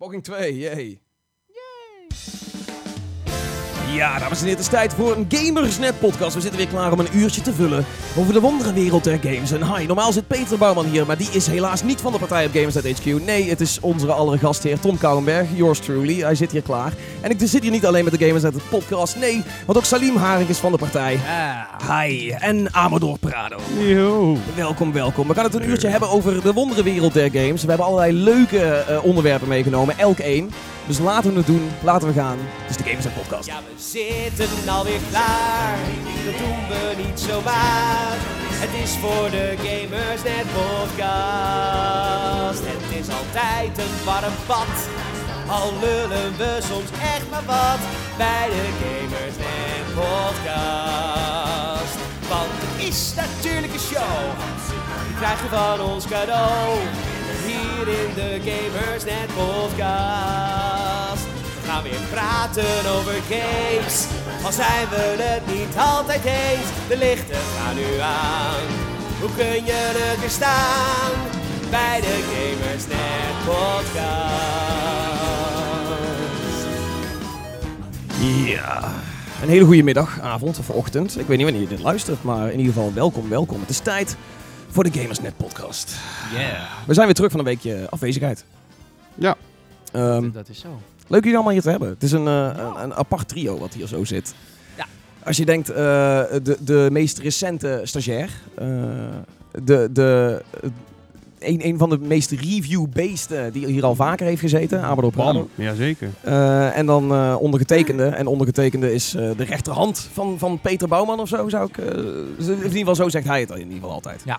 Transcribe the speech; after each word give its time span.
Poging 0.00 0.22
2, 0.22 0.32
yay. 0.54 0.98
Ja, 3.94 4.18
dames 4.18 4.38
en 4.38 4.44
heren, 4.44 4.50
het 4.50 4.58
is 4.58 4.68
tijd 4.68 4.94
voor 4.94 5.16
een 5.16 5.26
Gamersnet 5.28 5.98
podcast. 5.98 6.34
We 6.34 6.40
zitten 6.40 6.58
weer 6.58 6.68
klaar 6.68 6.92
om 6.92 6.98
een 6.98 7.16
uurtje 7.16 7.40
te 7.40 7.52
vullen 7.52 7.84
over 8.16 8.32
de 8.32 8.40
wonderenwereld 8.40 9.04
der 9.04 9.18
games. 9.22 9.52
En 9.52 9.74
hi, 9.74 9.86
normaal 9.86 10.12
zit 10.12 10.26
Peter 10.26 10.58
Bouwman 10.58 10.84
hier, 10.84 11.06
maar 11.06 11.16
die 11.16 11.28
is 11.32 11.46
helaas 11.46 11.82
niet 11.82 12.00
van 12.00 12.12
de 12.12 12.18
partij 12.18 12.46
op 12.46 12.52
Gamersnet 12.52 12.98
HQ. 12.98 13.24
Nee, 13.24 13.48
het 13.48 13.60
is 13.60 13.80
onze 13.80 14.12
aller 14.12 14.38
gastheer 14.38 14.80
Tom 14.80 14.98
Kouwenberg, 14.98 15.46
yours 15.54 15.78
truly. 15.78 16.20
Hij 16.20 16.34
zit 16.34 16.52
hier 16.52 16.62
klaar. 16.62 16.92
En 17.20 17.30
ik 17.30 17.36
zit 17.38 17.62
hier 17.62 17.70
niet 17.70 17.86
alleen 17.86 18.04
met 18.04 18.18
de 18.18 18.26
Gamersnet 18.26 18.68
podcast, 18.68 19.16
nee, 19.16 19.42
want 19.66 19.78
ook 19.78 19.84
Salim 19.84 20.16
Haring 20.16 20.48
is 20.48 20.58
van 20.58 20.72
de 20.72 20.78
partij. 20.78 21.18
Hi, 21.88 22.30
en 22.30 22.74
Amador 22.74 23.18
Prado. 23.18 23.56
Yo. 23.78 24.36
Welkom, 24.54 24.92
welkom. 24.92 25.28
We 25.28 25.34
gaan 25.34 25.44
het 25.44 25.54
een 25.54 25.68
uurtje 25.68 25.88
hebben 25.88 26.10
over 26.10 26.42
de 26.42 26.52
wonderenwereld 26.52 27.12
der 27.12 27.30
games. 27.30 27.62
We 27.62 27.68
hebben 27.68 27.86
allerlei 27.86 28.12
leuke 28.12 28.66
eh, 28.66 29.04
onderwerpen 29.04 29.48
meegenomen, 29.48 29.98
elk 29.98 30.18
één. 30.18 30.50
Dus 30.90 30.98
laten 30.98 31.30
we 31.30 31.36
het 31.36 31.46
doen, 31.46 31.70
laten 31.82 32.08
we 32.08 32.14
gaan. 32.14 32.38
Het 32.40 32.70
is 32.70 32.76
de 32.76 32.82
Gamersnet 32.82 33.14
podcast. 33.14 33.46
Ja, 33.46 33.56
we 33.56 33.72
zitten 33.76 34.68
alweer 34.68 35.00
klaar. 35.10 35.78
Dat 36.24 36.38
doen 36.38 36.58
we 36.68 36.94
niet 37.04 37.20
zomaar. 37.20 38.16
Het 38.62 38.82
is 38.84 38.92
voor 39.02 39.30
de 39.30 39.54
Gamersnet 39.66 40.46
podcast. 40.58 42.62
Het 42.72 42.98
is 43.00 43.06
altijd 43.20 43.78
een 43.78 43.94
warm 44.04 44.34
bad. 44.46 44.74
Al 45.48 45.72
lullen 45.80 46.36
we 46.36 46.58
soms 46.70 46.90
echt 47.14 47.30
maar 47.30 47.44
wat 47.46 47.80
bij 48.16 48.46
de 48.54 48.64
Gamersnet 48.80 49.86
podcast. 50.00 51.96
Want 52.28 52.52
het 52.62 52.88
is 52.88 53.14
natuurlijk 53.14 53.72
een 53.72 53.86
show. 53.92 54.18
Die 55.06 55.16
krijg 55.16 55.42
je 55.42 55.48
van 55.48 55.80
ons 55.92 56.06
cadeau. 56.06 56.78
Hier 57.46 57.88
in 58.02 58.10
de 58.14 58.40
Gamersnet 58.48 59.28
podcast. 59.34 60.79
We 61.70 61.76
gaan 61.76 61.84
weer 61.84 62.08
praten 62.10 62.90
over 62.96 63.12
games. 63.12 64.06
Al 64.44 64.52
zijn 64.52 64.88
we 64.88 65.16
het 65.18 65.46
niet 65.46 65.76
altijd 65.76 66.24
eens. 66.24 66.68
De 66.88 66.98
lichten 66.98 67.36
gaan 67.36 67.74
nu 67.74 67.98
aan. 68.00 68.66
Hoe 69.20 69.30
kun 69.36 69.64
je 69.64 69.72
het 69.72 70.20
weer 70.20 70.30
staan? 70.30 71.10
Bij 71.70 72.00
de 72.00 72.16
Gamersnet 72.32 73.36
podcast. 73.44 73.90
Ja. 78.48 78.92
Een 79.42 79.48
hele 79.48 79.64
goede 79.64 79.82
middag, 79.82 80.20
avond 80.20 80.58
of 80.58 80.70
ochtend. 80.70 81.18
Ik 81.18 81.26
weet 81.26 81.36
niet 81.36 81.46
wanneer 81.46 81.62
je 81.62 81.76
dit 81.76 81.80
luistert, 81.80 82.22
maar 82.22 82.52
in 82.52 82.58
ieder 82.58 82.72
geval 82.74 82.92
welkom, 82.92 83.28
welkom. 83.28 83.60
Het 83.60 83.70
is 83.70 83.78
tijd 83.78 84.16
voor 84.68 84.84
de 84.84 84.92
Gamersnet 84.92 85.36
podcast. 85.36 85.96
Yeah. 86.32 86.62
We 86.86 86.94
zijn 86.94 87.06
weer 87.06 87.14
terug 87.14 87.30
van 87.30 87.40
een 87.40 87.46
weekje 87.46 87.86
afwezigheid. 87.90 88.44
Ja. 89.14 89.36
Ehm, 89.92 90.30
dat 90.30 90.48
is 90.48 90.60
zo. 90.60 90.80
Leuk 91.10 91.20
jullie 91.20 91.34
allemaal 91.34 91.52
hier 91.52 91.62
te 91.62 91.70
hebben. 91.70 91.88
Het 91.88 92.02
is 92.02 92.12
een, 92.12 92.26
eh, 92.26 92.50
een, 92.56 92.82
een 92.82 92.94
apart 92.94 93.28
trio 93.28 93.58
wat 93.58 93.74
hier 93.74 93.86
zo 93.86 94.04
zit. 94.04 94.34
Ja. 94.76 94.86
Als 95.24 95.36
je 95.36 95.44
denkt, 95.44 95.68
eh, 95.68 95.76
de, 96.42 96.56
de 96.60 96.88
meest 96.92 97.18
recente 97.18 97.80
stagiair, 97.84 98.30
eh, 98.54 98.66
de, 99.62 99.88
de, 99.92 100.42
een, 101.38 101.66
een 101.66 101.78
van 101.78 101.88
de 101.90 101.98
meest 101.98 102.30
review-based 102.30 103.30
eh, 103.30 103.42
die 103.52 103.66
hier 103.66 103.84
al 103.84 103.94
vaker 103.94 104.26
heeft 104.26 104.40
gezeten, 104.40 104.80
Prado. 104.80 105.10
Bam. 105.10 105.48
Jazeker. 105.54 106.10
Eh, 106.20 106.76
en 106.78 106.86
dan 106.86 107.12
eh, 107.12 107.36
ondergetekende. 107.40 108.04
En 108.06 108.26
ondergetekende 108.26 108.92
is 108.94 109.14
eh, 109.14 109.30
de 109.36 109.44
rechterhand 109.44 110.08
van, 110.12 110.38
van 110.38 110.58
Peter 110.60 110.88
Bouwman 110.88 111.20
of 111.20 111.28
zo, 111.28 111.48
zou 111.48 111.68
ik... 111.68 111.78
eh, 111.78 111.86
in 112.38 112.54
ieder 112.56 112.70
geval 112.70 112.94
zo 112.94 113.08
zegt 113.08 113.26
hij 113.26 113.40
het 113.40 113.50
in 113.50 113.58
ieder 113.58 113.72
geval 113.74 113.90
altijd. 113.90 114.22
Ja. 114.24 114.38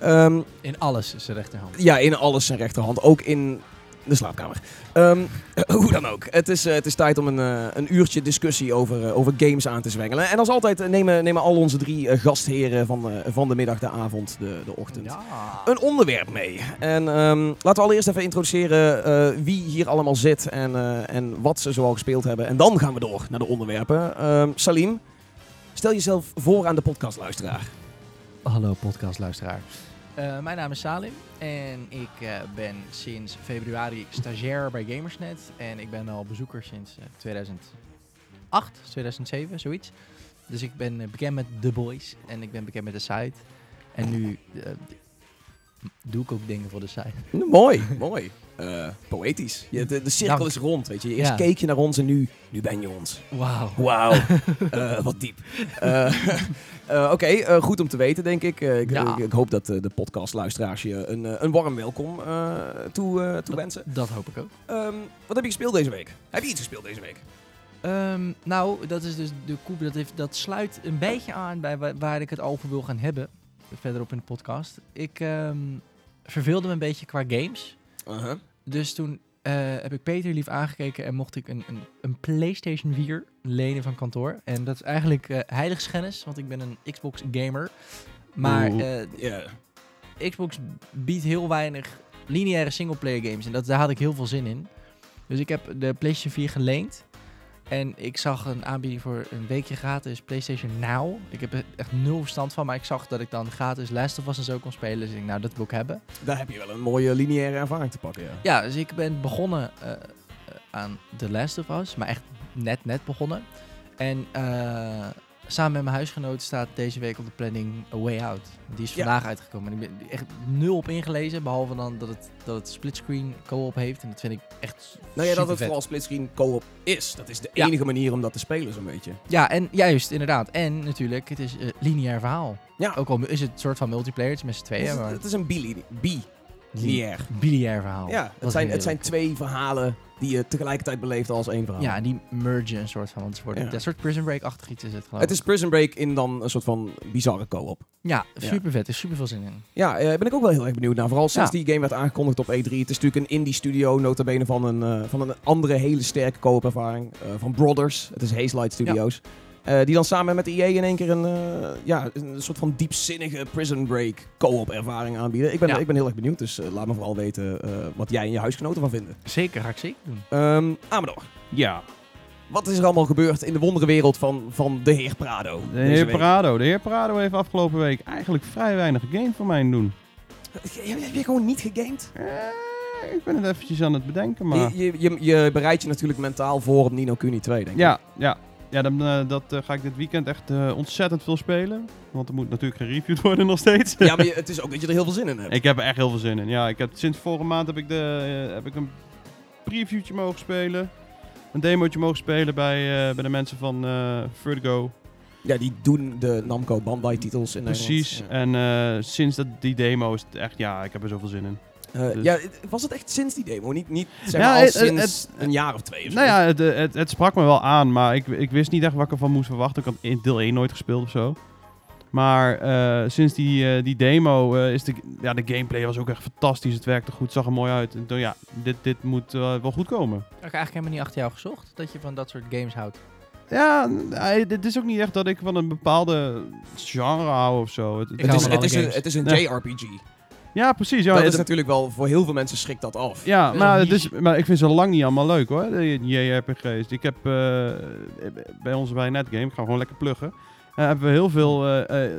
Ehm, 0.00 0.40
In 0.60 0.78
alles 0.78 1.14
is 1.14 1.24
de 1.24 1.32
rechterhand. 1.32 1.74
ja, 1.82 1.98
in 1.98 2.16
alles 2.16 2.46
zijn 2.46 2.58
rechterhand. 2.58 3.02
Ook 3.02 3.20
in 3.22 3.60
de 4.10 4.16
slaapkamer. 4.16 4.56
Ehm, 4.92 5.18
hoe 5.72 5.92
dan 5.92 6.06
ook. 6.06 6.26
Het 6.30 6.48
is, 6.48 6.66
eh, 6.66 6.74
het 6.74 6.86
is 6.86 6.94
tijd 6.94 7.18
om 7.18 7.26
een, 7.26 7.38
eh, 7.38 7.64
een 7.74 7.94
uurtje 7.94 8.22
discussie 8.22 8.74
over, 8.74 9.06
eh, 9.06 9.16
over 9.16 9.32
games 9.36 9.68
aan 9.68 9.82
te 9.82 9.90
zwengelen. 9.90 10.28
En 10.28 10.38
als 10.38 10.48
altijd 10.48 10.80
eh, 10.80 10.88
nemen, 10.88 11.24
nemen 11.24 11.42
al 11.42 11.56
onze 11.56 11.76
drie 11.76 12.08
eh, 12.08 12.20
gastheren 12.20 12.86
van, 12.86 13.10
eh, 13.10 13.32
van 13.32 13.48
de 13.48 13.54
middag, 13.54 13.78
de 13.78 13.88
avond, 13.88 14.36
de, 14.38 14.60
de 14.64 14.76
ochtend 14.76 15.04
Ja. 15.04 15.18
een 15.64 15.78
onderwerp 15.80 16.30
mee. 16.32 16.60
En 16.78 17.08
ehm, 17.08 17.44
laten 17.46 17.74
we 17.74 17.80
allereerst 17.80 18.08
even 18.08 18.22
introduceren 18.22 19.04
eh, 19.04 19.42
wie 19.44 19.62
hier 19.62 19.88
allemaal 19.88 20.16
zit 20.16 20.48
en, 20.48 20.74
eh, 20.76 21.14
en 21.16 21.40
wat 21.40 21.60
ze 21.60 21.72
zoal 21.72 21.92
gespeeld 21.92 22.24
hebben. 22.24 22.46
En 22.46 22.56
dan 22.56 22.78
gaan 22.78 22.94
we 22.94 23.00
door 23.00 23.26
naar 23.30 23.38
de 23.38 23.46
onderwerpen. 23.46 24.16
Ehm, 24.16 24.48
Salim, 24.54 25.00
stel 25.74 25.92
jezelf 25.92 26.24
voor 26.34 26.66
aan 26.66 26.74
de 26.74 26.80
podcastluisteraar. 26.80 27.66
Hallo 28.42 28.74
podcastluisteraar. 28.80 29.60
Eh 30.14 30.38
mijn 30.38 30.56
naam 30.56 30.70
is 30.70 30.80
Salim 30.80 31.12
en 31.38 31.86
ik 31.88 32.20
eh, 32.20 32.40
ben 32.54 32.76
sinds 32.90 33.36
februari 33.42 34.06
stagiair 34.10 34.70
bij 34.70 34.84
Gamersnet. 34.84 35.38
En 35.56 35.78
ik 35.78 35.90
ben 35.90 36.08
al 36.08 36.24
bezoeker 36.24 36.62
sinds 36.62 36.98
eh, 36.98 37.04
2008, 37.16 38.80
2007, 38.90 39.60
zoiets. 39.60 39.92
Dus 40.50 40.62
ik 40.62 40.74
ben 40.76 41.00
eh, 41.00 41.08
bekend 41.08 41.34
met 41.34 41.46
The 41.60 41.72
Boys 41.72 42.14
en 42.26 42.42
ik 42.42 42.52
ben 42.52 42.64
bekend 42.64 42.84
met 42.84 42.92
de 42.92 42.98
site. 42.98 43.32
En 43.94 44.10
nu 44.10 44.38
eh, 44.54 44.72
doe 46.02 46.22
ik 46.22 46.32
ook 46.32 46.46
dingen 46.46 46.70
voor 46.70 46.80
de 46.80 46.86
site. 46.86 47.12
Mooi, 47.50 47.82
mooi. 47.98 48.30
Eh, 48.60 48.88
poëtisch. 49.08 49.66
Je, 49.70 49.84
de, 49.86 50.02
de 50.02 50.10
cirkel 50.10 50.36
Dank. 50.36 50.48
is 50.48 50.56
rond, 50.56 50.88
weet 50.88 51.02
je. 51.02 51.14
Eerst 51.14 51.30
Ja. 51.30 51.36
keek 51.36 51.58
je 51.58 51.66
naar 51.66 51.76
ons 51.76 51.98
en 51.98 52.04
nu, 52.04 52.28
nu 52.50 52.60
ben 52.60 52.80
je 52.80 52.88
ons. 52.90 53.20
Wauw. 53.28 53.70
Wauw, 53.76 54.12
Eh, 54.70 54.98
wat 55.00 55.20
diep. 55.20 55.38
Eh, 55.80 56.14
Oké, 57.12 57.60
goed 57.60 57.80
om 57.80 57.88
te 57.88 57.96
weten, 57.96 58.24
denk 58.24 58.42
ik. 58.42 58.60
Ik, 58.60 58.90
Ja. 58.90 59.16
ik, 59.16 59.24
ik 59.24 59.32
hoop 59.32 59.50
dat 59.50 59.66
de 59.66 59.90
podcastluisteraars 59.94 60.82
je 60.82 61.06
een, 61.06 61.44
een 61.44 61.50
warm 61.50 61.74
welkom 61.76 62.20
toe, 62.92 63.22
eh, 63.22 63.36
toewensen. 63.38 63.82
Dat 63.86 64.08
hoop 64.08 64.28
ik 64.28 64.38
ook. 64.38 64.48
Ehm, 64.66 64.94
wat 65.26 65.36
heb 65.36 65.44
je 65.44 65.50
gespeeld 65.50 65.74
deze 65.74 65.90
week? 65.90 66.14
Heb 66.30 66.42
je 66.42 66.48
iets 66.48 66.60
gespeeld 66.60 66.84
deze 66.84 67.00
week? 67.00 67.20
Ehm, 67.80 68.32
nou, 68.42 68.86
dat 68.86 69.02
is 69.02 69.16
dus 69.16 69.30
de 69.46 69.56
koep. 69.64 69.80
Dat, 69.80 69.94
heeft, 69.94 70.12
dat 70.14 70.36
sluit 70.36 70.80
een 70.82 70.98
beetje 70.98 71.32
aan 71.32 71.60
bij 71.60 71.78
wa- 71.78 71.94
waar 71.98 72.20
ik 72.20 72.30
het 72.30 72.40
over 72.40 72.68
wil 72.68 72.82
gaan 72.82 72.98
hebben. 72.98 73.28
Verderop 73.80 74.10
in 74.12 74.16
de 74.16 74.22
podcast. 74.24 74.78
Ik 74.92 75.20
ehm, 75.20 75.56
verveelde 76.24 76.66
me 76.66 76.72
een 76.72 76.78
beetje 76.78 77.06
qua 77.06 77.24
games. 77.28 77.76
Uh-huh. 78.08 78.32
Dus 78.70 78.94
toen 78.94 79.20
eh, 79.42 79.52
heb 79.54 79.92
ik 79.92 80.02
Peter 80.02 80.34
lief 80.34 80.48
aangekeken 80.48 81.04
en 81.04 81.14
mocht 81.14 81.36
ik 81.36 81.48
een, 81.48 81.64
een, 81.68 81.80
een 82.00 82.20
PlayStation 82.20 82.94
4 82.94 83.24
lenen 83.42 83.82
van 83.82 83.94
kantoor. 83.94 84.40
En 84.44 84.64
dat 84.64 84.74
is 84.74 84.82
eigenlijk 84.82 85.28
eh 85.28 85.38
heiligschennis, 85.46 86.24
want 86.24 86.38
ik 86.38 86.48
ben 86.48 86.60
een 86.60 86.78
Xbox 86.90 87.22
gamer. 87.32 87.70
Maar 88.34 88.76
eh. 88.76 90.28
Xbox 90.28 90.58
biedt 90.90 91.24
heel 91.24 91.48
weinig 91.48 92.00
lineaire 92.26 92.70
singleplayer 92.70 93.22
games. 93.22 93.46
En 93.46 93.52
dat, 93.52 93.66
daar 93.66 93.78
had 93.78 93.90
ik 93.90 93.98
heel 93.98 94.12
veel 94.12 94.26
zin 94.26 94.46
in. 94.46 94.66
Dus 95.26 95.38
ik 95.38 95.48
heb 95.48 95.64
de 95.76 95.94
PlayStation 95.94 96.32
4 96.32 96.48
geleend. 96.48 97.04
En 97.70 97.92
ik 97.96 98.16
zag 98.16 98.44
een 98.44 98.64
aanbieding 98.64 99.02
voor 99.02 99.26
een 99.30 99.46
weekje 99.46 99.76
gratis 99.76 100.20
PlayStation 100.20 100.78
Now. 100.78 101.16
Ik 101.28 101.40
heb 101.40 101.52
er 101.52 101.64
echt 101.76 101.92
nul 101.92 102.20
verstand 102.20 102.52
van. 102.52 102.66
Maar 102.66 102.76
ik 102.76 102.84
zag 102.84 103.06
dat 103.06 103.20
ik 103.20 103.30
dan 103.30 103.50
gratis 103.50 103.90
Last 103.90 104.18
of 104.18 104.26
Us 104.26 104.38
en 104.38 104.44
zo 104.44 104.58
kon 104.58 104.72
spelen. 104.72 104.98
Dus 104.98 105.08
ik 105.08 105.14
denk, 105.14 105.26
nou, 105.26 105.40
dat 105.40 105.54
wil 105.54 105.64
ik 105.64 105.70
hebben. 105.70 106.02
Daar 106.24 106.38
heb 106.38 106.50
je 106.50 106.58
wel 106.58 106.70
een 106.70 106.80
mooie 106.80 107.14
lineaire 107.14 107.56
ervaring 107.56 107.90
te 107.90 107.98
pakken, 107.98 108.22
ja. 108.22 108.30
Ja, 108.42 108.62
dus 108.62 108.74
ik 108.74 108.94
ben 108.94 109.20
begonnen 109.20 109.70
eh, 109.82 109.92
aan 110.70 110.98
The 111.16 111.30
Last 111.30 111.58
of 111.58 111.68
Us. 111.68 111.96
Maar 111.96 112.08
echt 112.08 112.22
net, 112.52 112.84
net 112.84 113.04
begonnen. 113.04 113.42
En 113.96 114.26
eh, 114.32 115.06
samen 115.50 115.72
met 115.72 115.82
mijn 115.82 115.94
huisgenoot 115.96 116.42
staat 116.42 116.68
deze 116.74 117.00
week 117.00 117.18
op 117.18 117.24
de 117.24 117.30
planning 117.30 117.72
A 117.94 117.96
Way 117.96 118.18
Out. 118.20 118.40
Die 118.74 118.84
is 118.84 118.94
Ja. 118.94 119.04
vandaag 119.04 119.24
uitgekomen. 119.24 119.72
En 119.72 119.82
ik 119.82 119.98
ben 119.98 120.10
echt 120.10 120.24
nul 120.46 120.76
op 120.76 120.88
ingelezen. 120.88 121.42
Behalve 121.42 121.74
dan 121.74 121.98
dat 121.98 122.08
het, 122.08 122.30
dat 122.44 122.56
het 122.56 122.68
splitscreen 122.68 123.34
co-op 123.46 123.74
heeft. 123.74 124.02
En 124.02 124.08
dat 124.08 124.20
vind 124.20 124.32
ik 124.32 124.40
echt 124.60 124.98
Nou 125.14 125.28
ja, 125.28 125.34
dat 125.34 125.48
het 125.48 125.58
vooral 125.58 125.80
splitscreen 125.80 126.30
co-op 126.34 126.62
is. 126.84 127.14
Dat 127.14 127.28
is 127.28 127.40
de 127.40 127.50
Ja. 127.52 127.66
enige 127.66 127.84
manier 127.84 128.12
om 128.12 128.20
dat 128.20 128.32
te 128.32 128.38
spelen, 128.38 128.72
zo'n 128.72 128.84
beetje. 128.84 129.12
Ja, 129.28 129.50
en 129.50 129.68
juist, 129.70 130.10
inderdaad. 130.10 130.50
En 130.50 130.84
natuurlijk, 130.84 131.28
het 131.28 131.38
is 131.38 131.52
een 131.60 131.72
lineair 131.78 132.18
verhaal. 132.20 132.56
Ja. 132.78 132.92
Ook 132.96 133.08
al 133.08 133.18
is 133.26 133.40
het 133.40 133.50
een 133.52 133.58
soort 133.58 133.78
van 133.78 133.88
multiplayer, 133.88 134.30
het 134.30 134.38
is 134.40 134.44
met 134.46 134.54
z'n 134.54 134.60
Het 134.60 134.68
tweeën. 134.70 134.92
is, 134.92 134.98
Maar 134.98 135.10
het 135.12 135.24
is 135.24 135.32
een 135.32 135.46
bili- 135.46 135.84
bi-lineair. 136.72 137.26
biliair 137.28 137.80
verhaal. 137.80 138.08
Ja, 138.08 138.32
het 138.38 138.52
zijn, 138.52 138.70
het 138.70 138.82
zijn 138.82 138.98
twee 138.98 139.36
verhalen 139.36 139.96
die 140.20 140.30
je 140.30 140.48
tegelijkertijd 140.48 141.00
beleeft 141.00 141.30
als 141.30 141.48
één 141.48 141.64
verhaal. 141.64 141.82
Ja, 141.82 141.96
en 141.96 142.02
die 142.02 142.20
mergen 142.30 142.78
een 142.78 142.88
soort 142.88 143.10
van. 143.10 143.22
Want 143.22 143.34
het 143.34 143.44
wordt 143.44 143.60
Ja. 143.60 143.72
een 143.72 143.80
soort 143.80 143.96
Prison 143.96 144.24
Break-achtig 144.24 144.68
iets 144.68 144.84
is 144.84 144.92
het 144.92 145.04
geloof 145.08 145.20
Het 145.22 145.30
is 145.30 145.40
Prison 145.40 145.70
Break 145.70 145.94
in 145.94 146.14
dan 146.14 146.42
een 146.42 146.50
soort 146.50 146.64
van 146.64 146.90
bizarre 147.12 147.48
co-op. 147.48 147.82
Ja, 148.00 148.24
Ja. 148.34 148.48
super 148.48 148.70
vet. 148.70 148.82
Er 148.82 148.88
is 148.88 148.98
super 148.98 149.16
veel 149.16 149.26
zin 149.26 149.42
in. 149.42 149.52
Ja, 149.72 149.98
eh, 149.98 150.18
ben 150.18 150.26
ik 150.26 150.34
ook 150.34 150.40
wel 150.40 150.50
heel 150.50 150.64
erg 150.66 150.74
benieuwd 150.74 150.96
naar. 150.96 151.08
Vooral 151.08 151.28
sinds 151.28 151.50
Ja. 151.50 151.56
die 151.56 151.66
game 151.66 151.80
werd 151.80 151.92
aangekondigd 151.92 152.38
op 152.38 152.46
E3. 152.46 152.78
Het 152.78 152.90
is 152.90 152.98
natuurlijk 153.00 153.16
een 153.16 153.36
indie 153.36 153.54
studio, 153.54 153.98
nota 153.98 154.24
bene 154.24 154.46
van 154.46 154.64
een, 154.64 154.82
eh, 155.02 155.08
van 155.08 155.20
een 155.20 155.34
andere 155.44 155.74
hele 155.74 156.02
sterke 156.02 156.38
co-op 156.38 156.64
ervaring. 156.64 157.12
eh, 157.12 157.28
van 157.38 157.52
Brothers, 157.52 158.10
het 158.12 158.22
is 158.22 158.30
Hazelight 158.34 158.72
Studios. 158.72 159.20
Eh, 159.62 159.84
die 159.84 159.94
dan 159.94 160.04
samen 160.04 160.34
met 160.34 160.46
EA 160.46 160.64
in 160.66 160.84
één 160.84 160.96
keer 160.96 161.10
een, 161.10 161.24
eh, 161.24 161.68
ja, 161.84 162.08
een 162.12 162.42
soort 162.42 162.58
van 162.58 162.74
diepzinnige 162.76 163.46
Prison 163.50 163.86
Break 163.86 164.26
co-op 164.38 164.70
ervaring 164.70 165.18
aanbieden. 165.18 165.52
Ik 165.52 165.58
ben, 165.58 165.68
Ja. 165.68 165.78
ik 165.78 165.86
ben 165.86 165.94
heel 165.96 166.04
erg 166.06 166.14
benieuwd, 166.14 166.38
dus 166.38 166.58
eh, 166.60 166.72
laat 166.72 166.86
me 166.86 166.94
vooral 166.94 167.16
weten 167.16 167.60
eh, 167.62 167.70
wat 167.96 168.10
jij 168.10 168.22
en 168.22 168.30
je 168.30 168.38
huisgenoten 168.38 168.80
van 168.80 168.90
vinden. 168.90 169.16
Zeker, 169.24 169.60
ga 169.62 169.68
ik 169.68 169.76
zeker 169.78 169.98
doen. 170.04 170.18
Ehm 170.28 170.70
Amador, 170.88 171.22
Ja. 171.48 171.82
wat 172.48 172.68
is 172.68 172.78
er 172.78 172.84
allemaal 172.84 173.04
gebeurd 173.04 173.42
in 173.42 173.52
de 173.52 173.58
wonderenwereld 173.58 174.16
van, 174.16 174.42
van 174.50 174.80
de 174.84 174.92
heer 174.92 175.14
Prado? 175.14 175.60
De 175.72 175.80
heer? 175.80 176.06
Prado. 176.06 176.58
De 176.58 176.64
heer 176.64 176.80
Prado 176.80 177.16
heeft 177.16 177.34
afgelopen 177.34 177.78
week 177.78 178.00
eigenlijk 178.00 178.44
vrij 178.44 178.76
weinig 178.76 179.02
game 179.12 179.30
voor 179.36 179.46
mij 179.46 179.70
doen. 179.70 179.92
Heb 180.52 181.14
je 181.14 181.24
gewoon 181.24 181.44
niet 181.44 181.60
gegamed? 181.60 182.10
Eh, 182.14 182.24
ik 183.14 183.24
ben 183.24 183.36
het 183.36 183.44
eventjes 183.44 183.82
aan 183.82 183.92
het 183.94 184.06
bedenken, 184.06 184.46
maar... 184.46 184.58
Je, 184.58 184.84
je, 184.84 184.92
je, 184.98 185.16
je 185.20 185.50
bereidt 185.52 185.82
je 185.82 185.88
natuurlijk 185.88 186.18
mentaal 186.18 186.60
voor 186.60 186.84
op 186.84 186.92
Nino 186.92 187.14
Kuni 187.14 187.40
2, 187.40 187.56
denk 187.64 187.76
ik. 187.76 187.82
Ja, 187.82 187.98
ja. 188.18 188.36
Ja, 188.70 188.82
dan, 188.82 189.00
eh, 189.02 189.20
dat 189.28 189.42
eh, 189.52 189.58
ga 189.64 189.74
ik 189.74 189.82
dit 189.82 189.96
weekend 189.96 190.26
echt 190.28 190.50
eh, 190.50 190.72
ontzettend 190.76 191.22
veel 191.22 191.36
spelen. 191.36 191.88
Want 192.10 192.28
er 192.28 192.34
moet 192.34 192.50
natuurlijk 192.50 192.80
gereviewd 192.80 193.20
worden 193.30 193.46
nog 193.46 193.58
steeds. 193.58 193.94
Ja, 193.98 194.16
maar 194.16 194.24
je- 194.26 194.32
het 194.34 194.48
is 194.48 194.60
ook 194.60 194.70
dat 194.70 194.80
je 194.80 194.86
er 194.86 194.92
heel 194.92 195.04
veel 195.04 195.12
zin 195.12 195.28
in 195.28 195.38
hebt. 195.38 195.54
ik 195.54 195.62
heb 195.62 195.78
er 195.78 195.84
echt 195.84 195.96
heel 195.96 196.10
veel 196.10 196.18
zin 196.18 196.38
in. 196.38 196.48
Ja, 196.48 196.68
ik 196.68 196.78
heb, 196.78 196.90
sinds 196.92 197.18
vorige 197.18 197.44
maand 197.44 197.66
heb 197.66 197.76
ik, 197.76 197.88
de, 197.88 198.50
heb 198.54 198.66
ik 198.66 198.74
een 198.74 198.90
previewtje 199.64 200.14
mogen 200.14 200.38
spelen. 200.38 200.90
Een 201.52 201.60
demootje 201.60 201.98
mogen 201.98 202.16
spelen 202.16 202.54
bij, 202.54 203.14
bij 203.14 203.22
de 203.22 203.28
mensen 203.28 203.56
van 203.58 203.84
Vertigo. 204.40 204.90
Ja, 205.42 205.56
die 205.56 205.72
doen 205.82 206.16
de 206.18 206.42
Namco 206.46 206.80
Bandai 206.80 207.18
titels 207.18 207.56
in 207.56 207.62
Precies. 207.62 208.22
Nederland. 208.30 208.54
En 208.56 209.04
sinds 209.04 209.36
dat, 209.36 209.46
die 209.60 209.74
demo 209.74 210.14
is 210.14 210.24
het 210.30 210.40
echt, 210.40 210.58
ja, 210.58 210.84
ik 210.84 210.92
heb 210.92 211.02
er 211.02 211.08
zoveel 211.08 211.28
zin 211.28 211.44
in. 211.44 211.58
Ja. 211.92 212.00
Eh, 212.08 212.14
dus- 212.14 212.24
ja, 212.24 212.38
was 212.68 212.82
het 212.82 212.92
echt 212.92 213.10
sinds 213.10 213.34
die 213.34 213.44
demo? 213.44 213.72
Niet, 213.72 213.88
niet 213.88 214.08
zeg 214.24 214.40
Ja, 214.40 214.46
maar 214.48 214.56
al 214.56 214.62
het- 214.64 214.72
sinds 214.72 215.02
het- 215.02 215.28
een 215.38 215.52
jaar 215.52 215.74
of 215.74 215.80
twee 215.80 216.06
of 216.06 216.12
zo? 216.12 216.18
Nou 216.18 216.26
ja, 216.26 216.40
het, 216.40 216.58
het, 216.58 216.94
het 216.94 217.10
sprak 217.10 217.34
me 217.34 217.42
wel 217.42 217.62
aan, 217.62 217.92
maar 217.92 218.14
ik, 218.14 218.26
ik 218.26 218.50
wist 218.50 218.70
niet 218.70 218.82
echt 218.82 218.94
wat 218.94 219.04
ik 219.04 219.10
ervan 219.12 219.30
moest 219.30 219.46
verwachten. 219.48 219.82
Ik 219.82 219.88
had 219.88 219.94
in 220.00 220.18
deel 220.22 220.40
1 220.40 220.54
nooit 220.54 220.70
gespeeld 220.70 221.02
of 221.02 221.10
zo. 221.10 221.34
Maar 222.10 222.58
eh, 222.58 223.08
sinds 223.10 223.34
die, 223.34 223.76
eh, 223.76 223.84
die 223.84 223.96
demo 223.96 224.54
eh, 224.56 224.72
is 224.72 224.84
de, 224.84 224.94
ja, 225.20 225.34
de 225.34 225.42
gameplay 225.44 225.86
was 225.86 225.98
ook 225.98 226.08
echt 226.08 226.22
fantastisch. 226.22 226.74
Het 226.74 226.84
werkte 226.84 227.12
goed, 227.12 227.32
zag 227.32 227.46
er 227.46 227.52
mooi 227.52 227.72
uit. 227.72 227.94
En 227.94 228.06
toen, 228.06 228.18
ja, 228.18 228.34
dit, 228.52 228.76
dit 228.82 229.02
moet 229.02 229.32
wel 229.32 229.72
goed 229.72 229.86
komen. 229.86 230.16
Heb 230.28 230.48
ik 230.48 230.54
eigenlijk 230.54 230.72
helemaal 230.72 230.92
niet 230.92 231.00
achter 231.00 231.18
jou 231.20 231.32
gezocht 231.32 231.70
dat 231.74 231.92
je 231.92 232.00
van 232.00 232.14
dat 232.14 232.30
soort 232.30 232.44
games 232.50 232.74
houdt. 232.74 232.98
Ja, 233.48 233.90
het 234.48 234.64
is 234.64 234.78
ook 234.78 234.84
niet 234.84 234.98
echt 234.98 235.14
dat 235.14 235.26
ik 235.26 235.38
van 235.42 235.56
een 235.56 235.68
bepaalde 235.68 236.42
genre 236.76 237.28
hou 237.30 237.60
of 237.60 237.70
zo. 237.70 237.98
Het, 237.98 238.10
is, 238.16 238.46
het, 238.46 238.62
is 238.62 238.74
een, 238.74 238.90
het 238.90 239.06
is 239.06 239.14
een 239.14 239.24
Ja. 239.24 239.36
JRPG. 239.36 239.82
Ja, 240.54 240.72
precies. 240.72 241.04
Ja, 241.04 241.14
dat 241.14 241.24
is 241.24 241.36
natuurlijk 241.36 241.66
wel, 241.66 241.90
voor 241.90 242.06
heel 242.06 242.24
veel 242.24 242.32
mensen 242.32 242.56
schrikt 242.56 242.80
dat 242.80 242.96
af. 242.96 243.24
Ja, 243.24 243.52
maar, 243.52 243.86
niche. 243.86 244.20
maar 244.20 244.38
ik 244.38 244.44
vind 244.44 244.58
ze 244.58 244.66
lang 244.68 244.90
niet 244.90 245.02
allemaal 245.02 245.26
leuk 245.26 245.48
hoor, 245.48 245.70
de 245.70 245.98
JRPG's. 246.02 246.86
Ik 246.92 247.02
heb 247.02 247.14
eh, 247.22 247.32
bij 248.62 248.72
ons 248.72 248.92
bij 248.92 249.10
Netgame, 249.10 249.44
ik 249.44 249.52
ga 249.52 249.62
gewoon 249.62 249.78
lekker 249.78 249.96
pluggen, 249.96 250.32
eh, 250.74 250.86
hebben 250.86 251.04
we 251.06 251.10
heel 251.12 251.30
veel 251.30 251.66
eh, 251.66 252.04
eh, 252.04 252.10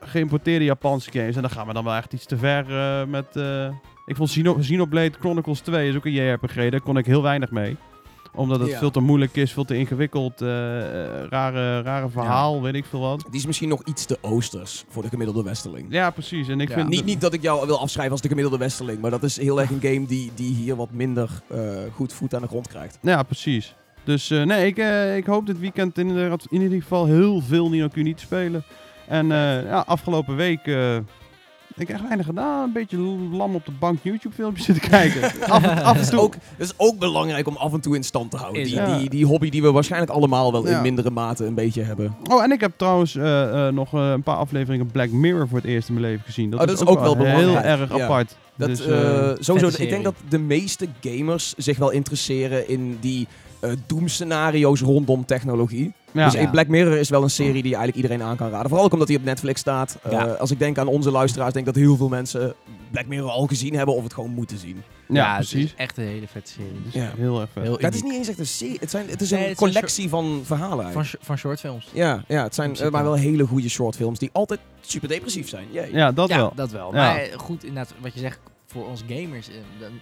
geïmporteerde 0.00 0.64
Japanse 0.64 1.10
games. 1.12 1.36
En 1.36 1.42
dan 1.42 1.50
gaan 1.50 1.66
we 1.66 1.72
dan 1.72 1.84
wel 1.84 1.94
echt 1.94 2.12
iets 2.12 2.26
te 2.26 2.36
ver 2.36 2.64
eh, 2.78 3.06
met... 3.06 3.36
eh, 3.36 3.68
ik 4.06 4.16
vond 4.16 4.28
Xeno- 4.30 4.54
Xenoblade 4.54 5.12
Chronicles 5.20 5.60
2 5.60 5.88
is 5.88 5.96
ook 5.96 6.04
een 6.04 6.12
JRPG, 6.12 6.54
daar 6.70 6.80
kon 6.80 6.96
ik 6.96 7.06
heel 7.06 7.22
weinig 7.22 7.50
mee. 7.50 7.76
Omdat 8.36 8.60
het 8.60 8.68
Ja. 8.70 8.78
veel 8.78 8.90
te 8.90 9.00
moeilijk 9.00 9.36
is, 9.36 9.52
veel 9.52 9.64
te 9.64 9.76
ingewikkeld, 9.76 10.40
eh, 10.42 10.78
eh, 10.80 11.24
rare, 11.28 11.82
rare 11.82 12.08
verhaal, 12.08 12.62
weet 12.62 12.74
ik 12.74 12.84
veel 12.84 13.00
wat. 13.00 13.24
Die 13.30 13.40
is 13.40 13.46
misschien 13.46 13.68
nog 13.68 13.82
iets 13.84 14.04
te 14.04 14.18
oosters 14.20 14.84
voor 14.88 15.02
de 15.02 15.08
gemiddelde 15.08 15.42
westerling. 15.42 15.86
Ja, 15.90 16.10
precies. 16.10 16.48
En 16.48 16.60
ik 16.60 16.68
Ja. 16.68 16.74
vind... 16.74 16.88
Niet, 16.88 17.04
niet 17.04 17.20
dat 17.20 17.32
ik 17.32 17.42
jou 17.42 17.66
wil 17.66 17.80
afschrijven 17.80 18.12
als 18.12 18.20
de 18.20 18.28
gemiddelde 18.28 18.58
westerling, 18.58 19.00
maar 19.00 19.10
dat 19.10 19.22
is 19.22 19.36
heel 19.40 19.60
erg 19.60 19.70
een 19.70 19.80
game 19.82 20.06
die, 20.06 20.30
die 20.34 20.54
hier 20.54 20.76
wat 20.76 20.90
minder 20.92 21.30
eh, 21.48 21.58
goed 21.94 22.12
voet 22.12 22.34
aan 22.34 22.42
de 22.42 22.48
grond 22.48 22.68
krijgt. 22.68 22.98
Ja, 23.02 23.22
precies. 23.22 23.74
Dus 24.04 24.28
nee, 24.28 24.66
ik, 24.66 24.76
ik 25.16 25.26
hoop 25.26 25.46
dit 25.46 25.58
weekend 25.58 25.98
in, 25.98 26.08
ieder- 26.08 26.32
in 26.50 26.60
ieder 26.62 26.80
geval 26.82 27.06
heel 27.06 27.40
veel 27.40 27.68
Nino 27.70 27.88
Kuni 27.88 28.14
te 28.14 28.22
spelen. 28.22 28.64
En 29.08 29.26
ja, 29.26 29.84
afgelopen 29.86 30.36
week 30.36 30.60
ik 31.76 31.86
heb 31.88 31.96
echt 31.96 32.02
weinig 32.06 32.26
gedaan. 32.26 32.62
Een 32.64 32.72
beetje 32.72 32.96
lam 33.32 33.54
op 33.54 33.64
de 33.66 33.72
bank 33.78 33.98
YouTube 34.02 34.34
filmpjes 34.34 34.64
zitten 34.66 34.88
kijken. 34.90 35.22
af, 35.50 35.62
en- 35.62 35.70
af 35.70 35.84
Dat 35.84 35.94
en 35.94 36.00
is, 36.00 36.08
toe. 36.08 36.20
ook, 36.20 36.32
dat 36.56 36.66
is 36.66 36.72
ook 36.76 36.98
belangrijk 36.98 37.46
om 37.48 37.56
af 37.56 37.72
en 37.72 37.80
toe 37.80 37.96
in 37.96 38.02
stand 38.04 38.30
te 38.30 38.36
houden. 38.36 38.64
Die, 38.64 38.84
die, 38.84 39.10
die 39.10 39.26
hobby 39.26 39.50
die 39.50 39.62
we 39.62 39.72
waarschijnlijk 39.72 40.12
allemaal 40.12 40.52
wel 40.52 40.64
in 40.66 40.82
mindere 40.82 41.10
mate 41.10 41.44
een 41.46 41.54
beetje 41.54 41.82
hebben. 41.82 42.16
Oh, 42.30 42.42
en 42.42 42.52
ik 42.52 42.60
heb 42.60 42.72
trouwens 42.76 43.16
eh, 43.16 43.66
eh, 43.68 43.74
nog 43.74 43.94
eh, 43.94 44.10
een 44.10 44.22
paar 44.22 44.36
afleveringen 44.36 44.86
Black 44.86 45.10
Mirror 45.10 45.48
voor 45.48 45.58
het 45.58 45.66
eerst 45.66 45.88
in 45.88 45.94
mijn 45.94 46.06
leven 46.06 46.24
gezien. 46.24 46.50
Dat, 46.50 46.60
Oh, 46.60 46.66
dat 46.66 46.80
is 46.80 46.86
ook 46.86 47.00
wel 47.00 47.16
heel 47.16 47.34
belangrijk. 47.34 47.64
erg 47.80 47.96
Ja. 47.96 48.04
apart. 48.04 48.36
Dat, 48.56 48.68
dus, 48.68 48.82
sowieso, 49.46 49.82
ik 49.82 49.88
denk 49.88 50.04
dat 50.04 50.14
de 50.28 50.38
meeste 50.38 50.88
gamers 51.00 51.54
zich 51.56 51.78
wel 51.78 51.90
interesseren 51.90 52.68
in 52.68 52.98
die 53.00 53.28
eh 53.64 53.76
doemscenario's 53.86 54.80
rondom 54.80 55.24
technologie. 55.24 55.92
ja. 56.12 56.24
Dus 56.24 56.40
Ja. 56.40 56.50
Black 56.50 56.68
Mirror 56.68 56.96
is 56.96 57.08
wel 57.08 57.22
een 57.22 57.30
serie 57.30 57.52
die 57.62 57.70
je 57.70 57.76
eigenlijk 57.76 57.96
iedereen 57.96 58.22
aan 58.22 58.36
kan 58.36 58.50
raden. 58.50 58.68
Vooral 58.68 58.86
ook 58.86 58.92
omdat 58.92 59.08
hij 59.08 59.16
op 59.16 59.24
Netflix 59.24 59.60
staat. 59.60 59.98
Eh, 60.02 60.12
Ja. 60.12 60.24
als 60.24 60.50
ik 60.50 60.58
denk 60.58 60.78
aan 60.78 60.86
onze 60.86 61.10
luisteraars, 61.10 61.52
denk 61.52 61.66
ik 61.66 61.74
dat 61.74 61.82
heel 61.82 61.96
veel 61.96 62.08
mensen 62.08 62.54
Black 62.90 63.06
Mirror 63.06 63.30
al 63.30 63.46
gezien 63.46 63.74
hebben 63.74 63.94
of 63.94 64.02
het 64.02 64.14
gewoon 64.14 64.30
moeten 64.30 64.58
zien. 64.58 64.82
ja, 65.08 65.34
het 65.34 65.44
is 65.44 65.50
precies. 65.50 65.74
echt 65.76 65.96
een 65.98 66.04
hele 66.04 66.26
vette 66.28 66.50
serie. 66.52 66.82
Dus 66.84 66.92
Ja. 66.94 67.10
Heel 67.16 67.40
erg 67.40 67.50
vet. 67.52 67.82
Het 67.82 67.94
is 67.94 68.02
niet 68.02 68.12
eens 68.12 68.28
echt 68.28 68.38
een 68.38 68.46
serie. 68.46 68.76
Het, 68.80 68.90
zijn, 68.90 69.08
het 69.08 69.20
is 69.20 69.30
Nee, 69.30 69.42
een 69.42 69.48
het 69.48 69.56
collectie 69.58 70.08
van 70.08 70.40
verhalen 70.44 70.76
Van, 70.76 70.84
eigenlijk. 70.84 71.24
van 71.24 71.38
shortfilms. 71.38 71.88
Ja, 71.92 72.24
ja, 72.28 72.42
het 72.42 72.54
zijn 72.54 72.76
eh, 72.76 72.90
maar 72.90 73.02
wel 73.04 73.14
hele 73.14 73.46
goede 73.46 73.68
shortfilms 73.68 74.18
die 74.18 74.30
altijd 74.32 74.60
super 74.80 75.08
depressief 75.08 75.48
zijn. 75.48 75.66
Jee. 75.70 75.92
Ja, 75.92 76.12
dat 76.12 76.28
ja, 76.28 76.36
wel. 76.36 76.52
dat 76.54 76.70
wel. 76.70 76.94
Ja. 76.94 77.12
Maar 77.12 77.28
goed, 77.36 77.64
inderdaad, 77.64 77.94
wat 78.00 78.14
je 78.14 78.20
zegt, 78.20 78.38
voor 78.66 78.86
ons 78.88 79.02
gamers, 79.08 79.48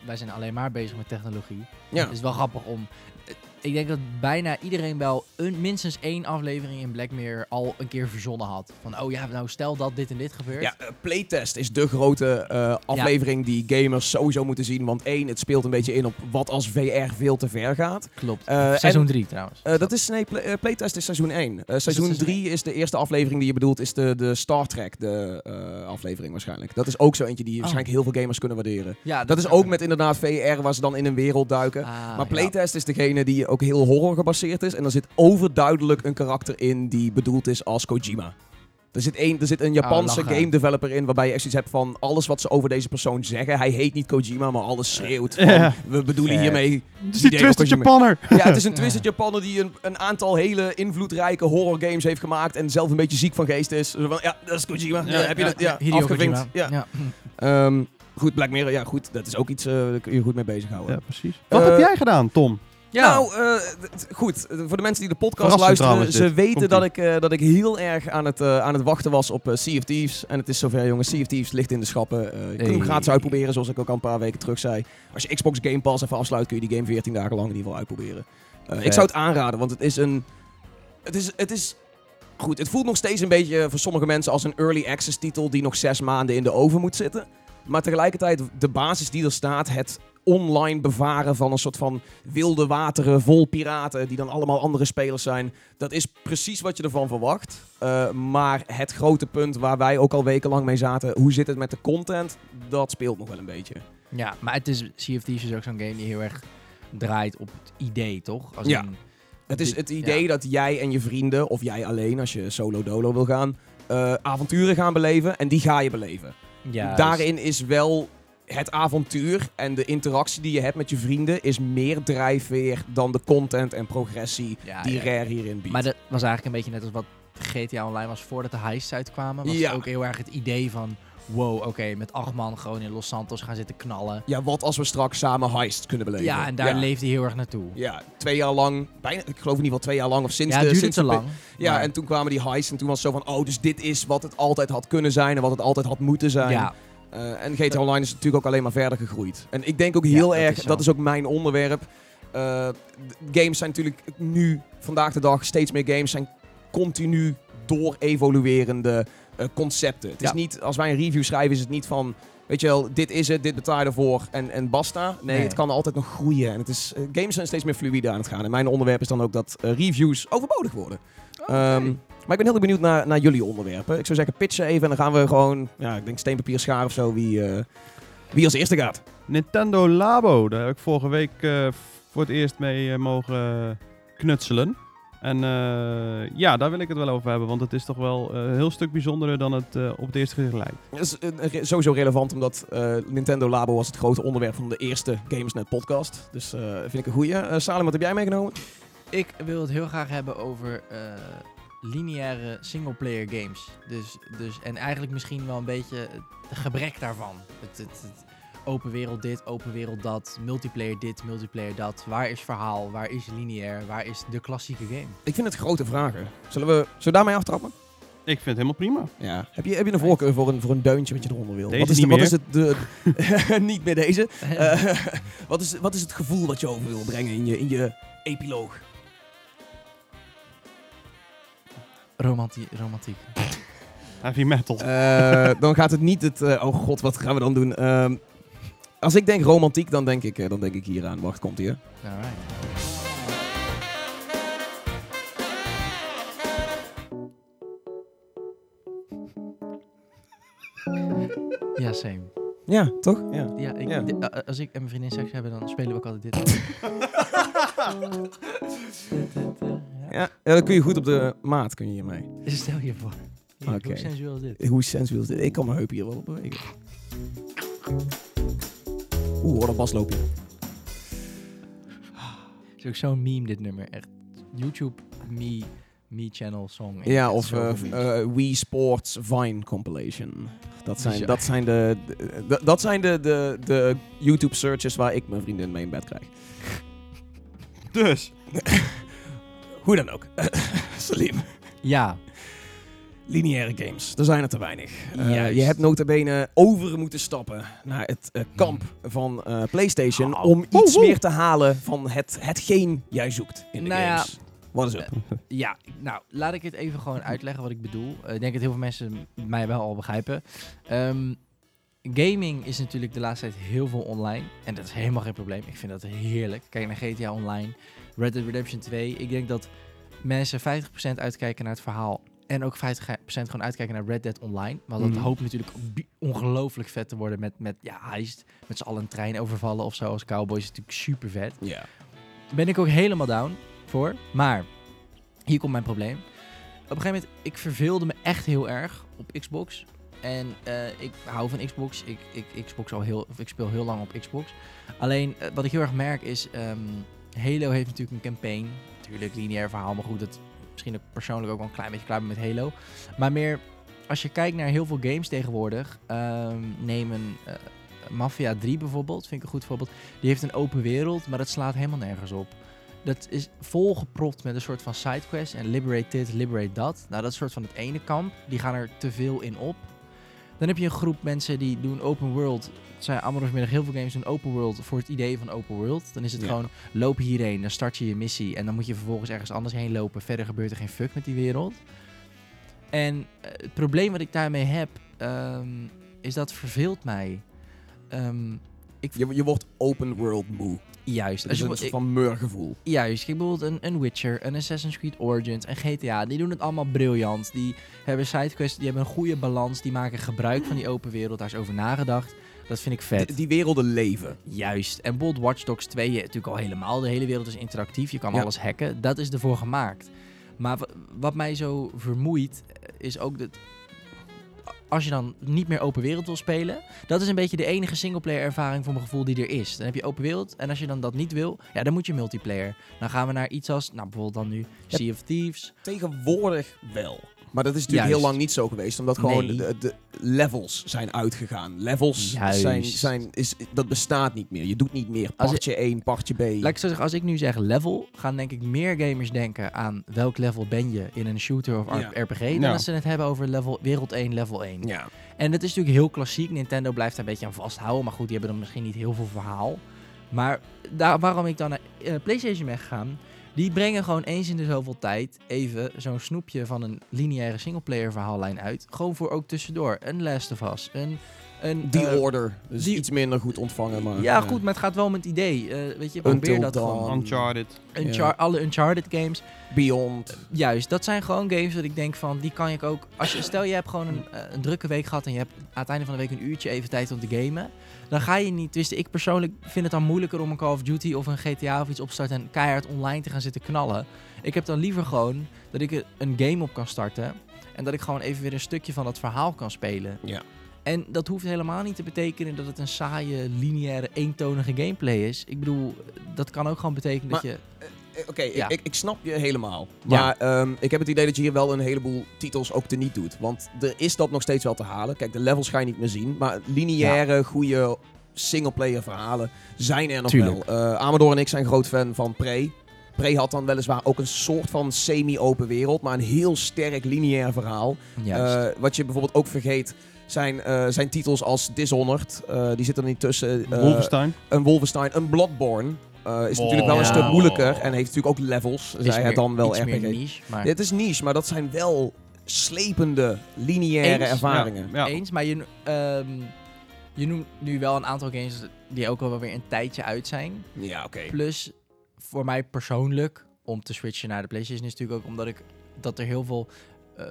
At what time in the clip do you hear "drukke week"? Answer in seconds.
474.60-475.06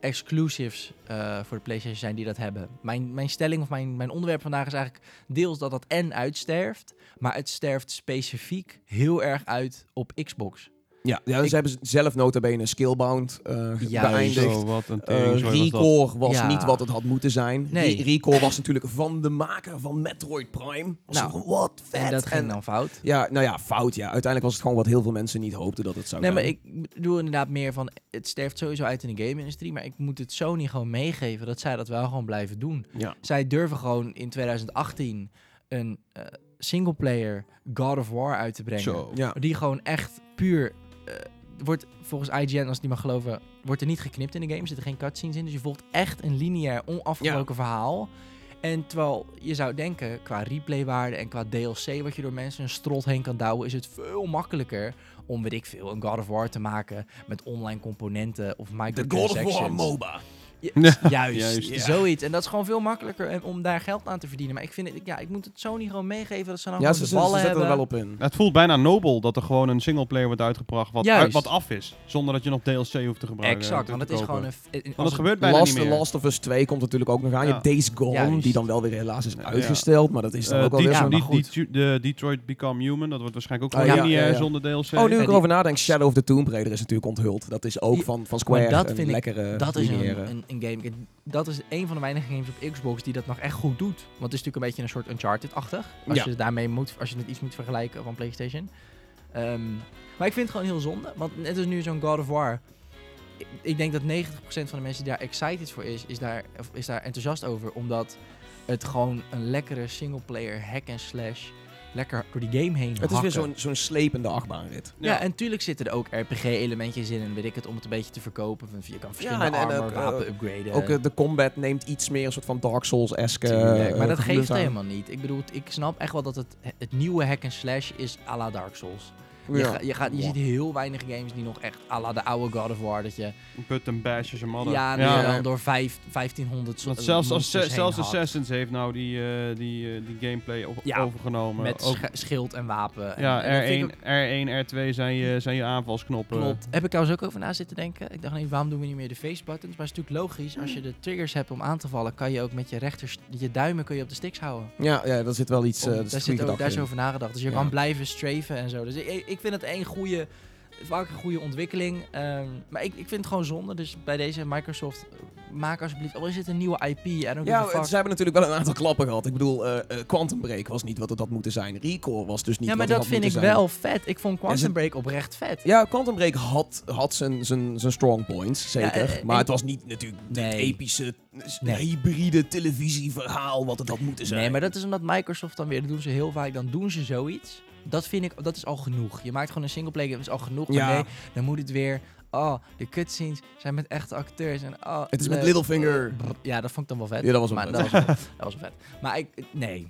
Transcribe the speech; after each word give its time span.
exclusives 0.00 0.92
eh, 1.06 1.44
voor 1.44 1.56
de 1.56 1.62
PlayStation 1.62 1.98
zijn 1.98 2.14
die 2.14 2.24
dat 2.24 2.36
hebben. 2.36 2.68
Mijn, 2.82 3.14
mijn 3.14 3.28
stelling 3.30 3.62
of 3.62 3.68
mijn, 3.68 3.96
mijn 3.96 4.10
onderwerp 4.10 4.42
vandaag 4.42 4.66
is 4.66 4.72
eigenlijk 4.72 5.04
deels 5.26 5.58
dat 5.58 5.70
dat 5.70 5.84
en 5.86 6.14
uitsterft, 6.14 6.94
maar 7.18 7.34
het 7.34 7.48
sterft 7.48 7.90
specifiek 7.90 8.80
heel 8.84 9.22
erg 9.22 9.44
uit 9.44 9.86
op 9.92 10.12
Xbox. 10.24 10.70
Ja, 11.02 11.20
ja 11.24 11.34
dus 11.36 11.42
Ik- 11.42 11.48
ze 11.48 11.54
hebben 11.54 11.76
zelf 11.80 12.14
nota 12.14 12.40
bene 12.40 12.66
Skillbound 12.66 13.40
eh 13.42 13.54
Juist. 13.88 14.10
beëindigd. 14.10 14.52
Zo, 14.52 14.64
wat 14.64 14.88
een 14.88 15.00
Eh, 15.00 15.16
teringzooi 15.16 15.42
was 15.42 15.70
dat. 15.70 15.80
Recore 15.80 16.18
was 16.18 16.32
Ja. 16.36 16.46
niet 16.46 16.64
wat 16.64 16.80
het 16.80 16.88
had 16.88 17.02
moeten 17.02 17.30
zijn. 17.30 17.68
Nee. 17.70 17.96
Re- 17.96 18.02
Recore 18.02 18.40
was 18.40 18.56
natuurlijk 18.56 18.86
van 18.88 19.20
de 19.22 19.28
maker 19.28 19.80
van 19.80 20.02
Metroid 20.02 20.50
Prime. 20.50 20.96
Was 21.06 21.16
Nou, 21.16 21.42
wat 21.46 21.72
vet. 21.88 22.00
En 22.00 22.10
dat 22.10 22.26
ging 22.26 22.40
En- 22.42 22.48
dan 22.48 22.62
fout. 22.62 23.00
ja, 23.02 23.28
nou 23.30 23.44
ja, 23.44 23.58
fout 23.58 23.94
ja. 23.94 24.02
Uiteindelijk 24.04 24.42
was 24.42 24.52
het 24.52 24.62
gewoon 24.62 24.76
wat 24.76 24.86
heel 24.86 25.02
veel 25.02 25.12
mensen 25.12 25.40
niet 25.40 25.52
hoopten 25.52 25.84
dat 25.84 25.94
het 25.94 26.08
zou 26.08 26.22
Nee, 26.22 26.30
maar 26.32 26.42
zijn. 26.42 26.58
ik 26.64 26.88
bedoel 26.94 27.16
inderdaad 27.18 27.48
meer 27.48 27.72
van, 27.72 27.90
het 28.10 28.28
sterft 28.28 28.58
sowieso 28.58 28.84
uit 28.84 29.02
in 29.02 29.14
de 29.14 29.22
game-industrie, 29.22 29.72
maar 29.72 29.84
ik 29.84 29.94
moet 29.96 30.18
het 30.18 30.32
Sony 30.32 30.66
gewoon 30.66 30.90
meegeven 30.90 31.46
dat 31.46 31.60
zij 31.60 31.76
dat 31.76 31.88
wel 31.88 32.04
gewoon 32.04 32.24
blijven 32.24 32.58
doen. 32.58 32.86
Ja. 32.98 33.14
Zij 33.20 33.46
durven 33.46 33.76
gewoon 33.76 34.12
in 34.14 34.28
2018 34.30 35.30
een 35.68 35.98
eh 36.12 36.22
singleplayer 36.58 37.44
God 37.74 37.98
of 37.98 38.10
War 38.10 38.36
uit 38.36 38.54
te 38.54 38.62
brengen. 38.62 38.82
Zo. 38.82 39.10
Ja. 39.14 39.34
Die 39.38 39.54
gewoon 39.54 39.80
echt 39.82 40.20
puur, 40.36 40.72
wordt 41.64 41.86
volgens 42.02 42.30
IGN, 42.30 42.66
als 42.66 42.74
ik 42.76 42.80
die 42.80 42.90
mag 42.90 43.00
geloven, 43.00 43.40
wordt 43.64 43.80
er 43.80 43.86
niet 43.86 44.00
geknipt 44.00 44.34
in 44.34 44.40
de 44.40 44.46
game, 44.46 44.60
er 44.60 44.66
zitten 44.66 44.86
geen 44.86 44.96
cutscenes 44.96 45.36
in, 45.36 45.44
dus 45.44 45.52
je 45.52 45.58
volgt 45.58 45.82
echt 45.90 46.22
een 46.22 46.36
lineair, 46.36 46.82
onafgebroken 46.86 47.54
verhaal. 47.54 48.08
En 48.60 48.86
terwijl 48.86 49.26
je 49.40 49.54
zou 49.54 49.74
denken, 49.74 50.22
qua 50.22 50.42
replaywaarde 50.42 51.16
en 51.16 51.28
qua 51.28 51.44
DLC 51.44 52.02
wat 52.02 52.16
je 52.16 52.22
door 52.22 52.32
mensen 52.32 52.62
een 52.62 52.68
strot 52.68 53.04
heen 53.04 53.22
kan 53.22 53.36
douwen, 53.36 53.66
is 53.66 53.72
het 53.72 53.88
veel 53.92 54.26
makkelijker 54.26 54.94
om, 55.26 55.42
weet 55.42 55.52
ik 55.52 55.66
veel, 55.66 55.90
een 55.90 56.02
God 56.02 56.18
of 56.18 56.26
War 56.26 56.48
te 56.48 56.58
maken 56.58 57.06
met 57.26 57.42
online 57.42 57.80
componenten 57.80 58.58
of 58.58 58.68
De 58.68 58.74
God 58.76 58.86
microtransactions. 58.86 59.54
of 59.54 59.60
War 59.60 59.72
MOBA. 59.72 60.20
Juist, 60.60 60.98
juist. 61.38 61.68
Ja. 61.74 61.80
zoiets. 61.84 62.22
En 62.22 62.32
dat 62.32 62.40
is 62.42 62.46
gewoon 62.48 62.64
veel 62.64 62.80
makkelijker 62.80 63.40
om 63.42 63.62
daar 63.62 63.80
geld 63.80 64.00
aan 64.04 64.18
te 64.18 64.26
verdienen. 64.28 64.54
Maar 64.54 64.64
ik 64.64 64.72
vind 64.72 64.88
het, 64.88 65.00
ja, 65.04 65.18
ik 65.18 65.28
moet 65.28 65.44
het 65.44 65.60
Sony 65.60 65.86
gewoon 65.86 66.06
meegeven 66.06 66.46
dat 66.46 66.60
ze 66.60 66.70
dan 66.70 66.80
Ja, 66.80 66.92
gewoon 66.92 66.94
ze, 66.94 67.00
de 67.00 67.06
ze, 67.08 67.14
ze 67.14 67.20
ballen 67.20 67.30
zetten 67.40 67.60
er 67.60 67.66
hebben. 67.66 67.88
wel 67.88 68.00
op 68.00 68.06
in. 68.08 68.16
Het 68.18 68.34
voelt 68.34 68.52
bijna 68.52 68.76
nobel 68.76 69.20
dat 69.20 69.36
er 69.36 69.42
gewoon 69.42 69.68
een 69.68 69.80
singleplayer 69.80 70.26
wordt 70.26 70.40
uitgebracht 70.42 70.92
wat, 70.92 71.08
uit- 71.08 71.32
wat 71.32 71.46
af 71.46 71.70
is. 71.70 71.94
Zonder 72.06 72.34
dat 72.34 72.44
je 72.44 72.50
nog 72.50 72.60
DLC 72.62 72.92
hoeft 73.06 73.20
te 73.20 73.26
gebruiken. 73.26 73.60
Exact, 73.60 73.84
te- 73.84 73.90
want 73.90 74.02
het 74.02 74.10
is 74.10 74.18
kopen. 74.18 74.34
gewoon 74.34 74.52
een... 74.70 74.92
Want 74.96 75.08
het 75.08 75.16
gebeurt 75.16 75.38
bijna 75.38 75.58
Last, 75.58 75.74
niet 75.78 75.84
meer. 75.88 75.96
Last 75.98 76.14
of 76.14 76.24
Us 76.24 76.38
2 76.38 76.66
komt 76.66 76.80
natuurlijk 76.80 77.10
ook 77.10 77.22
nog 77.22 77.32
aan. 77.32 77.46
Je 77.46 77.52
hebt 77.52 77.64
Days 77.64 77.90
Gone, 77.94 78.12
Juist. 78.12 78.42
die 78.42 78.52
dan 78.52 78.66
wel 78.66 78.82
weer 78.82 78.92
helaas 78.92 79.26
is 79.26 79.32
Ja. 79.38 79.42
uitgesteld. 79.44 80.10
Maar 80.10 80.22
dat 80.22 80.34
is 80.34 80.48
dan 80.48 80.58
Eh, 80.58 80.64
ook 80.64 80.72
alweer 80.72 80.90
maar 80.90 81.10
Die- 81.10 81.68
de 81.70 81.98
Detroit 82.02 82.46
Become 82.46 82.82
Human, 82.82 83.08
dat 83.10 83.18
wordt 83.18 83.34
waarschijnlijk 83.34 83.74
ook 83.74 83.80
Oh, 83.80 83.86
gewoon 83.86 84.02
ja, 84.10 84.14
lineair 84.16 84.34
zonder 84.34 84.60
DLC. 84.60 84.98
Oh, 84.98 85.08
nu 85.08 85.20
ik 85.20 85.28
erover 85.28 85.48
nadenk, 85.48 85.78
Shadow 85.78 86.06
of 86.06 86.12
the 86.14 86.24
Tomb 86.24 86.48
Raider 86.48 86.72
is 86.72 86.78
natuurlijk 86.80 87.08
onthuld. 87.08 87.48
Dat 87.50 87.64
is 87.64 87.80
ook 87.80 88.02
van, 88.02 88.24
van 88.26 88.38
Square 88.38 88.68
dat 88.70 88.90
een 88.90 88.96
vind 88.96 89.08
ik- 89.08 89.14
lekkere 89.14 89.56
Dat 89.56 89.76
is 89.76 89.88
een, 89.88 90.44
een, 90.48 90.62
een 90.62 90.80
game. 90.82 90.94
Dat 91.22 91.46
is 91.48 91.60
een 91.68 91.86
van 91.86 91.96
de 91.96 92.02
weinige 92.02 92.26
games 92.26 92.48
op 92.48 92.72
Xbox 92.72 93.02
die 93.02 93.12
dat 93.12 93.26
nog 93.26 93.38
echt 93.38 93.54
goed 93.54 93.78
doet. 93.78 93.96
Want 94.18 94.32
het 94.32 94.32
is 94.32 94.42
natuurlijk 94.42 94.56
een 94.56 94.62
beetje 94.62 94.82
een 94.82 94.88
soort 94.88 95.08
Uncharted-achtig. 95.08 95.86
Als 96.06 96.16
Ja. 96.16 96.22
je 96.22 96.28
het 96.28 96.38
daarmee 96.38 96.68
moet, 96.68 96.94
als 97.00 97.10
je 97.10 97.16
het 97.16 97.26
iets 97.28 97.40
moet 97.40 97.54
vergelijken 97.54 98.02
van 98.04 98.14
PlayStation. 98.14 98.70
Ehm, 99.32 99.74
maar 100.16 100.26
ik 100.26 100.32
vind 100.32 100.48
het 100.48 100.50
gewoon 100.50 100.66
heel 100.66 100.80
zonde. 100.80 101.12
Want 101.16 101.36
net 101.42 101.56
als 101.56 101.66
nu 101.66 101.82
zo'n 101.82 102.00
God 102.00 102.18
of 102.18 102.26
War. 102.26 102.60
Ik, 103.36 103.46
ik 103.62 103.76
denk 103.76 103.92
dat 103.92 104.02
90% 104.02 104.68
van 104.68 104.78
de 104.78 104.84
mensen 104.84 105.04
die 105.04 105.12
daar 105.12 105.22
excited 105.22 105.70
voor 105.70 105.84
is, 105.84 106.04
is 106.06 106.18
daar, 106.18 106.44
is 106.72 106.86
daar 106.86 107.02
enthousiast 107.02 107.44
over. 107.44 107.72
Omdat 107.72 108.16
het 108.64 108.84
gewoon 108.84 109.22
een 109.30 109.50
lekkere 109.50 109.86
singleplayer 109.86 110.64
hack 110.70 110.88
and 110.90 111.00
slash 111.00 111.48
lekker 111.92 112.24
door 112.32 112.40
die 112.50 112.64
game 112.64 112.78
heen 112.78 112.96
Het 113.00 113.10
is 113.10 113.20
weer 113.20 113.30
zo'n 113.30 113.52
zo'n 113.56 113.74
slepende 113.74 114.28
achtbaanrit. 114.28 114.92
Ja, 114.98 115.20
en 115.20 115.34
tuurlijk 115.34 115.62
zitten 115.62 115.86
er 115.86 115.92
ook 115.92 116.06
RPG-elementjes 116.10 117.10
in 117.10 117.22
en 117.22 117.34
weet 117.34 117.44
ik 117.44 117.54
het, 117.54 117.66
om 117.66 117.74
het 117.74 117.84
een 117.84 117.90
beetje 117.90 118.10
te 118.10 118.20
verkopen. 118.20 118.68
Van, 118.68 118.80
je 118.84 118.98
kan 118.98 119.14
verschillende 119.14 119.44
en- 119.44 119.52
en 119.54 119.58
armor, 119.60 119.84
ook, 119.84 119.90
wapen 119.94 120.26
eh, 120.26 120.32
upgraden. 120.32 120.72
Ook 120.72 120.88
eh, 120.88 121.02
de 121.02 121.14
combat 121.14 121.56
neemt 121.56 121.82
iets 121.82 122.08
meer 122.08 122.26
een 122.26 122.32
soort 122.32 122.44
van 122.44 122.60
Dark 122.60 122.84
Souls-esque 122.84 123.48
Tuurlijk, 123.48 123.90
eh, 123.92 123.98
maar 123.98 124.08
dat 124.08 124.18
geeft 124.18 124.50
aan. 124.50 124.56
helemaal 124.56 124.82
niet. 124.82 125.10
Ik 125.10 125.20
bedoel, 125.20 125.42
ik 125.52 125.62
snap 125.68 125.98
echt 125.98 126.12
wel 126.12 126.22
dat 126.22 126.36
het, 126.36 126.56
het 126.78 126.92
nieuwe 126.92 127.24
hack 127.26 127.44
and 127.44 127.52
slash 127.52 127.90
is 127.96 128.18
à 128.28 128.36
la 128.36 128.50
Dark 128.50 128.76
Souls. 128.76 129.12
Je, 129.52 129.58
Ja. 129.58 129.64
ga- 129.72 129.80
je, 129.80 129.94
gaat, 129.94 130.10
je 130.14 130.22
ziet 130.22 130.34
heel 130.34 130.72
weinig 130.72 131.00
games 131.08 131.32
die 131.32 131.44
nog 131.44 131.60
echt 131.60 131.76
à 131.90 132.00
la 132.00 132.12
de 132.12 132.24
oude 132.24 132.58
God 132.58 132.70
of 132.70 132.80
War, 132.80 133.02
dat 133.02 133.16
je 133.16 133.32
Button 133.68 134.02
bashes 134.02 134.42
en 134.42 134.48
madden. 134.48 134.72
ja, 134.72 134.96
dan 135.32 135.42
door 135.42 135.58
vijf, 135.58 135.98
1500 136.12 136.84
Want 136.84 137.02
zelfs, 137.02 137.30
als, 137.30 137.50
zelfs. 137.50 137.98
Assassins 137.98 138.48
heeft 138.48 138.70
nou 138.70 138.92
die, 138.92 139.20
eh, 139.20 139.56
die, 139.56 139.94
eh, 139.94 140.00
die 140.06 140.16
gameplay 140.20 140.64
op- 140.64 140.80
Ja, 140.84 140.98
overgenomen. 140.98 141.62
Met 141.62 141.82
sch- 141.82 142.04
schild 142.12 142.54
en 142.54 142.66
wapen. 142.66 143.16
En- 143.16 143.22
ja, 143.22 143.42
en 143.42 143.58
dat 143.60 143.68
vind 143.68 143.90
ik 143.92 143.96
R1, 144.00 144.48
R1, 144.48 144.48
R2 144.88 144.92
zijn 144.94 145.14
je, 145.14 145.40
zijn 145.40 145.56
je 145.56 145.64
aanvalsknoppen. 145.64 146.38
Klopt. 146.40 146.66
Heb 146.70 146.84
ik 146.84 146.90
trouwens 146.90 147.16
ook 147.20 147.26
over 147.28 147.40
na 147.40 147.52
zitten 147.52 147.76
denken. 147.76 148.12
Ik 148.12 148.22
dacht, 148.22 148.34
nee, 148.34 148.48
waarom 148.48 148.70
doen 148.70 148.80
we 148.80 148.86
niet 148.86 148.96
meer 148.96 149.08
de 149.08 149.14
face 149.16 149.44
buttons? 149.44 149.76
Maar 149.76 149.86
het 149.86 149.96
is 149.98 150.04
natuurlijk 150.04 150.16
logisch. 150.38 150.58
Als 150.58 150.72
je 150.72 150.80
de 150.80 150.94
triggers 151.00 151.32
hebt 151.32 151.50
om 151.50 151.62
aan 151.62 151.78
te 151.78 151.88
vallen, 151.88 152.14
kan 152.14 152.32
je 152.32 152.42
ook 152.42 152.52
met 152.52 152.70
je 152.70 152.78
rechter, 152.78 153.14
je 153.30 153.50
duimen 153.50 153.84
kun 153.84 153.96
je 153.96 154.02
op 154.02 154.08
de 154.08 154.14
sticks 154.14 154.38
houden. 154.40 154.70
Ja, 154.78 155.02
ja, 155.04 155.22
daar 155.22 155.34
zit 155.34 155.48
wel 155.48 155.64
iets 155.64 155.84
Om- 155.86 155.90
uh, 155.92 155.96
daar, 156.10 156.20
zit 156.20 156.42
ook, 156.44 156.58
daar 156.58 156.66
is 156.68 156.78
over 156.78 156.96
nagedacht. 156.96 157.32
Dus 157.32 157.42
je 157.42 157.48
Ja. 157.48 157.54
kan 157.54 157.68
blijven 157.68 158.06
strafen 158.06 158.56
en 158.56 158.70
zo. 158.70 158.84
Dus 158.84 158.94
ik, 158.94 159.22
ik 159.26 159.37
vind 159.40 159.54
het 159.54 159.62
één 159.62 159.84
goede 159.84 160.26
vaak 160.84 161.08
een 161.08 161.14
goede 161.16 161.40
ontwikkeling. 161.40 162.04
ehm, 162.10 162.46
maar 162.68 162.82
ik, 162.84 162.92
ik 162.94 163.08
vind 163.08 163.10
het 163.20 163.26
gewoon 163.26 163.44
zonde. 163.44 163.74
Dus 163.74 163.96
bij 164.04 164.16
deze 164.16 164.46
Microsoft, 164.46 165.06
eh, 165.12 165.18
maak 165.52 165.82
alsjeblieft... 165.82 166.14
Al 166.14 166.26
is 166.26 166.36
het 166.36 166.48
een 166.48 166.56
nieuwe 166.56 166.86
IP, 166.88 167.24
en 167.24 167.38
ook 167.38 167.46
Ja, 167.46 167.84
ze 167.84 167.94
hebben 167.94 168.10
natuurlijk 168.10 168.38
wel 168.38 168.48
een 168.48 168.54
aantal 168.58 168.72
klappen 168.72 169.06
gehad. 169.06 169.26
Ik 169.26 169.32
bedoel, 169.32 169.66
eh, 169.66 169.98
Quantum 170.06 170.40
Break 170.40 170.68
was 170.68 170.82
niet 170.82 170.98
wat 170.98 171.10
het 171.10 171.18
had 171.18 171.30
moeten 171.30 171.52
zijn. 171.52 171.78
Recore 171.78 172.26
was 172.26 172.42
dus 172.42 172.58
niet 172.58 172.68
ja, 172.68 172.74
maar 172.74 172.86
wat 172.86 172.96
het 172.96 173.04
dat 173.04 173.06
had 173.06 173.22
vind 173.22 173.34
ik 173.34 173.40
moeten 173.40 173.40
zijn. 173.48 173.82
wel 173.82 173.92
vet. 173.92 174.02
Ik 174.08 174.18
vond 174.18 174.38
Quantum 174.38 174.72
Break 174.72 174.94
oprecht 174.94 175.36
vet. 175.36 175.60
Ja, 175.64 175.84
Quantum 175.84 176.14
Break 176.14 176.34
had, 176.34 176.82
had 176.86 177.14
zijn, 177.14 177.44
zijn, 177.44 177.78
zijn 177.80 177.92
strong 177.92 178.26
points, 178.26 178.70
zeker. 178.70 179.08
Ja, 179.16 179.20
maar 179.24 179.34
en- 179.34 179.40
het 179.40 179.48
was 179.48 179.62
niet 179.62 179.86
natuurlijk 179.86 180.22
het 180.28 180.36
Nee. 180.36 180.56
epische, 180.56 181.14
Nee. 181.60 181.74
hybride 181.76 182.48
televisieverhaal 182.48 183.66
wat 183.66 183.78
het 183.78 183.88
had 183.88 184.00
moeten 184.00 184.26
zijn. 184.26 184.40
Nee, 184.40 184.50
maar 184.50 184.60
dat 184.60 184.74
is 184.74 184.84
omdat 184.84 185.00
Microsoft 185.02 185.56
dan 185.56 185.68
weer, 185.68 185.80
dat 185.80 185.88
doen 185.88 186.00
ze 186.02 186.08
heel 186.08 186.32
vaak, 186.32 186.54
dan 186.54 186.66
doen 186.70 186.90
ze 186.90 187.02
zoiets. 187.04 187.62
Dat 187.88 188.06
vind 188.08 188.24
ik, 188.24 188.32
dat 188.44 188.56
is 188.56 188.66
al 188.66 188.76
genoeg. 188.76 189.20
Je 189.22 189.32
maakt 189.32 189.48
gewoon 189.48 189.62
een 189.62 189.70
singleplayer 189.70 190.10
game, 190.10 190.24
dat 190.24 190.34
is 190.34 190.40
al 190.40 190.46
genoeg. 190.46 190.68
Maar 190.68 190.76
Ja. 190.76 190.92
nee, 190.92 191.04
dan 191.32 191.44
moet 191.44 191.58
het 191.58 191.70
weer, 191.70 192.00
oh, 192.30 192.54
de 192.76 192.88
cutscenes 192.88 193.38
zijn 193.58 193.74
met 193.74 193.86
echte 193.86 194.14
acteurs. 194.14 194.62
En, 194.62 194.74
oh, 194.86 195.04
Het 195.10 195.20
is 195.20 195.28
met. 195.28 195.42
Littlefinger. 195.42 196.12
Ja, 196.42 196.60
dat 196.60 196.70
vond 196.72 196.82
ik 196.82 196.88
dan 196.98 196.98
wel 197.08 197.16
vet. 197.18 197.24
Ja, 197.26 197.32
dat 197.32 197.40
was 197.40 197.50
wel 197.50 197.58
maar, 197.58 197.66
vet. 197.66 197.74
dat, 197.74 197.90
was, 197.90 197.92
wel- 198.06 198.16
dat 198.36 198.44
was 198.44 198.54
wel 198.56 198.62
vet. 198.70 199.00
Maar 199.02 199.18
ik, 199.18 199.26
nee, 199.50 199.86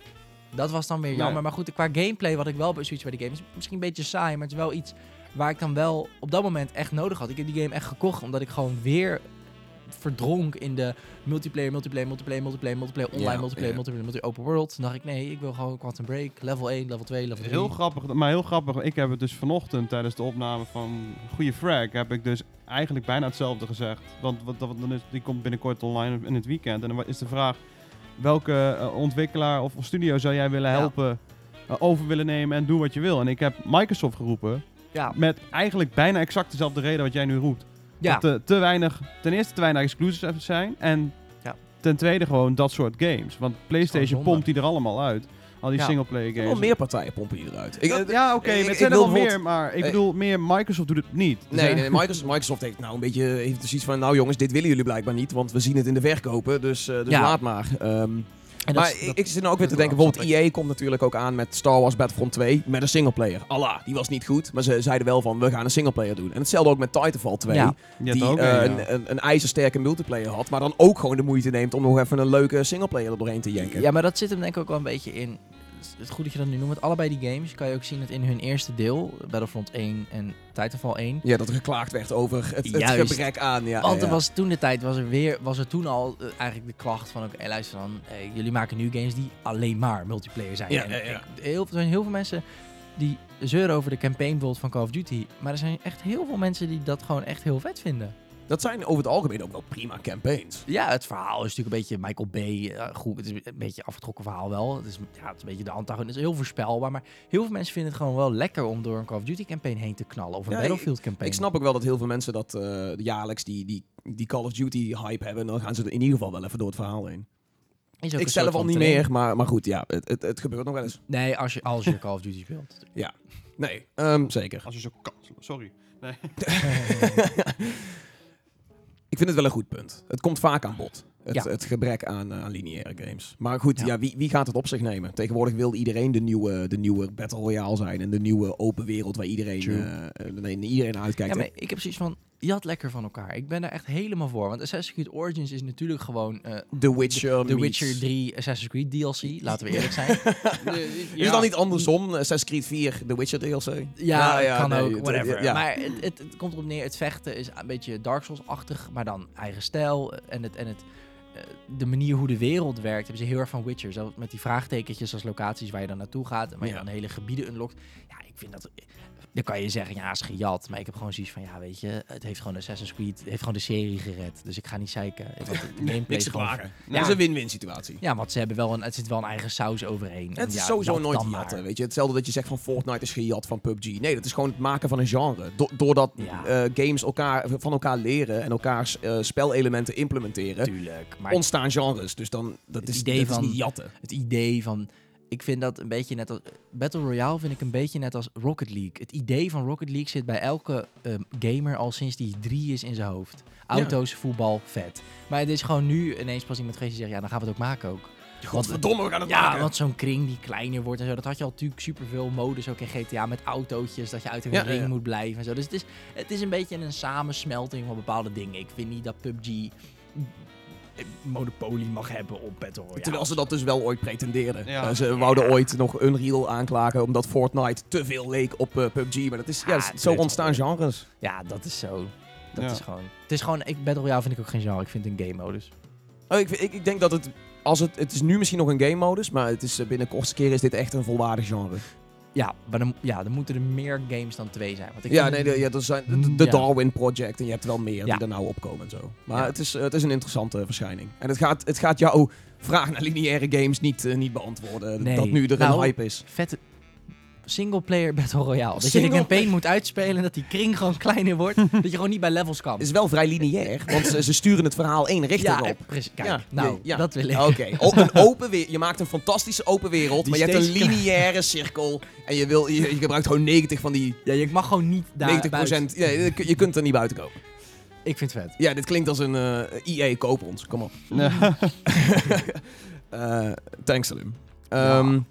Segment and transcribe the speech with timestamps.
[0.54, 1.18] dat was dan weer Nee.
[1.20, 1.42] jammer.
[1.42, 3.80] Maar goed, qua gameplay wat ik wel bij zoiets bij de game is misschien een
[3.80, 4.92] beetje saai, maar het is wel iets
[5.32, 7.28] waar ik dan wel op dat moment echt nodig had.
[7.28, 9.20] Ik heb die game echt gekocht omdat ik gewoon weer
[9.88, 13.74] verdronk in de multiplayer, multiplayer, multiplayer, multiplayer, multiplayer, online, Ja, multiplayer, ja.
[13.74, 14.74] multiplayer, multiplayer, open world.
[14.74, 17.48] Toen dacht ik, nee, ik wil gewoon Quantum Break, level 1, level 2, level 3.
[17.51, 18.77] Heel grappig, maar heel grappig.
[18.83, 23.07] Ik heb het dus vanochtend tijdens de opname van Goede Frag heb ik dus eigenlijk
[23.07, 24.01] bijna hetzelfde gezegd.
[24.22, 26.83] Want wat, wat, dan is, die komt binnenkort online in het weekend.
[26.83, 27.57] En dan is de vraag
[28.16, 30.79] welke eh, ontwikkelaar of studio zou jij willen Ja.
[30.79, 31.18] helpen,
[31.68, 33.20] eh, over willen nemen en doe wat je wil.
[33.20, 37.37] En ik heb Microsoft geroepen Ja, met eigenlijk bijna exact dezelfde reden wat jij nu
[37.37, 37.64] roept.
[37.98, 38.12] Ja.
[38.18, 41.12] Dat er te weinig, ten eerste te weinig exclusives zijn en
[41.44, 41.54] Ja.
[41.80, 43.38] ten tweede gewoon dat soort games.
[43.38, 45.24] Want PlayStation pompt die er allemaal uit.
[45.61, 45.84] Al die Ja.
[45.84, 46.48] singleplayer Er games.
[46.50, 47.76] wel meer partijen pompen die eruit.
[47.80, 50.12] Ik, Dat- eh, ja, oké, ik het zijn er wel meer, maar ik eh, bedoel,
[50.12, 51.40] meer Microsoft doet het niet.
[51.48, 54.37] Dus, Nee, nee, Microsoft, Microsoft heeft nou een beetje heeft dus iets van, nou jongens,
[54.37, 57.08] dit willen jullie blijkbaar niet, want we zien het in de verkopen, dus, eh, dus
[57.08, 57.20] Ja.
[57.20, 57.66] laat maar.
[57.78, 58.11] Ehm,
[58.68, 61.02] En maar ik, dat- ik zit nou ook weer te denken, bijvoorbeeld EA komt natuurlijk
[61.02, 63.40] ook aan met Star Wars Battlefront 2 met een singleplayer.
[63.46, 66.33] Allah, die was niet goed, maar ze zeiden wel van, we gaan een singleplayer doen.
[66.33, 67.74] En hetzelfde ook met Titanfall 2, Ja.
[68.02, 71.16] je die hebt ook eh, een, een, een ijzersterke multiplayer had, maar dan ook gewoon
[71.16, 73.81] de moeite neemt om nog even een leuke singleplayer er doorheen te jenken.
[73.81, 75.38] Ja, maar dat zit hem denk ik ook wel een beetje in.
[75.98, 76.68] Het goed dat je dat nu noemt.
[76.68, 80.06] Met allebei die games kan je ook zien dat in hun eerste deel, Battlefront 1
[80.11, 81.20] en Titanfall 1.
[81.22, 83.11] Ja, dat er geklaagd werd over het, het Juist.
[83.11, 83.64] gebrek aan.
[83.64, 84.12] Ja, Want er ja.
[84.12, 87.11] was toen de tijd, was er weer, was er toen al eh, eigenlijk de klacht
[87.11, 90.72] van, oké, luister dan, eh, jullie maken nu games die alleen maar multiplayer zijn.
[90.72, 91.20] Ja, En ja, ja.
[91.34, 92.42] ik- heel, er zijn heel veel mensen
[92.94, 95.26] die zeuren over de campaign van Call of Duty.
[95.38, 98.14] Maar er zijn echt heel veel mensen die dat gewoon echt heel vet vinden.
[98.48, 100.62] Dat zijn over het algemeen ook wel prima campaigns.
[100.66, 102.70] Ja, het verhaal is natuurlijk een beetje Michael Bay.
[102.70, 104.76] eh, goed, het is een beetje een afgetrokken verhaal wel.
[104.76, 106.14] Het is, ja, het is een beetje de antagonist.
[106.14, 106.90] Het is heel voorspelbaar.
[106.90, 109.44] Maar heel veel mensen vinden het gewoon wel lekker om door een Call of Duty
[109.44, 110.38] campaign heen te knallen.
[110.38, 111.30] Of een Ja, Battlefield campaign.
[111.30, 114.44] Ik snap ook wel dat heel veel mensen dat eh, jaarlijks die, die, die Call
[114.44, 115.42] of Duty hype hebben.
[115.42, 117.26] En dan gaan ze er in ieder geval wel even door het verhaal heen.
[118.00, 120.64] Is ook Ik zelf al niet meer, maar, maar goed, ja, het, het, het gebeurt
[120.64, 121.00] nog wel eens.
[121.06, 122.76] Nee, als je, als je Call of Duty speelt.
[123.56, 124.62] Nee, ehm, zeker.
[124.64, 125.12] Als je zo kan.
[125.38, 125.72] Sorry.
[126.00, 126.12] Nee.
[129.18, 130.04] Ik vind het wel een goed punt.
[130.09, 131.04] Het komt vaak aan bod.
[131.24, 131.42] Het, Ja.
[131.50, 133.35] het gebrek aan, eh, aan lineaire games.
[133.38, 133.87] Maar goed, Ja.
[133.87, 133.98] ja.
[133.98, 135.14] wie, wie gaat het op zich nemen?
[135.14, 138.00] Tegenwoordig wil iedereen de nieuwe, de nieuwe Battle Royale zijn.
[138.00, 141.35] En de nieuwe open wereld waar iedereen, eh, eh, nee, iedereen uitkijkt.
[141.35, 143.37] Ja, maar ik heb zoiets van, je had lekker van elkaar.
[143.37, 144.48] Ik ben daar echt helemaal voor.
[144.48, 148.90] Want Assassin's Creed Origins is natuurlijk gewoon eh The Witcher The Witcher 3 Assassin's Creed
[148.90, 149.42] DLC.
[149.42, 150.09] Laten we eerlijk zijn.
[151.14, 152.05] Is het dan niet andersom?
[152.14, 153.85] Assassin's Creed 4, The Witcher DLC?
[153.94, 155.42] Ja, kan nee, ook, het- whatever.
[155.42, 155.53] ja.
[155.53, 159.05] Maar het, het, het komt erop neer, het vechten is een beetje Dark Souls-achtig, maar
[159.05, 160.12] dan eigen stijl.
[160.29, 160.85] En, het, en het,
[161.35, 161.42] eh,
[161.79, 163.92] de manier hoe de wereld werkt, hebben ze heel erg van Witcher.
[163.92, 166.74] Zo met die vraagtekentjes als locaties waar je dan naartoe gaat, en waar Ja.
[166.79, 167.74] je dan hele gebieden unlockt.
[168.09, 168.70] Ja, ik vind dat...
[169.32, 170.68] Dan kan je zeggen, ja, is gejat.
[170.70, 173.28] Maar ik heb gewoon zoiets van, ja, weet je, het heeft gewoon Assassin's Creed, het
[173.28, 174.40] heeft gewoon de serie gered.
[174.44, 175.26] Dus ik ga niet zeiken.
[175.36, 176.46] Want de gameplay Niks te gewoon...
[176.46, 176.72] klagen.
[176.86, 176.92] Ja.
[176.92, 177.96] Dat is een win-win situatie.
[178.00, 180.30] Ja, want ze hebben wel een, het zit wel een eigen saus overheen.
[180.34, 181.82] En Het is ja, sowieso nooit jatten, weet je.
[181.82, 184.00] Hetzelfde dat je zegt van Fortnite is gejat van PUBG.
[184.00, 185.50] Nee, dat is gewoon het maken van een genre.
[185.56, 186.44] Do- doordat Ja.
[186.44, 191.16] eh, games elkaar, van elkaar leren en elkaars eh, spelelementen implementeren, Tuurlijk.
[191.20, 192.14] Maar ontstaan genres.
[192.14, 193.90] Dus dan, dat Het is, idee dat van- is niet jatten.
[194.00, 194.88] het idee van.
[195.28, 196.40] Ik vind dat een beetje net als.
[196.70, 198.92] Battle Royale vind ik een beetje net als Rocket League.
[198.92, 202.82] Het idee van Rocket League zit bij elke ehm, gamer al sinds die drie is
[202.82, 203.42] in zijn hoofd.
[203.66, 205.02] Auto's, voetbal, vet.
[205.28, 207.44] Maar het is gewoon nu ineens pas iemand geweest die zegt: ja, dan gaan we
[207.46, 208.08] het ook maken ook.
[208.46, 209.60] Godverdomme, we gaan het Ja, maken.
[209.60, 211.14] want zo'n kring die kleiner wordt en zo.
[211.14, 214.10] Dat had je al natuurlijk superveel modus ook in GTA met autootjes.
[214.10, 214.88] Dat je uit een Ja, ring ja.
[214.88, 215.54] moet blijven en zo.
[215.54, 218.60] Dus het is, het is een beetje een samensmelting van bepaalde dingen.
[218.60, 219.48] Ik vind niet dat PUBG
[221.22, 223.00] monopolie mag hebben op Battle Royale.
[223.00, 224.66] Terwijl ze dat dus wel ooit pretendeerden.
[224.66, 224.88] Ja.
[224.88, 229.28] Eh, ze wouden ooit nog Unreal aanklagen omdat Fortnite te veel leek op eh, PUBG.
[229.28, 231.06] Maar dat is, ja, Ah, zo ontstaan genres.
[231.18, 232.04] Ja, dat is zo.
[232.54, 232.70] Dat Ja.
[232.70, 233.02] is gewoon.
[233.22, 233.62] Het is gewoon.
[233.64, 234.80] Ik Battle Royale vind ik ook geen genre.
[234.80, 235.68] Ik vind het een game modus.
[236.28, 237.30] Oh, ik, ik, ik denk dat het,
[237.62, 240.08] als het, het is nu misschien nog een game modus, maar het is, eh, binnen
[240.08, 241.76] kortste keer is dit echt een volwaardig genre.
[242.32, 244.90] Ja, maar dan, ja, dan moeten er meer games dan twee zijn.
[244.92, 246.50] Want ik Ja, nee, de, ja, zijn de, de Ja.
[246.50, 249.12] Darwin Project en je hebt wel meer die er nou opkomen en zo.
[249.24, 251.08] Maar het, is, eh, het is een interessante verschijning.
[251.18, 255.02] En het gaat, het gaat jouw vraag naar lineaire games niet, eh, niet beantwoorden.
[255.02, 255.16] Nee.
[255.16, 256.24] Dat nu er Nou, een hype is.
[257.48, 258.80] Singleplayer Battle Royale.
[258.80, 261.56] Dat je de campaign moet uitspelen en dat die kring gewoon kleiner wordt.
[261.72, 262.72] dat je gewoon niet bij levels kan.
[262.72, 265.76] Het is wel vrij lineair, want ze, ze sturen het verhaal één richting ja, op.
[265.87, 266.11] precies.
[266.14, 266.96] Kijk, Ja, nou, ja.
[266.96, 267.38] dat wil ik.
[267.40, 268.66] Oké, O- een open weer.
[268.70, 272.00] Je maakt een fantastische open wereld, Die maar je hebt een lineaire cirkel.
[272.26, 275.04] En je, wil, je, je gebruikt gewoon 90 van die Ja, je mag gewoon niet
[275.12, 275.88] daar 90 buiten.
[275.94, 277.32] Ja, je kun- je kunt er niet buiten komen.
[278.04, 278.54] Ik vind het vet.
[278.58, 280.66] Ja, dit klinkt als een eh EA koop ons.
[280.66, 280.90] Kom op.
[283.11, 283.50] Eh
[283.84, 284.34] thanks, Salim.
[284.68, 285.22] Ehm zullen,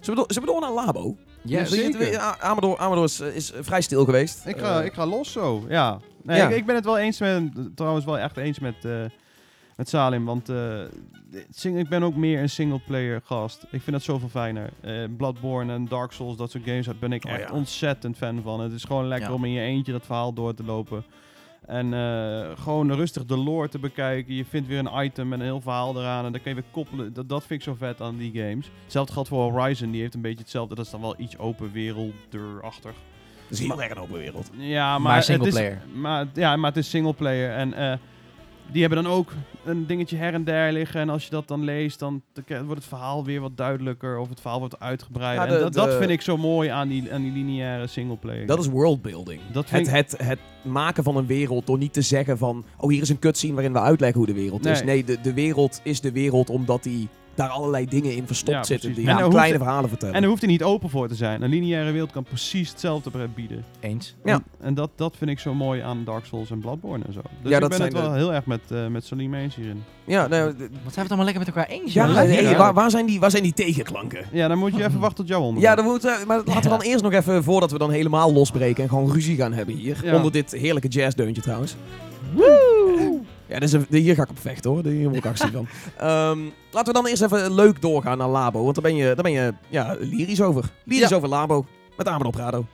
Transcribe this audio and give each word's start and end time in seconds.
we 0.00 0.14
door, 0.14 0.24
zullen 0.28 0.48
we 0.48 0.54
door 0.54 0.60
naar 0.60 0.72
Labo? 0.84 1.16
Ja, 1.48 1.64
zeker. 1.64 2.18
Amador, 2.18 2.78
Amador 2.78 3.04
is, 3.04 3.20
is 3.20 3.52
vrij 3.60 3.80
stil 3.80 4.04
geweest. 4.04 4.46
Ik 4.46 4.58
ga, 4.58 4.78
Eh, 4.80 4.84
ik 4.86 4.92
ga 4.92 5.06
los 5.06 5.32
zo, 5.32 5.64
ja. 5.68 5.98
Nee, 6.22 6.36
Ja. 6.36 6.48
Ik, 6.48 6.56
ik 6.56 6.66
ben 6.66 6.74
het 6.74 6.84
wel 6.84 6.98
eens 6.98 7.18
met, 7.20 7.42
trouwens 7.74 8.04
wel 8.04 8.18
echt 8.18 8.36
eens 8.36 8.58
met, 8.58 8.84
eh, 8.84 8.92
met 9.76 9.88
Salim, 9.88 10.24
want 10.24 10.48
eh, 10.48 10.80
sing- 11.50 11.78
ik 11.78 11.88
ben 11.88 12.02
ook 12.02 12.14
meer 12.14 12.40
een 12.42 12.48
singleplayer 12.50 13.20
gast. 13.24 13.62
Ik 13.62 13.68
vind 13.82 13.90
dat 13.90 14.02
zoveel 14.02 14.28
fijner. 14.28 14.70
Eh, 14.80 14.92
Bloodborne 15.16 15.72
en 15.72 15.84
Dark 15.88 16.12
Souls, 16.12 16.36
dat 16.36 16.50
soort 16.50 16.64
games, 16.64 16.86
daar 16.86 16.96
ben 17.00 17.12
ik 17.12 17.24
Oh, 17.24 17.32
echt 17.32 17.48
ja. 17.48 17.54
ontzettend 17.54 18.16
fan 18.16 18.40
van. 18.42 18.60
Het 18.60 18.72
is 18.72 18.84
gewoon 18.84 19.08
lekker 19.08 19.28
Ja. 19.28 19.34
om 19.34 19.44
in 19.44 19.50
je 19.52 19.60
eentje 19.60 19.92
dat 19.92 20.04
verhaal 20.06 20.32
door 20.32 20.54
te 20.54 20.64
lopen. 20.64 21.04
En 21.68 21.94
eh, 21.94 22.62
gewoon 22.62 22.92
rustig 22.92 23.24
de 23.24 23.36
lore 23.36 23.68
te 23.68 23.78
bekijken. 23.78 24.34
Je 24.34 24.44
vindt 24.44 24.68
weer 24.68 24.78
een 24.78 25.04
item 25.04 25.32
en 25.32 25.40
een 25.40 25.46
heel 25.46 25.60
verhaal 25.60 25.98
eraan. 25.98 26.24
En 26.24 26.32
dan 26.32 26.40
kun 26.40 26.50
je 26.54 26.60
weer 26.60 26.70
koppelen. 26.70 27.12
Dat, 27.12 27.28
dat 27.28 27.44
vind 27.44 27.60
ik 27.60 27.66
zo 27.66 27.74
vet 27.74 28.00
aan 28.00 28.16
die 28.16 28.32
games. 28.32 28.70
Hetzelfde 28.82 29.12
geldt 29.12 29.28
voor 29.28 29.52
Horizon. 29.52 29.90
Die 29.90 30.00
heeft 30.00 30.14
een 30.14 30.20
beetje 30.20 30.38
hetzelfde. 30.38 30.74
Dat 30.74 30.84
is 30.84 30.90
dan 30.90 31.00
wel 31.00 31.14
iets 31.18 31.38
open 31.38 31.72
werelderachtig. 31.72 32.92
Het 33.48 33.58
is 33.58 33.66
heel 33.66 33.82
erg 33.82 33.90
een 33.90 33.98
open 33.98 34.18
wereld. 34.18 34.50
Ja, 34.56 34.98
maar, 34.98 35.12
Maar 35.12 35.22
singleplayer. 35.22 35.72
Is, 35.72 36.00
maar, 36.00 36.26
ja, 36.34 36.56
maar 36.56 36.70
het 36.70 36.78
is 36.78 36.90
singleplayer. 36.90 37.50
En 37.50 37.74
eh, 37.74 37.98
die 38.72 38.80
hebben 38.80 39.02
dan 39.02 39.12
ook 39.12 39.32
een 39.68 39.86
dingetje 39.86 40.16
her 40.16 40.34
en 40.34 40.44
der 40.44 40.72
liggen. 40.72 41.00
En 41.00 41.08
als 41.08 41.24
je 41.24 41.30
dat 41.30 41.48
dan 41.48 41.64
leest, 41.64 41.98
dan 41.98 42.22
wordt 42.48 42.68
het 42.74 42.84
verhaal 42.84 43.24
weer 43.24 43.40
wat 43.40 43.56
duidelijker. 43.56 44.18
Of 44.18 44.28
het 44.28 44.40
verhaal 44.40 44.58
wordt 44.58 44.80
uitgebreider. 44.80 45.44
Ja, 45.44 45.50
de- 45.50 45.56
en 45.56 45.62
dat, 45.62 45.72
dat 45.72 45.94
vind 45.98 46.10
ik 46.10 46.20
zo 46.20 46.36
mooi 46.36 46.68
aan 46.68 46.88
die, 46.88 47.12
aan 47.12 47.22
die 47.22 47.32
lineaire 47.32 47.86
singleplayer. 47.86 48.46
Dat 48.46 48.58
is 48.58 48.66
worldbuilding. 48.66 49.40
Dat 49.52 49.70
Het, 49.70 49.86
ik- 49.86 49.92
het, 49.94 50.14
het 50.22 50.38
maken 50.62 51.04
van 51.04 51.16
een 51.16 51.26
wereld 51.26 51.66
door 51.66 51.78
niet 51.78 51.92
te 51.92 52.02
zeggen 52.02 52.38
van... 52.38 52.64
Oh, 52.76 52.90
hier 52.90 53.02
is 53.02 53.08
een 53.08 53.18
cutscene 53.18 53.52
waarin 53.54 53.72
we 53.72 53.80
uitleggen 53.80 54.18
hoe 54.18 54.26
de 54.26 54.34
wereld 54.40 54.66
is. 54.66 54.82
Nee. 54.82 54.94
Nee, 54.94 55.04
de, 55.04 55.20
de 55.20 55.32
wereld 55.32 55.80
is 55.84 56.00
de 56.00 56.12
wereld 56.12 56.50
omdat 56.50 56.82
die 56.82 57.08
daar 57.38 57.48
allerlei 57.48 57.86
dingen 57.86 58.14
in 58.16 58.26
verstopt 58.26 58.56
Ja, 58.56 58.62
zitten. 58.64 58.94
Die 58.94 59.28
kleine 59.28 59.56
verhalen 59.58 59.88
vertellen. 59.88 60.14
En 60.14 60.20
daar 60.20 60.30
hoeft 60.30 60.42
hij 60.42 60.50
niet 60.50 60.62
open 60.62 60.90
voor 60.90 61.08
te 61.08 61.14
zijn. 61.14 61.42
Een 61.42 61.50
lineaire 61.50 61.90
wereld 61.92 62.10
kan 62.12 62.22
precies 62.22 62.70
hetzelfde 62.70 63.10
bieden. 63.34 63.64
Eens. 63.80 64.14
Ja. 64.24 64.32
En, 64.32 64.44
en 64.60 64.74
dat, 64.74 64.90
dat 64.96 65.14
vind 65.16 65.30
ik 65.30 65.38
zo 65.38 65.54
mooi 65.54 65.80
aan 65.80 66.04
Dark 66.04 66.24
Souls 66.24 66.50
en 66.50 66.58
Bloodborne 66.60 67.04
en 67.04 67.12
zo. 67.12 67.20
Dus 67.42 67.50
Ja, 67.50 67.54
ik 67.56 67.60
dat 67.60 67.70
ben 67.70 67.80
het 67.82 67.92
wel 67.92 68.10
de- 68.10 68.16
heel 68.16 68.34
erg 68.34 68.46
met, 68.46 68.60
eh 68.70 68.86
met 68.86 69.04
Salim 69.04 69.34
eens 69.34 69.54
hierin. 69.54 69.82
ja, 70.04 70.26
nou, 70.26 70.44
Wat 70.44 70.56
zijn 70.58 70.70
we 70.82 71.00
het 71.00 71.06
allemaal 71.08 71.24
lekker 71.24 71.44
met 71.46 71.54
elkaar 71.56 71.68
eens? 71.70 71.92
ja, 71.92 72.08
hey, 72.12 72.42
ja. 72.42 72.56
waar, 72.56 72.74
waar, 72.74 72.90
zijn 72.90 73.06
die, 73.06 73.20
waar 73.20 73.30
zijn 73.30 73.42
die 73.42 73.52
tegenklanken? 73.52 74.24
Ja, 74.32 74.48
dan 74.48 74.58
moet 74.58 74.76
je 74.76 74.84
even 74.84 75.00
wachten 75.00 75.16
tot 75.16 75.28
jouw 75.28 75.40
onder. 75.42 75.62
Ja, 75.62 75.74
dan 75.74 75.84
moet, 75.84 76.04
eh, 76.04 76.12
maar 76.26 76.36
laten 76.44 76.62
we 76.62 76.68
dan 76.68 76.80
eerst 76.82 77.02
nog 77.02 77.12
even, 77.12 77.44
voordat 77.44 77.70
we 77.70 77.78
dan 77.78 77.90
helemaal 77.90 78.32
losbreken 78.32 78.82
en 78.82 78.88
gewoon 78.88 79.12
ruzie 79.12 79.36
gaan 79.36 79.52
hebben 79.52 79.74
hier. 79.74 80.00
Ja. 80.04 80.16
Onder 80.16 80.32
dit 80.32 80.50
heerlijke 80.50 80.88
jazzdeuntje 80.88 81.42
trouwens. 81.42 81.76
Woe! 82.34 82.77
Ja, 83.48 83.60
is 83.60 83.72
een- 83.72 83.86
hier 83.88 84.14
ga 84.14 84.22
ik 84.22 84.30
op 84.30 84.38
vechten 84.40 84.70
hoor. 84.70 84.84
Hier 84.84 85.04
word 85.04 85.16
ik 85.16 85.26
actie 85.26 85.50
van. 85.50 85.66
Ehm, 85.96 86.38
laten 86.70 86.92
we 86.92 86.92
dan 86.92 87.06
eerst 87.06 87.22
even 87.22 87.54
leuk 87.54 87.80
doorgaan 87.80 88.18
naar 88.18 88.28
Labo. 88.28 88.62
Want 88.62 88.74
daar 88.74 88.84
ben 88.84 88.96
je, 88.96 89.04
daar 89.04 89.22
ben 89.22 89.32
je 89.32 89.54
ja, 89.68 89.96
lyrisch 90.00 90.40
over. 90.42 90.64
Lyrisch 90.84 91.08
Ja. 91.08 91.16
over 91.16 91.28
Labo. 91.28 91.66
Met 91.96 92.08
Amador 92.08 92.32
Prado. 92.32 92.64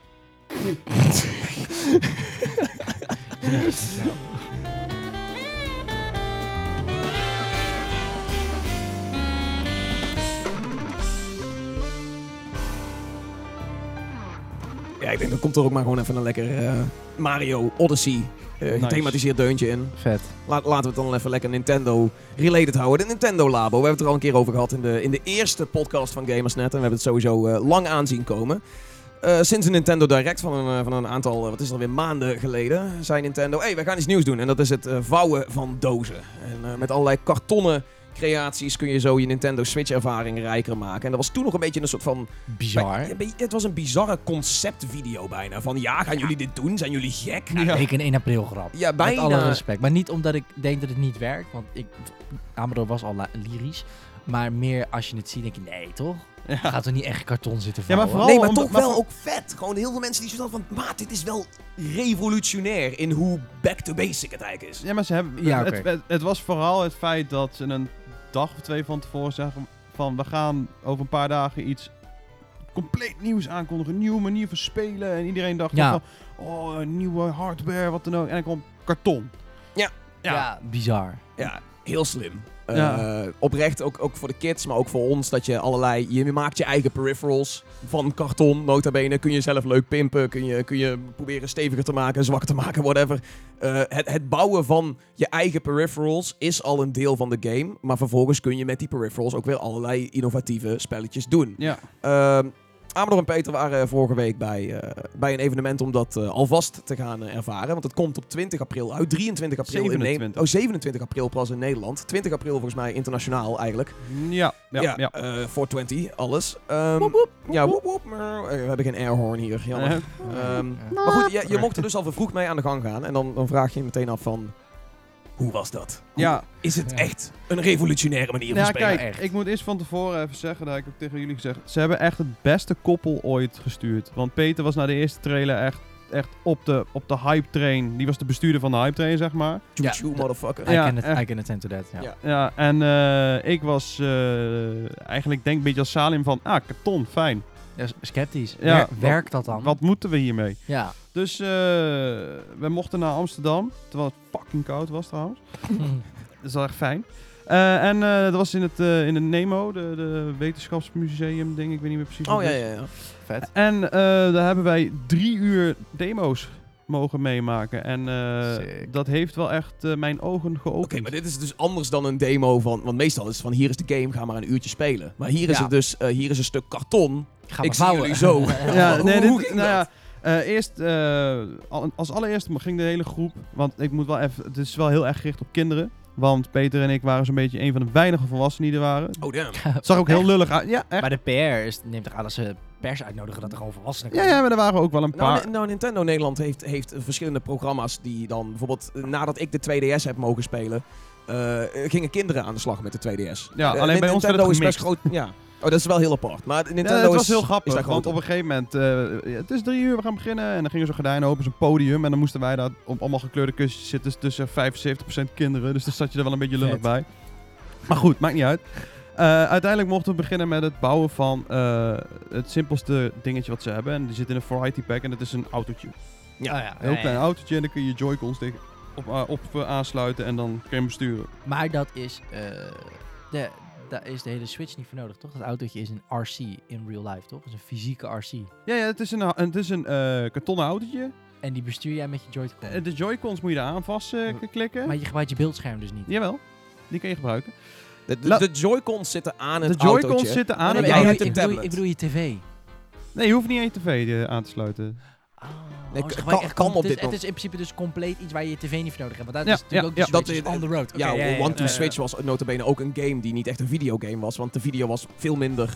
Ja, 15.01 15.11
ik 15.11 15.17
denk 15.19 15.31
dat 15.31 15.39
komt 15.39 15.55
er 15.55 15.63
ook 15.63 15.71
maar 15.71 15.83
gewoon 15.83 15.99
even 15.99 16.15
een 16.15 16.21
lekker 16.23 16.65
eh, 16.65 16.73
Mario 17.15 17.71
Odyssey 17.77 18.21
eh, 18.59 18.69
Nice. 18.71 18.79
gethematiseerd 18.83 19.37
deuntje 19.37 19.67
in. 19.69 19.89
Vet. 19.95 20.21
Laten 20.47 20.69
we 20.69 20.87
het 20.87 20.95
dan 20.95 21.13
even 21.13 21.29
lekker 21.29 21.49
Nintendo-related 21.49 22.75
houden. 22.75 23.07
De 23.07 23.13
Nintendo 23.13 23.49
Labo, 23.49 23.81
we 23.81 23.87
hebben 23.87 23.91
het 23.91 23.99
er 24.01 24.07
al 24.07 24.13
een 24.13 24.19
keer 24.19 24.35
over 24.35 24.53
gehad 24.53 24.71
in 24.71 24.81
de, 24.81 25.03
in 25.03 25.11
de 25.11 25.19
eerste 25.23 25.65
podcast 25.65 26.13
van 26.13 26.27
Gamersnet. 26.27 26.65
En 26.65 26.71
we 26.71 26.87
hebben 26.87 26.91
het 26.91 27.01
sowieso 27.01 27.47
eh, 27.47 27.67
lang 27.67 27.87
aanzien 27.87 28.23
komen. 28.23 28.61
Eh, 29.21 29.37
sinds 29.41 29.65
een 29.65 29.71
Nintendo 29.71 30.05
Direct 30.05 30.39
van 30.39 30.53
een, 30.53 30.83
van 30.83 30.93
een 30.93 31.07
aantal, 31.07 31.41
wat 31.41 31.59
is 31.59 31.65
het 31.65 31.71
alweer, 31.71 31.89
maanden 31.89 32.39
geleden, 32.39 32.91
zei 33.01 33.21
Nintendo, 33.21 33.57
hé, 33.57 33.63
hey, 33.65 33.75
wij 33.75 33.83
gaan 33.83 33.97
iets 33.97 34.05
nieuws 34.05 34.23
doen. 34.23 34.39
En 34.39 34.47
dat 34.47 34.59
is 34.59 34.69
het 34.69 34.87
vouwen 34.99 35.45
van 35.47 35.77
dozen. 35.79 36.15
En 36.43 36.79
met 36.79 36.91
allerlei 36.91 37.17
kartonnen 37.23 37.83
creaties 38.15 38.77
kun 38.77 38.87
je 38.87 38.99
zo 38.99 39.19
je 39.19 39.25
Nintendo 39.25 39.63
Switch-ervaring 39.63 40.37
rijker 40.39 40.77
maken. 40.77 41.03
En 41.03 41.09
dat 41.09 41.19
was 41.19 41.29
toen 41.29 41.43
nog 41.43 41.53
een 41.53 41.59
beetje 41.59 41.81
een 41.81 41.87
soort 41.87 42.03
van... 42.03 42.27
Bizar. 42.45 42.99
Het 43.37 43.51
was 43.51 43.63
een 43.63 43.73
bizarre 43.73 44.19
conceptvideo 44.23 45.27
bijna. 45.27 45.61
Van, 45.61 45.81
ja, 45.81 46.03
gaan 46.03 46.17
jullie 46.17 46.35
dit 46.37 46.55
doen? 46.55 46.77
Zijn 46.77 46.91
jullie 46.91 47.11
gek? 47.11 47.49
Ja. 47.53 47.75
Ik 47.75 47.91
een 47.91 47.99
1 47.99 48.15
april 48.15 48.43
grap. 48.43 48.69
Ja, 48.73 48.93
bijna. 48.93 49.21
Met 49.27 49.31
alle 49.33 49.47
respect. 49.47 49.79
Maar 49.81 49.91
niet 49.91 50.09
omdat 50.09 50.35
ik 50.35 50.43
denk 50.53 50.79
dat 50.79 50.89
het 50.89 50.97
niet 50.97 51.17
werkt. 51.17 51.51
Want 51.53 51.65
ik, 51.73 51.85
Amador 52.53 52.85
was 52.85 53.03
al 53.03 53.15
lyrisch. 53.49 53.85
Maar 54.23 54.53
meer 54.53 54.85
als 54.89 55.09
je 55.09 55.15
het 55.15 55.29
ziet, 55.29 55.43
denk 55.43 55.55
je, 55.55 55.61
nee 55.61 55.93
toch? 55.93 56.15
Ja. 56.47 56.55
Gaat 56.55 56.85
er 56.85 56.91
niet 56.91 57.03
echt 57.03 57.23
karton 57.23 57.61
zitten 57.61 57.83
Ja, 57.87 57.95
maar 57.95 58.07
vooral- 58.09 58.27
Nee, 58.27 58.39
maar 58.39 58.49
toch 58.49 58.71
maar 58.71 58.81
wel 58.81 58.89
voor- 58.91 58.99
ook 58.99 59.11
vet. 59.21 59.55
Gewoon 59.57 59.75
heel 59.75 59.91
veel 59.91 59.99
mensen 59.99 60.21
die 60.21 60.31
zoiets 60.35 60.51
hadden 60.53 60.67
van... 60.75 60.85
Maat, 60.85 60.97
dit 60.97 61.11
is 61.11 61.23
wel 61.23 61.45
revolutionair 62.09 62.99
in 62.99 63.11
hoe 63.11 63.39
back 63.61 63.79
to 63.79 63.93
basic 63.93 64.31
het 64.31 64.41
eigenlijk 64.41 64.73
is. 64.75 64.81
Ja, 64.83 64.93
maar 64.93 65.03
ze 65.03 65.13
hebben, 65.13 65.43
Ja, 65.45 65.63
het, 65.63 65.77
oké. 65.79 65.89
het, 65.89 66.01
het 66.07 66.21
was 66.21 66.41
vooral 66.41 66.81
het 66.81 66.93
feit 66.93 67.29
dat 67.29 67.49
ze 67.55 67.63
een 67.63 67.89
dag 68.35 68.51
of 68.55 68.61
twee 68.61 68.85
van 68.85 68.99
tevoren 68.99 69.33
zeggen 69.33 69.67
van 69.93 70.15
we 70.15 70.23
gaan 70.23 70.67
over 70.83 71.01
een 71.01 71.07
paar 71.09 71.27
dagen 71.27 71.69
iets 71.69 71.89
compleet 72.73 73.21
nieuws 73.21 73.49
aankondigen. 73.49 73.93
Een 73.93 73.99
nieuwe 73.99 74.21
manier 74.21 74.47
van 74.47 74.57
spelen. 74.57 75.11
En 75.11 75.25
iedereen 75.25 75.57
dacht 75.57 75.75
Ja. 75.75 75.91
van, 75.91 76.01
oh, 76.45 76.79
een 76.79 76.97
nieuwe 76.97 77.21
hardware, 77.29 77.89
wat 77.89 78.03
dan 78.03 78.15
ook. 78.15 78.27
En 78.27 78.33
dan 78.33 78.43
kwam 78.43 78.63
karton. 78.83 79.29
Ja, 79.75 79.89
Ja. 80.21 80.59
bizar. 80.69 81.17
Ja, 81.35 81.59
heel 81.85 82.05
slim. 82.05 82.31
Eh, 82.65 82.75
Ja. 82.75 83.25
Oprecht, 83.39 83.81
ook, 83.81 83.97
ook 83.99 84.15
voor 84.15 84.27
de 84.27 84.33
kids, 84.37 84.65
maar 84.65 84.77
ook 84.77 84.87
voor 84.87 85.09
ons, 85.09 85.29
dat 85.29 85.45
je 85.45 85.59
allerlei... 85.59 86.07
Je 86.09 86.31
maakt 86.31 86.57
je 86.57 86.63
eigen 86.63 86.91
peripherals 86.91 87.63
van 87.87 88.13
karton, 88.13 88.65
nota 88.65 88.91
bene. 88.91 89.17
Kun 89.17 89.31
je 89.31 89.41
zelf 89.41 89.63
leuk 89.63 89.87
pimpen, 89.87 90.29
kun 90.29 90.45
je, 90.45 90.63
kun 90.63 90.77
je 90.77 90.97
proberen 91.15 91.49
steviger 91.49 91.83
te 91.83 91.93
maken, 91.93 92.23
zwakker 92.23 92.47
te 92.47 92.53
maken, 92.53 92.83
whatever. 92.83 93.19
Eh, 93.59 93.81
het, 93.87 94.09
het 94.09 94.29
bouwen 94.29 94.65
van 94.65 94.97
je 95.13 95.27
eigen 95.29 95.61
peripherals 95.61 96.35
is 96.37 96.63
al 96.63 96.81
een 96.81 96.91
deel 96.91 97.15
van 97.15 97.29
de 97.29 97.37
game. 97.39 97.73
Maar 97.81 97.97
vervolgens 97.97 98.39
kun 98.39 98.57
je 98.57 98.65
met 98.65 98.79
die 98.79 98.87
peripherals 98.87 99.33
ook 99.35 99.45
weer 99.45 99.57
allerlei 99.57 100.09
innovatieve 100.09 100.73
spelletjes 100.77 101.25
doen. 101.25 101.55
Ja. 101.57 101.79
Ehm 102.01 102.47
Amador 102.95 103.17
en 103.17 103.25
Peter 103.25 103.51
waren 103.51 103.87
vorige 103.87 104.15
week 104.15 104.37
bij, 104.37 104.79
eh, 104.79 105.03
bij 105.17 105.33
een 105.33 105.39
evenement 105.39 105.81
om 105.81 105.91
dat 105.91 106.15
eh, 106.15 106.29
alvast 106.29 106.81
te 106.83 106.95
gaan 106.95 107.23
eh, 107.23 107.35
ervaren. 107.35 107.67
Want 107.67 107.83
het 107.83 107.93
komt 107.93 108.17
op 108.17 108.29
20 108.29 108.59
april 108.59 108.93
uit. 108.95 109.09
23 109.09 109.59
april 109.59 109.83
in 109.83 109.89
27. 109.89 110.07
Nederland. 110.19 110.37
Oh, 110.37 110.45
27 110.59 111.01
april 111.01 111.27
pas 111.27 111.49
in 111.49 111.57
Nederland. 111.59 112.07
20 112.07 112.31
april 112.31 112.51
volgens 112.51 112.75
mij 112.75 112.93
internationaal 112.93 113.59
eigenlijk. 113.59 113.93
Ja, 114.29 114.53
ja, 114.69 114.81
ja. 114.97 115.11
eh, 115.11 115.21
420, 115.47 116.15
alles. 116.15 116.55
Ehm, 116.65 117.03
Ja, 117.51 117.67
woep 117.67 118.01
eh, 118.05 118.47
we 118.47 118.53
hebben 118.67 118.85
geen 118.85 118.95
airhorn 118.95 119.39
hier, 119.39 119.61
jammer. 119.65 119.91
Eh, 119.91 120.57
Ehm, 120.57 120.67
maar 120.93 121.07
goed, 121.11 121.31
je, 121.31 121.43
je 121.47 121.57
mocht 121.57 121.75
er 121.77 121.83
dus 121.83 121.95
al 121.95 122.03
vervroegd 122.03 122.33
mee 122.33 122.47
aan 122.47 122.55
de 122.55 122.61
gang 122.61 122.83
gaan. 122.83 123.05
En 123.05 123.13
dan, 123.13 123.31
dan 123.35 123.47
vraag 123.47 123.73
je 123.73 123.79
je 123.79 123.85
meteen 123.85 124.09
af 124.09 124.21
van... 124.21 124.51
Hoe 125.35 125.51
was 125.51 125.71
dat? 125.71 126.03
Hoe- 126.13 126.23
ja. 126.23 126.43
Is 126.61 126.75
het 126.75 126.91
Ja. 126.91 126.97
echt 126.97 127.31
een 127.47 127.61
revolutionaire 127.61 128.31
manier 128.31 128.49
van 128.49 128.57
Ja, 128.57 128.65
spelen? 128.65 128.87
kijk, 128.87 128.99
echt. 129.01 129.23
ik 129.23 129.31
moet 129.31 129.47
eerst 129.47 129.63
van 129.63 129.77
tevoren 129.77 130.21
even 130.23 130.35
zeggen, 130.35 130.65
dat 130.65 130.75
heb 130.75 130.83
ik 130.85 130.89
ook 130.93 130.99
tegen 130.99 131.19
jullie 131.19 131.35
gezegd. 131.35 131.59
Ze 131.65 131.79
hebben 131.79 131.99
echt 131.99 132.17
het 132.17 132.41
beste 132.41 132.73
koppel 132.81 133.19
ooit 133.23 133.59
gestuurd. 133.61 134.11
Want 134.13 134.33
Peter 134.33 134.63
was 134.63 134.75
na 134.75 134.85
de 134.85 134.93
eerste 134.93 135.19
trailer 135.19 135.57
echt, 135.57 135.79
echt 136.11 136.27
op, 136.43 136.65
de, 136.65 136.85
op 136.91 137.07
de 137.07 137.17
hype 137.19 137.47
train. 137.49 137.97
Die 137.97 138.05
was 138.05 138.17
de 138.17 138.25
bestuurder 138.25 138.61
van 138.61 138.71
de 138.71 138.77
hype 138.77 138.95
train, 138.95 139.17
zeg 139.17 139.31
maar. 139.31 139.59
Choo 139.73 139.85
Ja. 139.85 139.91
choo, 139.91 140.13
motherfucker. 140.15 140.69
I, 140.69 140.71
Ja, 140.71 140.85
can, 140.85 141.01
echt. 141.01 141.21
I 141.21 141.25
can 141.25 141.39
attend 141.39 141.61
to 141.61 141.69
that. 141.69 141.85
Ja. 141.93 142.01
Ja. 142.01 142.15
Ja, 142.21 142.51
en 142.55 142.81
eh, 142.81 143.51
ik 143.51 143.61
was 143.61 143.99
eh, 143.99 145.07
eigenlijk 145.09 145.43
denk 145.43 145.57
een 145.57 145.63
beetje 145.63 145.79
als 145.79 145.91
Salim 145.91 146.23
van, 146.23 146.39
ah, 146.43 146.59
karton, 146.67 147.05
fijn. 147.11 147.43
Ja, 147.75 147.85
sceptisch. 148.01 148.55
Ja, 148.59 148.75
Wer- 148.75 148.87
werkt 148.99 149.31
dat 149.31 149.45
dan? 149.45 149.63
Wat 149.63 149.79
moeten 149.79 150.09
we 150.09 150.17
hiermee? 150.17 150.55
Ja. 150.65 150.91
Dus 151.11 151.39
eh, 151.39 151.47
we 152.57 152.69
mochten 152.69 152.99
naar 152.99 153.11
Amsterdam, 153.11 153.71
terwijl 153.87 154.09
het 154.09 154.39
fucking 154.41 154.63
koud 154.65 154.89
was 154.89 155.07
trouwens. 155.07 155.39
Dat 156.41 156.53
is 156.53 156.53
wel 156.53 156.63
echt 156.63 156.75
fijn. 156.75 157.03
Eh, 157.45 157.83
en 157.87 158.03
eh, 158.03 158.21
dat 158.21 158.33
was 158.33 158.53
in 158.53 158.61
het, 158.61 158.79
eh, 158.79 159.07
in 159.07 159.15
het 159.15 159.23
NEMO, 159.23 159.71
de, 159.71 159.93
de 159.95 160.31
wetenschapsmuseum 160.37 161.55
ding, 161.55 161.73
ik 161.73 161.79
weet 161.79 161.89
niet 161.89 161.97
meer 161.97 162.05
precies 162.07 162.27
Oh 162.27 162.43
ja, 162.43 162.49
ja, 162.49 162.67
ja. 162.73 162.83
Vet. 163.25 163.49
En 163.53 163.83
eh, 163.83 163.89
daar 164.33 164.45
hebben 164.45 164.63
wij 164.63 164.91
drie 165.07 165.35
uur 165.37 165.75
demo's 165.91 166.49
mogen 166.85 167.21
meemaken. 167.21 167.83
En 167.83 168.07
eh, 168.09 168.65
dat 168.91 169.07
heeft 169.07 169.35
wel 169.35 169.51
echt 169.51 169.83
eh, 169.83 169.95
mijn 169.95 170.21
ogen 170.21 170.59
geopend. 170.59 170.83
Oké, 170.85 171.01
maar 171.01 171.11
dit 171.11 171.25
is 171.25 171.37
dus 171.37 171.57
anders 171.57 171.89
dan 171.89 172.05
een 172.05 172.17
demo 172.17 172.59
van... 172.59 172.81
Want 172.83 172.97
meestal 172.97 173.27
is 173.27 173.33
het 173.33 173.41
van 173.41 173.51
hier 173.53 173.69
is 173.69 173.75
de 173.75 173.95
game, 173.95 174.11
ga 174.13 174.25
maar 174.25 174.35
een 174.37 174.51
uurtje 174.51 174.69
spelen. 174.69 175.13
Maar 175.15 175.29
hier 175.29 175.49
is 175.49 175.55
Ja. 175.55 175.61
het 175.61 175.71
dus, 175.71 175.97
eh, 175.97 176.07
hier 176.07 176.29
is 176.29 176.37
een 176.37 176.43
stuk 176.43 176.63
karton. 176.69 177.25
Ga 177.47 177.63
Ik 177.63 177.65
maar 177.67 177.75
zie 177.75 177.83
vouwen. 177.85 178.01
jullie 178.01 178.15
zo. 178.15 178.39
Ja, 178.73 178.95
Hoe- 178.95 179.03
nee, 179.03 179.27
hoe 179.27 179.37
dit, 179.37 179.47
ging 179.47 179.59
nou 179.59 179.77
dat? 179.77 179.89
ja, 180.23 180.39
eh, 180.39 180.47
eerst, 180.47 180.79
eh, 180.79 181.41
al- 181.69 181.91
als 181.95 182.11
allereerste 182.11 182.59
ging 182.59 182.77
de 182.77 182.83
hele 182.83 183.03
groep, 183.03 183.31
want 183.53 183.73
ik 183.81 183.91
moet 183.91 184.05
wel 184.05 184.19
even, 184.19 184.43
het 184.43 184.57
is 184.57 184.75
wel 184.75 184.89
heel 184.89 185.07
erg 185.07 185.17
gericht 185.17 185.41
op 185.41 185.47
kinderen. 185.51 185.91
Want 186.15 186.51
Peter 186.51 186.81
en 186.81 186.89
ik 186.89 187.01
waren 187.01 187.25
zo'n 187.25 187.35
beetje 187.35 187.61
een 187.61 187.71
van 187.71 187.81
de 187.81 187.91
weinige 187.91 188.27
volwassenen 188.27 188.69
die 188.71 188.79
er 188.79 188.85
waren. 188.85 189.09
Oh 189.19 189.31
damn. 189.33 189.49
Het 189.53 189.85
zag 189.91 189.97
ook 189.97 190.07
heel 190.07 190.17
Echt? 190.17 190.25
lullig 190.27 190.49
uit. 190.49 190.69
Ja, 190.69 190.83
echt. 190.89 191.01
Maar 191.01 191.09
de 191.09 191.17
PR 191.17 191.65
is, 191.67 191.81
neemt 191.83 192.03
toch 192.03 192.13
aan 192.13 192.23
als 192.23 192.33
ze 192.33 192.55
pers 192.79 193.03
uitnodigen 193.03 193.41
dat 193.41 193.51
er 193.51 193.57
gewoon 193.57 193.73
volwassenen 193.73 194.13
Ja, 194.13 194.19
komen? 194.19 194.35
ja, 194.35 194.41
maar 194.41 194.51
er 194.51 194.57
waren 194.57 194.79
ook 194.79 194.91
wel 194.91 195.03
een 195.03 195.13
Nou, 195.17 195.39
paar. 195.39 195.49
Nou, 195.49 195.67
Nintendo 195.67 196.03
Nederland 196.03 196.37
heeft, 196.37 196.65
heeft 196.65 196.93
verschillende 196.97 197.39
programma's 197.39 197.99
die 198.01 198.27
dan 198.27 198.49
bijvoorbeeld 198.49 198.91
nadat 198.93 199.39
ik 199.39 199.51
de 199.51 199.59
2DS 199.59 200.03
heb 200.03 200.17
mogen 200.17 200.43
spelen, 200.43 200.83
eh, 201.25 201.59
gingen 201.87 202.09
kinderen 202.09 202.43
aan 202.43 202.53
de 202.53 202.59
slag 202.59 202.81
met 202.81 202.91
de 202.91 202.97
2DS. 202.99 203.51
Ja, 203.55 203.75
Eh, 203.75 203.81
alleen 203.81 203.99
bij 203.99 204.09
ons 204.09 204.23
werd 204.23 204.39
het 204.41 204.49
is 204.49 204.57
best 204.57 204.79
groot. 204.79 204.97
Ja. 205.11 205.29
Oh, 205.65 205.71
dat 205.71 205.79
is 205.79 205.85
wel 205.85 205.97
heel 205.97 206.11
apart. 206.11 206.45
Maar 206.45 206.63
Nintendo 206.63 206.93
Ja, 206.93 207.01
het 207.01 207.11
was 207.11 207.21
is, 207.21 207.27
heel 207.27 207.39
is 207.39 207.45
grappig, 207.45 207.73
daar 207.73 207.83
want 207.83 208.05
op 208.05 208.15
een 208.15 208.21
gegeven 208.21 208.47
moment, 208.47 208.75
eh, 208.75 209.31
ja, 209.31 209.37
het 209.37 209.51
is 209.51 209.61
drie 209.63 209.81
uur, 209.81 209.95
we 209.95 210.01
gaan 210.01 210.15
beginnen. 210.15 210.53
En 210.53 210.61
dan 210.61 210.69
gingen 210.69 210.87
ze 210.87 210.93
gordijnen 210.93 211.29
open, 211.29 211.43
zo'n 211.43 211.57
podium. 211.59 212.03
En 212.05 212.09
dan 212.11 212.19
moesten 212.19 212.39
wij 212.39 212.55
daar 212.55 212.69
op 212.83 213.01
allemaal 213.01 213.19
gekleurde 213.19 213.51
kussens 213.51 213.89
zitten 213.89 214.19
tussen 214.19 214.47
75% 214.47 215.33
kinderen. 215.33 215.73
Dus 215.73 215.83
dan 215.83 215.93
zat 215.93 216.11
je 216.11 216.17
er 216.17 216.23
wel 216.23 216.33
een 216.33 216.39
beetje 216.39 216.57
lullig 216.57 216.73
Vet. 216.73 216.81
bij. 216.81 217.03
Maar 217.87 217.97
goed, 217.97 218.19
maakt 218.19 218.33
niet 218.33 218.43
uit. 218.43 218.61
Eh, 219.15 219.43
uiteindelijk 219.43 219.91
mochten 219.91 220.11
we 220.11 220.17
beginnen 220.17 220.47
met 220.47 220.61
het 220.61 220.79
bouwen 220.79 221.09
van 221.09 221.45
eh, 221.47 221.97
het 222.31 222.51
simpelste 222.51 223.11
dingetje 223.21 223.51
wat 223.51 223.61
ze 223.63 223.69
hebben. 223.69 223.93
En 223.93 224.05
die 224.05 224.15
zit 224.15 224.29
in 224.29 224.35
een 224.35 224.41
variety 224.41 224.81
pack 224.81 225.03
en 225.03 225.09
dat 225.09 225.21
is 225.21 225.33
een 225.33 225.45
autootje. 225.51 225.87
Ja, 226.37 226.53
Oh 226.53 226.59
ja, 226.59 226.75
Een 226.79 226.89
heel 226.93 227.01
klein 227.01 227.17
autootje 227.17 227.55
en 227.55 227.61
dan 227.61 227.71
kun 227.71 227.81
je 227.81 227.87
je 227.87 227.93
Joy-Cons 227.93 228.37
tegen 228.37 228.59
op, 228.95 229.07
op 229.27 229.63
aansluiten 229.67 230.25
en 230.25 230.35
dan 230.35 230.47
kun 230.47 230.69
je 230.69 230.75
hem 230.75 230.85
besturen. 230.85 231.25
Maar 231.43 231.71
dat 231.71 231.87
is, 231.93 232.21
eh, 232.31 232.39
de, 233.31 233.49
daar 233.89 234.07
is 234.07 234.23
de 234.23 234.29
hele 234.29 234.45
Switch 234.45 234.77
niet 234.77 234.87
voor 234.87 234.97
nodig, 234.97 235.17
toch? 235.17 235.31
Dat 235.31 235.41
autootje 235.41 235.79
is 235.81 235.89
een 235.89 236.01
RC 236.09 236.37
in 236.67 236.83
real 236.87 237.07
life, 237.07 237.27
toch? 237.27 237.39
Dat 237.39 237.47
is 237.47 237.53
een 237.53 237.59
fysieke 237.65 238.07
RC. 238.07 238.31
Ja, 238.65 238.75
ja 238.75 238.85
het 238.85 238.99
is 238.99 239.11
een, 239.11 239.19
het 239.35 239.55
is 239.55 239.69
een 239.69 239.85
eh, 239.85 239.91
kartonnen 240.31 240.65
autootje. 240.65 241.11
En 241.41 241.53
die 241.53 241.63
bestuur 241.63 241.95
jij 241.95 242.07
met 242.07 242.21
je 242.23 242.29
Joy-Con. 242.31 242.69
Eh, 242.69 242.83
de 242.83 242.91
Joy-Cons 242.91 243.41
moet 243.41 243.51
je 243.51 243.57
eraan 243.57 243.83
vast 243.83 244.13
eh, 244.13 244.33
k- 244.41 244.51
klikken. 244.51 244.87
maar 244.87 244.95
je 244.97 245.05
gebruikt 245.05 245.29
je 245.29 245.35
beeldscherm 245.35 245.79
dus 245.79 245.91
niet. 245.93 246.03
Jawel, 246.07 246.39
die 246.87 246.99
kun 246.99 247.09
je 247.09 247.15
gebruiken. 247.15 247.51
De, 248.05 248.19
de, 248.19 248.37
de 248.37 248.51
Joy-Cons 248.51 249.11
zitten 249.11 249.33
aan 249.37 249.61
De 249.61 249.67
het 249.67 249.81
Joy-Cons 249.81 250.03
autootje. 250.03 250.31
zitten 250.33 250.57
aan 250.57 250.75
En 250.75 250.83
het 250.83 250.85
jij 250.85 251.01
ik, 251.01 251.07
bedoel, 251.07 251.25
hebt 251.25 251.37
autootje. 251.37 251.57
een 251.59 251.63
ik, 251.63 251.69
bedoel, 251.69 251.89
tablet. 251.95 251.95
ik 251.95 252.09
bedoel 252.09 252.15
je 252.19 252.39
tv. 252.39 252.45
Nee, 253.11 253.27
je 253.27 253.33
hoeft 253.33 253.47
niet 253.47 253.57
aan 253.57 253.63
je 253.63 253.71
tv 253.71 254.07
eh, 254.23 254.23
aan 254.35 254.43
te 254.43 254.49
sluiten. 254.49 254.99
Oh, 255.43 255.49
Nee, 255.95 256.03
oh, 256.03 256.09
kan- 256.15 256.25
kan- 256.25 256.41
echt 256.41 256.53
kan 256.53 256.65
com- 256.67 256.75
op 256.75 256.81
het 256.83 256.91
is- 256.91 256.97
dit 256.97 257.05
Het 257.05 257.13
is 257.13 257.23
in 257.23 257.29
principe 257.33 257.57
dus 257.57 257.73
compleet 257.73 258.17
iets 258.19 258.33
waar 258.33 258.43
je 258.43 258.49
je 258.49 258.57
tv 258.57 258.71
niet 258.83 258.91
voor 258.93 259.01
nodig 259.01 259.17
hebt. 259.17 259.31
Want 259.31 259.45
dat 259.45 259.45
Ja, 259.47 259.53
is 259.53 259.61
natuurlijk 259.61 259.89
ook 259.91 259.97
ja, 259.97 260.05
de 260.05 260.11
ja. 260.11 260.17
Switch 260.17 260.27
Dat 260.41 260.47
is 260.47 260.51
is- 260.53 260.61
on 260.61 260.69
the 260.69 260.75
road. 260.75 260.93
Ja, 260.97 261.11
ja, 261.13 261.25
ja, 261.25 261.39
One 261.43 261.53
to 261.53 261.63
ja. 261.63 261.69
Switch 261.69 261.95
was 261.95 262.13
notabene 262.23 262.65
ook 262.65 262.79
een 262.79 262.91
game 262.95 263.19
die 263.19 263.33
niet 263.33 263.47
echt 263.47 263.59
een 263.59 263.67
videogame 263.67 264.19
was. 264.19 264.37
Want 264.37 264.53
de 264.53 264.59
video 264.59 264.87
was 264.87 265.05
veel 265.17 265.35
minder 265.35 265.69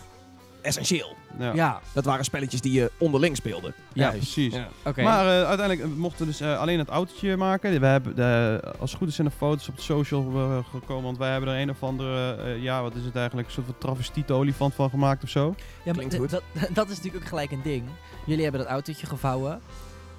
essentieel. 0.62 1.16
Ja, 1.38 1.52
Ja, 1.54 1.80
Dat 1.92 2.04
waren 2.04 2.24
spelletjes 2.24 2.60
die 2.60 2.72
je 2.72 2.90
onderling 2.98 3.36
speelde. 3.36 3.72
Ja, 3.92 4.10
precies. 4.10 4.54
Ja. 4.54 4.68
Maar 4.84 5.26
eh, 5.26 5.46
uiteindelijk 5.48 5.80
eh, 5.80 5.96
mochten 5.96 6.20
we 6.20 6.30
dus 6.30 6.40
eh, 6.40 6.58
alleen 6.58 6.78
het 6.78 6.88
autootje 6.88 7.36
maken. 7.36 7.80
We 7.80 7.86
hebben 7.86 8.16
de, 8.16 8.60
als 8.78 8.90
het 8.90 8.98
goed 8.98 9.08
is 9.08 9.14
zijn 9.14 9.26
er 9.26 9.32
foto's 9.36 9.68
op 9.68 9.76
de 9.76 9.82
social 9.82 10.22
gekomen. 10.70 11.04
Want 11.04 11.18
wij 11.18 11.30
hebben 11.30 11.48
er 11.54 11.60
een 11.60 11.70
of 11.70 11.82
andere, 11.82 12.34
eh, 12.36 12.62
ja 12.62 12.82
wat 12.82 12.94
is 12.94 13.04
het 13.04 13.16
eigenlijk, 13.16 13.46
een 13.48 13.52
soort 13.54 13.66
van 13.66 13.74
travestiete 13.78 14.32
olifant 14.32 14.74
van 14.74 14.90
gemaakt 14.90 15.22
of 15.22 15.28
zo. 15.28 15.54
Ja, 15.56 15.64
maar 15.84 15.94
Klinkt 15.94 16.14
d- 16.14 16.18
goed. 16.18 16.30
Dat, 16.30 16.42
dat 16.72 16.88
is 16.90 16.96
natuurlijk 16.96 17.22
ook 17.22 17.28
gelijk 17.28 17.50
een 17.50 17.62
ding. 17.62 17.84
Jullie 18.26 18.42
hebben 18.42 18.60
dat 18.60 18.70
autootje 18.70 19.06
gevouwen. 19.06 19.60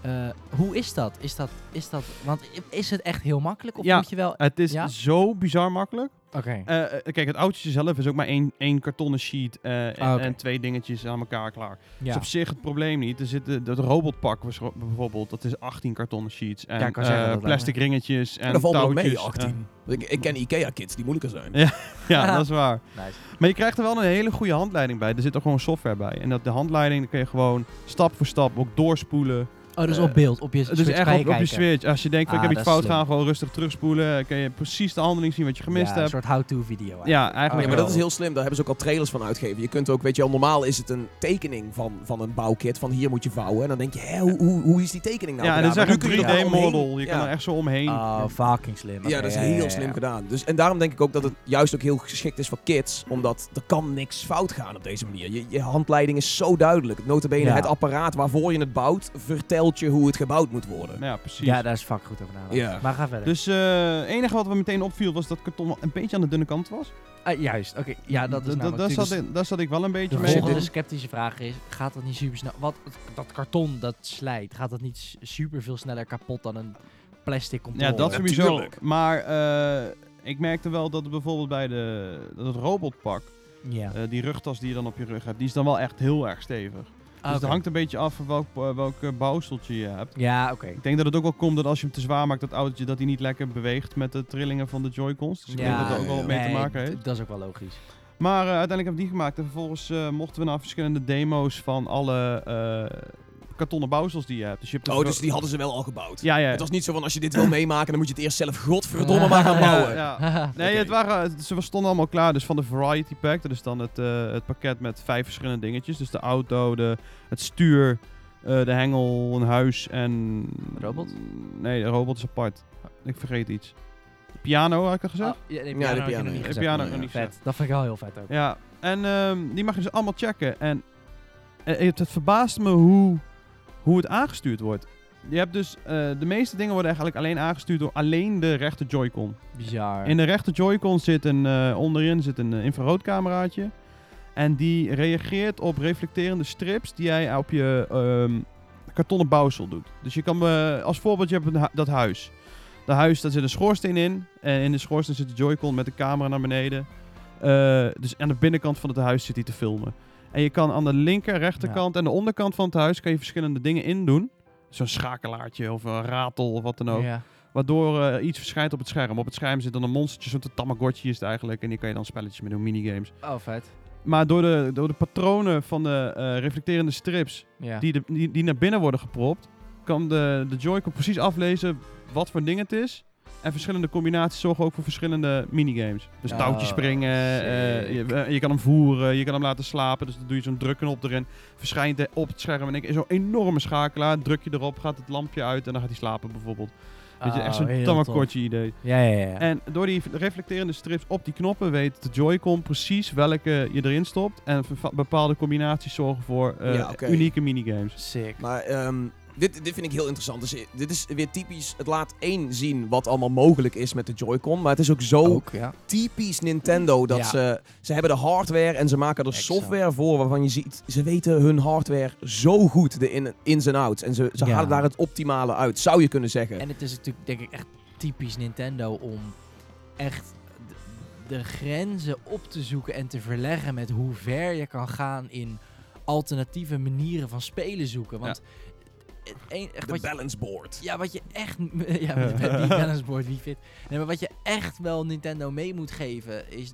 Eh, 0.02 0.12
hoe 0.56 0.78
is 0.78 0.94
dat? 0.94 1.18
Is 1.20 1.36
dat, 1.36 1.50
is 1.72 1.90
dat? 1.90 2.04
Want 2.24 2.50
is 2.70 2.90
het 2.90 3.02
echt 3.02 3.22
heel 3.22 3.40
makkelijk? 3.40 3.78
Of 3.78 3.86
Ja. 3.86 3.96
moet 3.96 4.10
je 4.10 4.16
wel... 4.16 4.34
Het 4.38 4.60
is 4.60 4.72
Ja? 4.72 4.88
zo 4.88 5.36
bizar 5.36 5.72
makkelijk. 5.72 6.10
Oké. 6.36 6.62
Eh, 6.66 6.84
eh, 6.84 6.90
kijk, 7.04 7.28
het 7.28 7.36
autootje 7.36 7.70
zelf 7.72 7.98
is 7.98 8.08
ook 8.08 8.16
maar 8.16 8.28
één, 8.28 8.52
één 8.58 8.80
kartonnen 8.80 9.20
sheet 9.20 9.60
eh, 9.62 9.88
en, 9.88 9.96
Ah, 10.00 10.14
oké. 10.14 10.24
en 10.24 10.36
twee 10.36 10.60
dingetjes 10.60 11.06
aan 11.06 11.20
elkaar 11.20 11.52
klaar. 11.52 11.78
Ja. 11.98 12.06
Dus 12.06 12.16
op 12.16 12.24
zich 12.26 12.50
het 12.50 12.62
probleem 12.62 13.00
niet. 13.00 13.20
Er 13.20 13.26
zit 13.26 13.46
de- 13.46 13.64
dat 13.64 13.80
robotpak 13.80 14.42
bijvoorbeeld, 14.76 15.30
dat 15.30 15.44
is 15.44 15.60
18 15.60 15.94
kartonnen 15.94 16.32
sheets. 16.32 16.66
En 16.66 16.80
Ja, 16.80 16.90
zeggen, 17.04 17.32
eh, 17.32 17.38
plastic 17.38 17.76
ringetjes 17.78 18.38
en 18.38 18.46
En 18.48 18.52
dat 18.54 18.62
valt 18.62 18.74
mee, 18.94 19.14
touwtjes. 19.14 19.18
18. 19.26 19.68
Ik, 19.88 20.04
ik 20.04 20.22
ken 20.22 20.36
Ikea-kids 20.42 20.96
die 20.96 21.06
moeilijker 21.06 21.40
zijn. 21.42 21.52
Ja. 21.54 21.74
ja, 22.16 22.34
dat 22.36 22.42
is 22.44 22.50
waar. 22.64 22.80
Nice. 22.96 23.18
Maar 23.40 23.50
je 23.50 23.56
krijgt 23.56 23.78
er 23.78 23.84
wel 23.84 23.98
een 23.98 24.04
hele 24.04 24.32
goede 24.32 24.54
handleiding 24.54 25.00
bij. 25.00 25.14
Er 25.14 25.22
zit 25.22 25.36
ook 25.36 25.42
gewoon 25.42 25.60
software 25.60 25.96
bij. 25.96 26.18
En 26.22 26.30
dat 26.30 26.44
de 26.44 26.50
handleiding 26.50 27.10
kun 27.10 27.20
je 27.20 27.26
gewoon 27.26 27.66
stap 27.86 28.16
voor 28.16 28.26
stap 28.26 28.58
ook 28.58 28.68
doorspoelen. 28.76 29.48
Oh, 29.76 29.86
dus 29.86 29.98
Eh, 29.98 30.04
op 30.04 30.14
beeld, 30.14 30.40
op 30.40 30.54
je 30.54 30.60
Dus 30.60 30.68
Switch 30.68 30.90
echt 30.90 31.04
kan 31.04 31.14
op, 31.14 31.20
je 31.20 31.26
op 31.26 31.32
je 31.32 31.32
kijken. 31.38 31.48
switch. 31.48 31.86
Als 31.86 32.04
je 32.04 32.10
denkt, 32.10 32.30
van, 32.30 32.38
Ah, 32.38 32.44
ik 32.44 32.50
heb 32.50 32.58
iets 32.58 32.68
dat 32.68 32.76
is 32.76 32.82
fout 32.82 32.84
slim. 32.92 32.96
gaan, 33.06 33.06
gewoon 33.16 33.26
rustig 33.26 33.50
terugspoelen. 33.50 34.26
Kun 34.26 34.38
je 34.38 34.50
precies 34.50 34.94
de 34.94 35.02
handeling 35.02 35.34
zien 35.34 35.46
wat 35.46 35.58
je 35.58 35.64
gemist 35.64 35.86
ja, 35.86 35.92
een 35.94 35.98
hebt. 35.98 36.10
soort 36.12 36.26
how-to 36.26 36.62
video. 36.66 36.86
Ja, 36.88 36.96
eigenlijk. 36.96 37.14
eigenlijk 37.36 37.52
Ja, 37.52 37.56
maar 37.68 37.76
wel. 37.76 37.78
dat 37.86 37.90
is 37.90 37.96
heel 37.96 38.10
slim. 38.10 38.28
Daar 38.34 38.38
hebben 38.44 38.56
ze 38.56 38.62
ook 38.62 38.68
al 38.68 38.76
trailers 38.76 39.10
van 39.10 39.24
uitgegeven. 39.24 39.62
Je 39.62 39.68
kunt 39.68 39.90
ook, 39.90 40.02
weet 40.02 40.16
je 40.16 40.22
wel, 40.22 40.32
normaal 40.32 40.64
is 40.64 40.78
het 40.78 40.90
een 40.90 41.08
tekening 41.20 41.66
van, 41.72 41.92
van 42.04 42.22
een 42.22 42.34
bouwkit. 42.34 42.80
Van 42.80 42.92
hier 42.92 43.10
moet 43.10 43.24
je 43.24 43.32
vouwen. 43.32 43.62
En 43.64 43.68
dan 43.70 43.78
denk 43.78 43.94
je, 43.94 44.00
hè, 44.00 44.20
hoe, 44.20 44.38
hoe, 44.38 44.62
hoe 44.62 44.82
is 44.82 44.92
die 44.92 45.02
tekening 45.02 45.38
nou 45.38 45.50
ja, 45.50 45.56
gedaan? 45.56 45.70
dat 45.70 45.78
is 45.78 45.86
Maar 45.86 45.94
echt 45.96 46.04
nu 46.04 46.10
kun 46.10 46.20
je 46.20 46.26
er 46.26 46.46
een 46.46 46.52
wel 46.52 46.60
3D-model. 46.62 46.82
omheen. 46.84 47.00
Je 47.00 47.06
kan 47.06 47.18
Ja. 47.20 47.26
er 47.26 47.32
echt 47.32 47.44
zo 47.44 47.52
omheen. 47.52 47.90
Oh, 47.90 48.24
fucking 48.34 48.78
slim. 48.78 49.08
Ja, 49.08 49.22
dat 49.22 49.30
is 49.32 49.36
heel 49.38 49.56
ja, 49.56 49.64
ja. 49.64 49.70
slim 49.70 49.94
gedaan. 49.94 50.26
Dus, 50.28 50.44
en 50.44 50.56
daarom 50.56 50.80
denk 50.80 50.92
ik 50.92 51.02
ook 51.02 51.14
dat 51.14 51.24
het 51.24 51.34
juist 51.44 51.76
ook 51.76 51.82
heel 51.82 51.98
geschikt 51.98 52.40
is 52.40 52.48
voor 52.50 52.60
kids. 52.64 53.04
Omdat 53.08 53.50
er 53.54 53.62
kan 53.68 53.94
niks 53.94 54.24
fout 54.24 54.52
gaan 54.52 54.76
op 54.76 54.84
deze 54.84 55.06
manier. 55.06 55.32
Je, 55.32 55.46
je 55.50 55.62
handleiding 55.62 56.18
is 56.18 56.36
zo 56.38 56.56
duidelijk. 56.56 57.06
Notabene, 57.06 57.46
Ja. 57.46 57.56
het 57.56 57.66
apparaat 57.66 58.16
waarvoor 58.16 58.52
je 58.54 58.60
het 58.60 58.74
bouwt, 58.74 59.12
vertelt 59.26 59.60
hoe 59.70 60.08
het 60.08 60.16
gebouwd 60.16 60.52
moet 60.52 60.66
worden. 60.66 60.96
Ja, 61.00 61.18
precies. 61.18 61.46
Ja, 61.46 61.62
daar 61.62 61.74
is 61.74 61.82
fucking 61.84 62.08
goed 62.08 62.22
over 62.22 62.34
nagedacht. 62.34 62.56
Ja. 62.74 62.80
Maar 62.82 62.94
ga 62.94 63.08
verder. 63.08 63.26
Dus 63.26 63.48
eh, 63.48 63.56
het 64.00 64.08
enige 64.08 64.34
wat 64.34 64.48
me 64.48 64.56
meteen 64.56 64.82
opviel 64.82 65.14
was 65.14 65.28
dat 65.28 65.42
karton 65.42 65.68
wel 65.68 65.78
een 65.82 65.92
beetje 65.94 66.16
aan 66.16 66.22
de 66.22 66.28
dunne 66.28 66.46
kant 66.46 66.70
was. 66.70 66.92
Ah, 67.24 67.42
juist, 67.42 67.78
oké. 67.78 67.94
Ja, 68.06 68.28
dat 68.28 68.48
is 68.48 68.56
namelijk 68.56 68.78
daar, 68.78 68.92
zat 68.92 69.12
ik, 69.12 69.34
daar 69.34 69.46
zat 69.46 69.60
ik 69.60 69.70
wel 69.70 69.84
een 69.84 69.92
beetje 69.92 70.16
De 70.16 70.22
mee. 70.22 70.32
volgende 70.32 70.62
sceptische 70.62 71.08
vraag 71.08 71.40
is, 71.40 71.54
gaat 71.70 71.94
dat 71.94 72.04
niet 72.04 72.16
super 72.16 72.38
snel... 72.38 72.52
Wat, 72.58 72.76
dat 73.14 73.26
karton 73.34 73.78
dat 73.80 73.96
slijt, 74.00 74.54
gaat 74.56 74.70
dat 74.70 74.82
niet 74.82 75.16
super 75.22 75.62
veel 75.64 75.78
sneller 75.78 76.06
kapot 76.06 76.44
dan 76.44 76.56
een 76.56 76.76
plastic 77.24 77.62
controle? 77.62 77.92
Ja, 77.92 77.98
dat 77.98 78.14
sowieso. 78.14 78.42
Natuurlijk. 78.44 78.82
Maar 78.82 79.18
eh, 79.18 79.92
ik 80.24 80.40
merkte 80.40 80.70
wel 80.70 80.90
dat 80.90 81.10
bijvoorbeeld 81.10 81.50
bij 81.50 81.68
de, 81.68 82.18
dat 82.36 82.46
het 82.46 82.56
robotpak, 82.56 83.22
Ja. 83.70 83.92
eh, 83.94 84.02
die 84.10 84.22
rugtas 84.22 84.60
die 84.60 84.68
je 84.70 84.74
dan 84.76 84.86
op 84.86 84.98
je 84.98 85.06
rug 85.06 85.24
hebt, 85.24 85.38
die 85.38 85.48
is 85.48 85.54
dan 85.54 85.66
wel 85.66 85.80
echt 85.80 86.00
heel 86.00 86.28
erg 86.30 86.42
stevig. 86.42 86.86
Ah, 87.22 87.32
Dus 87.32 87.42
het 87.42 87.50
hangt 87.50 87.66
een 87.66 87.72
beetje 87.72 87.98
af 87.98 88.14
van 88.14 88.28
welk, 88.28 88.46
eh, 88.56 88.76
welk 88.76 89.02
eh, 89.02 89.10
bouwseltje 89.18 89.78
je 89.78 89.88
hebt. 89.88 90.20
Ja, 90.20 90.52
oké. 90.52 90.68
Ik 90.68 90.84
denk 90.84 90.98
dat 90.98 91.06
het 91.06 91.16
ook 91.16 91.22
wel 91.22 91.34
komt 91.34 91.56
dat 91.56 91.66
als 91.66 91.80
je 91.80 91.86
hem 91.86 91.96
te 91.96 92.02
zwaar 92.02 92.28
maakt, 92.28 92.42
dat 92.42 92.52
autootje, 92.52 92.86
dat 92.86 92.98
hij 92.98 93.06
niet 93.06 93.20
lekker 93.20 93.48
beweegt 93.48 93.96
met 93.96 94.12
de 94.12 94.26
trillingen 94.26 94.68
van 94.68 94.84
de 94.84 94.90
Joy-Cons. 94.90 95.46
Dus 95.46 95.54
ik 95.54 95.58
denk 95.58 95.78
dat 95.78 95.90
dat 95.90 96.00
ook 96.00 96.06
wel 96.06 96.18
ja, 96.18 96.26
mee 96.26 96.48
te 96.48 96.54
maken 96.54 96.80
heeft. 96.80 97.04
Dat 97.04 97.16
is 97.16 97.22
ook 97.22 97.28
wel 97.28 97.38
logisch. 97.38 97.80
Maar 98.18 98.42
eh, 98.46 98.58
uiteindelijk 98.58 98.88
hebben 98.88 98.96
we 98.96 99.02
die 99.02 99.10
gemaakt 99.10 99.38
en 99.38 99.44
vervolgens 99.44 99.94
mochten 100.12 100.42
we 100.42 100.48
naar 100.50 100.60
verschillende 100.60 101.04
demo's 101.04 101.62
van 101.62 101.88
alle 101.88 102.44
kartonnen 103.62 103.90
bouwsels 103.90 104.26
die 104.26 104.38
je 104.38 104.44
hebt. 104.44 104.60
Dus 104.60 104.72
je 104.72 104.76
hebt 104.76 104.90
de 104.90 104.96
Oh, 104.98 105.06
dus 105.06 105.20
die 105.20 105.32
hadden 105.32 105.50
ze 105.50 105.58
wel 105.58 105.74
al 105.74 105.84
gebouwd. 105.84 106.22
Ja, 106.22 106.38
ja. 106.38 106.50
Het 106.50 106.60
was 106.60 106.70
niet 106.70 106.84
zo 106.84 106.94
van 106.94 107.04
als 107.04 107.14
je 107.14 107.20
dit 107.20 107.36
wil 107.36 107.48
meemaken, 107.48 107.88
dan 107.88 107.98
moet 107.98 108.08
je 108.08 108.14
het 108.14 108.24
eerst 108.24 108.38
zelf 108.38 108.58
godverdomme 108.68 109.28
maar 109.28 109.44
gaan 109.44 109.60
bouwen. 109.60 109.96
Ja, 109.96 110.18
ja. 110.20 110.52
Nee, 110.56 110.78
het 110.78 110.88
waren, 110.88 111.40
ze 111.42 111.62
stonden 111.62 111.90
allemaal 111.90 112.08
klaar. 112.08 112.34
Dus 112.34 112.46
van 112.46 112.56
de 112.56 112.64
Variety 112.64 113.16
Pack, 113.16 113.42
dat 113.42 113.52
is 113.52 113.62
dan 113.62 113.80
het, 113.80 114.00
eh, 114.00 114.32
het 114.32 114.46
pakket 114.46 114.80
met 114.80 115.02
vijf 115.06 115.26
verschillende 115.26 115.60
dingetjes. 115.66 115.98
Dus 115.98 116.10
de 116.10 116.20
auto, 116.20 116.76
de, 116.76 116.98
het 117.30 117.40
stuur, 117.40 117.98
eh, 118.44 118.66
de 118.66 118.74
hengel, 118.74 119.36
een 119.36 119.48
huis 119.48 119.88
en... 119.88 120.46
Robot? 120.80 121.16
Nee, 121.60 121.84
de 121.84 121.90
robot 121.90 122.18
is 122.18 122.24
apart. 122.24 122.64
Ik 123.04 123.16
vergeet 123.18 123.50
iets. 123.50 123.74
De 124.32 124.40
piano, 124.42 124.86
had 124.86 124.94
ik 124.94 125.04
al 125.04 125.10
gezegd? 125.10 125.30
Oh, 125.30 125.36
ja, 125.48 125.64
nee, 125.64 125.78
Ja, 125.78 125.78
piano 125.78 125.96
de 125.96 126.04
piano, 126.04 126.24
nog 126.24 126.34
niet 126.34 126.42
ja. 126.42 126.42
De 126.42 126.48
gezegd. 126.48 126.60
piano 126.60 126.78
maar 126.78 126.86
nog 126.86 126.96
ja, 126.96 127.02
niet 127.02 127.12
vet. 127.12 127.40
Dat 127.44 127.56
vind 127.56 127.70
ik 127.70 127.74
wel 127.76 127.84
heel 127.84 127.98
vet 127.98 128.18
ook. 128.22 128.30
Ja, 128.30 128.58
en 128.80 129.06
ehm, 129.06 129.54
die 129.54 129.64
mag 129.64 129.76
je 129.76 129.82
dus 129.82 129.92
allemaal 129.92 130.14
checken. 130.16 130.60
En 130.60 130.84
eh, 131.64 131.78
het, 131.78 132.00
het 132.00 132.10
verbaast 132.10 132.60
me 132.60 132.70
hoe, 132.70 133.18
hoe 133.84 133.98
het 133.98 134.08
aangestuurd 134.08 134.60
wordt. 134.60 134.88
Je 135.30 135.38
hebt 135.38 135.54
dus, 135.54 135.76
eh, 135.84 136.10
de 136.20 136.26
meeste 136.26 136.56
dingen 136.56 136.74
worden 136.74 136.92
eigenlijk 136.92 137.26
alleen 137.26 137.40
aangestuurd 137.40 137.80
door 137.80 137.90
alleen 137.94 138.40
de 138.40 138.54
rechter 138.54 138.86
Joy-Con. 138.86 139.36
Bizar. 139.58 140.08
In 140.08 140.18
de 140.18 140.24
rechter 140.24 140.54
Joy-Con 140.54 141.00
zit 141.00 141.26
een, 141.26 141.46
eh, 141.46 141.78
onderin 141.78 142.22
zit 142.22 142.40
een 142.40 142.54
eh, 142.54 142.66
infraroodcameraatje. 142.66 143.70
En 144.34 144.56
die 144.56 144.96
reageert 144.96 145.60
op 145.60 145.78
reflecterende 145.78 146.44
strips 146.44 146.94
die 146.94 147.06
jij 147.06 147.36
op 147.36 147.50
je 147.50 147.86
ehm, 147.90 148.40
kartonnen 148.94 149.28
bouwsel 149.28 149.68
doet. 149.68 149.88
Dus 150.04 150.14
je 150.14 150.22
kan, 150.22 150.42
als 150.84 151.00
voorbeeld, 151.00 151.30
je 151.30 151.40
hebt 151.40 151.58
hu- 151.58 151.68
dat 151.74 151.88
huis. 151.88 152.32
Dat 152.86 152.96
huis, 152.96 153.22
daar 153.22 153.32
zit 153.32 153.44
een 153.44 153.50
schoorsteen 153.50 153.98
in. 153.98 154.26
En 154.42 154.62
in 154.62 154.72
de 154.72 154.78
schoorsteen 154.78 155.16
zit 155.16 155.30
de 155.30 155.36
Joy-Con 155.36 155.76
met 155.76 155.86
de 155.86 155.94
camera 155.96 156.30
naar 156.30 156.42
beneden. 156.42 156.86
Dus 158.00 158.18
aan 158.18 158.28
de 158.28 158.36
binnenkant 158.40 158.80
van 158.80 158.90
het 158.90 159.00
huis 159.00 159.26
zit 159.26 159.36
hij 159.36 159.44
te 159.44 159.54
filmen. 159.54 159.94
En 160.32 160.42
je 160.42 160.50
kan 160.50 160.72
aan 160.72 160.84
de 160.84 160.94
linker, 160.94 161.38
rechterkant 161.38 161.96
en 161.96 162.04
de 162.04 162.10
onderkant 162.10 162.56
van 162.56 162.66
het 162.66 162.74
huis 162.74 163.00
kan 163.00 163.12
je 163.12 163.18
verschillende 163.18 163.62
dingen 163.62 163.84
indoen. 163.84 164.30
Zo'n 164.70 164.88
schakelaartje 164.88 165.74
of 165.74 165.84
een 165.84 166.02
ratel 166.02 166.52
of 166.54 166.64
wat 166.64 166.78
dan 166.78 166.90
ook. 166.90 167.02
Ja. 167.04 167.22
Waardoor 167.54 168.04
eh, 168.04 168.26
iets 168.26 168.38
verschijnt 168.38 168.74
op 168.74 168.80
het 168.80 168.88
scherm. 168.88 169.20
Op 169.20 169.26
het 169.26 169.34
scherm 169.34 169.60
zit 169.62 169.74
dan 169.74 169.84
een 169.84 169.92
monstertje, 169.92 170.30
zo'n 170.30 170.42
Tamagotchi 170.56 171.10
is 171.10 171.16
het 171.20 171.24
eigenlijk. 171.30 171.62
En 171.62 171.70
die 171.70 171.78
kan 171.78 171.90
je 171.90 171.96
dan 171.96 172.06
spelletjes 172.06 172.42
mee 172.42 172.50
doen, 172.50 172.64
minigames. 172.64 173.12
Oh, 173.22 173.36
vet. 173.38 173.72
Maar 174.04 174.28
door 174.28 174.42
de, 174.42 174.70
door 174.74 174.88
de 174.88 174.94
patronen 174.94 175.64
van 175.64 175.84
de 175.84 176.14
eh, 176.16 176.40
reflecterende 176.40 176.92
strips 176.92 177.46
Ja. 177.58 177.80
die, 177.80 177.92
de, 177.92 178.04
die, 178.08 178.32
die 178.32 178.44
naar 178.44 178.56
binnen 178.58 178.80
worden 178.80 179.00
gepropt, 179.00 179.48
kan 179.84 180.08
de, 180.10 180.46
de 180.50 180.56
Joy-Con 180.56 180.92
precies 180.92 181.20
aflezen 181.20 181.80
wat 182.14 182.32
voor 182.32 182.44
ding 182.44 182.60
het 182.60 182.72
is. 182.72 183.04
En 183.42 183.52
verschillende 183.52 183.90
combinaties 183.90 184.40
zorgen 184.40 184.66
ook 184.66 184.74
voor 184.74 184.84
verschillende 184.84 185.46
minigames. 185.50 186.10
Dus 186.22 186.32
Oh, 186.32 186.38
touwtjes 186.38 186.70
springen, 186.70 187.12
eh, 187.12 187.94
je, 187.94 188.06
eh, 188.14 188.32
je 188.32 188.40
kan 188.40 188.50
hem 188.50 188.60
voeren, 188.60 189.16
je 189.16 189.24
kan 189.24 189.34
hem 189.34 189.44
laten 189.44 189.64
slapen. 189.64 190.06
Dus 190.06 190.18
dan 190.18 190.28
doe 190.28 190.36
je 190.36 190.44
zo'n 190.44 190.58
drukknop 190.58 191.04
erin. 191.04 191.26
Verschijnt 191.56 191.98
hij 191.98 192.08
op 192.14 192.28
het 192.28 192.42
scherm 192.42 192.68
en 192.68 192.76
ik 192.76 192.88
zo'n 192.94 193.06
enorme 193.08 193.60
schakelaar. 193.60 194.20
Druk 194.20 194.44
je 194.44 194.50
erop, 194.54 194.80
gaat 194.80 194.98
het 194.98 195.10
lampje 195.10 195.44
uit 195.44 195.66
en 195.68 195.72
dan 195.72 195.82
gaat 195.82 195.90
hij 195.90 196.00
slapen 196.00 196.32
bijvoorbeeld. 196.32 196.70
Weet 197.24 197.34
je, 197.34 197.40
echt 197.40 197.60
Oh, 197.60 197.68
zo'n 197.68 197.84
Tamagotchi 197.84 198.44
idee. 198.44 198.74
Ja, 198.82 199.02
ja, 199.02 199.18
ja. 199.18 199.38
En 199.40 199.62
door 199.72 199.86
die 199.86 200.02
reflecterende 200.12 200.74
strips 200.74 201.04
op 201.08 201.26
die 201.26 201.34
knoppen 201.34 201.72
weet 201.72 202.04
de 202.04 202.10
Joy-Con 202.12 202.62
precies 202.62 203.12
welke 203.12 203.70
je 203.72 203.86
erin 203.86 204.06
stopt. 204.06 204.42
En 204.46 204.64
bepaalde 204.94 205.36
combinaties 205.36 205.94
zorgen 205.94 206.24
voor 206.24 206.56
eh, 206.60 206.74
Ja, 206.76 206.94
unieke 207.10 207.42
minigames. 207.42 207.94
Sick. 208.12 208.36
Maar 208.40 208.62
ehm, 208.62 208.96
dit, 209.36 209.64
dit 209.64 209.74
vind 209.74 209.86
ik 209.86 209.92
heel 209.92 210.04
interessant. 210.06 210.42
Dus, 210.42 210.54
eh, 210.54 210.66
dit 210.72 210.92
is 210.92 211.06
weer 211.16 211.30
typisch. 211.30 211.74
Het 211.78 211.88
laat 211.88 212.14
één 212.20 212.54
zien 212.54 212.88
wat 212.90 213.08
allemaal 213.08 213.30
mogelijk 213.30 213.76
is 213.76 213.94
met 213.94 214.06
de 214.06 214.14
Joy-Con. 214.14 214.62
Maar 214.62 214.72
het 214.72 214.80
is 214.80 214.92
ook 214.92 215.02
zo 215.02 215.26
Ook, 215.26 215.50
ja. 215.52 215.74
typisch 215.86 216.40
Nintendo 216.40 217.06
dat 217.06 217.18
Ja. 217.18 217.24
ze... 217.24 217.62
Ze 217.82 217.94
hebben 217.94 218.12
de 218.12 218.18
hardware 218.18 218.78
en 218.78 218.90
ze 218.90 218.98
maken 218.98 219.24
er 219.24 219.30
Exact. 219.30 219.46
software 219.46 219.92
voor 219.92 220.18
waarvan 220.18 220.44
je 220.44 220.50
ziet... 220.50 220.84
Ze 220.88 221.04
weten 221.04 221.42
hun 221.42 221.60
hardware 221.60 222.12
zo 222.24 222.68
goed, 222.68 223.00
de 223.00 223.12
in, 223.12 223.34
ins 223.44 223.66
en 223.66 223.76
outs. 223.76 224.04
En 224.04 224.14
ze, 224.14 224.30
ze 224.34 224.46
Ja. 224.46 224.52
halen 224.54 224.70
daar 224.70 224.84
het 224.84 224.96
optimale 224.96 225.56
uit, 225.56 225.80
zou 225.80 226.02
je 226.02 226.08
kunnen 226.08 226.30
zeggen. 226.30 226.60
En 226.60 226.68
het 226.68 226.82
is 226.82 226.92
natuurlijk 226.92 227.26
denk 227.26 227.40
ik 227.40 227.52
echt 227.52 227.66
typisch 227.98 228.38
Nintendo 228.38 228.92
om 228.94 229.20
echt 229.96 230.34
de, 231.28 231.44
grenzen 231.44 232.16
op 232.24 232.52
te 232.52 232.62
zoeken 232.62 232.94
en 232.94 233.08
te 233.08 233.22
verleggen 233.22 233.74
met 233.74 233.90
hoe 233.90 234.14
ver 234.14 234.52
je 234.54 234.68
kan 234.68 234.88
gaan 234.90 235.30
in 235.30 235.58
alternatieve 236.04 236.78
manieren 236.78 237.30
van 237.30 237.42
spelen 237.42 237.88
zoeken. 237.88 238.20
Want 238.20 238.42
een, 239.50 239.70
echt 239.74 239.86
de 239.86 239.92
wat 239.92 240.02
je, 240.02 240.08
balance 240.08 240.38
board. 240.38 240.80
ja, 240.82 240.98
wat 240.98 241.12
je 241.12 241.22
echt... 241.32 241.58
Ja, 242.08 242.16
met, 242.26 242.38
die 242.38 242.68
balance 242.68 243.04
board, 243.04 243.26
wie 243.28 243.38
fit. 243.38 243.58
Nee, 243.90 243.98
maar 243.98 244.08
wat 244.08 244.20
je 244.20 244.30
echt 244.44 244.80
wel 244.80 245.06
Nintendo 245.06 245.52
mee 245.52 245.74
moet 245.74 245.92
geven 245.92 246.52
is... 246.52 246.74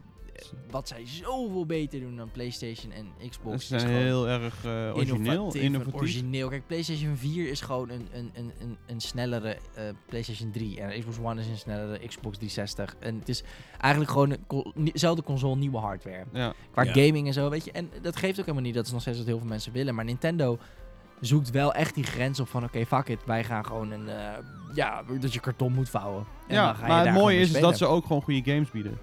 Wat 0.72 0.88
zij 0.88 1.02
zoveel 1.06 1.66
beter 1.66 2.00
doen 2.00 2.16
dan 2.16 2.32
PlayStation 2.32 2.91
en 2.91 3.30
Xbox. 3.30 3.68
Ze 3.68 3.76
is 3.76 3.82
zijn 3.82 3.93
heel 3.93 4.28
erg 4.28 4.66
eh, 4.66 4.91
origineel, 4.95 5.54
innovatief 5.56 5.93
origineel. 5.93 6.50
Kijk, 6.50 6.68
PlayStation 6.68 7.16
4 7.18 7.50
is 7.50 7.62
gewoon 7.62 7.89
een, 7.89 8.08
een, 8.14 8.32
een, 8.60 8.78
een, 8.86 9.00
snellere 9.00 9.58
eh, 9.74 9.84
PlayStation 10.06 10.52
3. 10.52 10.82
En 10.82 11.00
Xbox 11.00 11.18
One 11.20 11.41
is 11.41 11.48
een 11.48 11.58
snellere 11.58 12.08
Xbox 12.08 12.38
360. 12.38 12.95
En 13.00 13.20
het 13.20 13.30
is 13.30 13.43
eigenlijk 13.80 14.12
gewoon 14.12 14.38
co- 14.48 14.72
dezelfde 14.76 15.24
console, 15.24 15.56
nieuwe 15.56 15.78
hardware. 15.78 16.26
Ja. 16.34 16.54
Qua 16.72 16.84
Ja. 16.84 16.91
gaming 16.91 17.28
en 17.28 17.34
zo, 17.34 17.50
weet 17.50 17.66
je. 17.66 17.72
En 17.72 17.89
dat 18.02 18.16
geeft 18.16 18.39
ook 18.39 18.45
helemaal 18.45 18.66
niet. 18.66 18.76
Dat 18.76 18.86
is 18.86 18.91
nog 18.91 19.02
steeds 19.02 19.18
wat 19.18 19.28
heel 19.28 19.38
veel 19.39 19.48
mensen 19.48 19.72
willen. 19.74 19.95
Maar 19.95 20.06
Nintendo 20.06 20.58
zoekt 21.20 21.51
wel 21.51 21.74
echt 21.74 21.95
die 21.95 22.03
grens 22.03 22.39
op 22.39 22.47
van... 22.49 22.63
Oké, 22.63 22.86
fuck 22.86 23.07
it. 23.07 23.20
Wij 23.26 23.43
gaan 23.43 23.65
gewoon 23.65 23.91
een... 23.91 24.09
eh, 24.09 24.15
ja, 24.74 25.01
dat 25.20 25.34
je 25.34 25.39
karton 25.39 25.74
moet 25.74 25.89
vouwen. 25.89 26.26
En 26.47 26.55
dan 26.55 26.63
ja, 26.65 26.74
ga 26.74 26.82
je 26.86 26.91
maar 26.91 27.05
het 27.05 27.13
mooie 27.13 27.39
is, 27.39 27.47
is 27.47 27.51
mee 27.53 27.61
dat 27.61 27.78
ze 27.78 27.86
ook 27.86 28.05
gewoon 28.05 28.22
goede 28.22 28.51
games 28.51 28.72
bieden. 28.72 28.97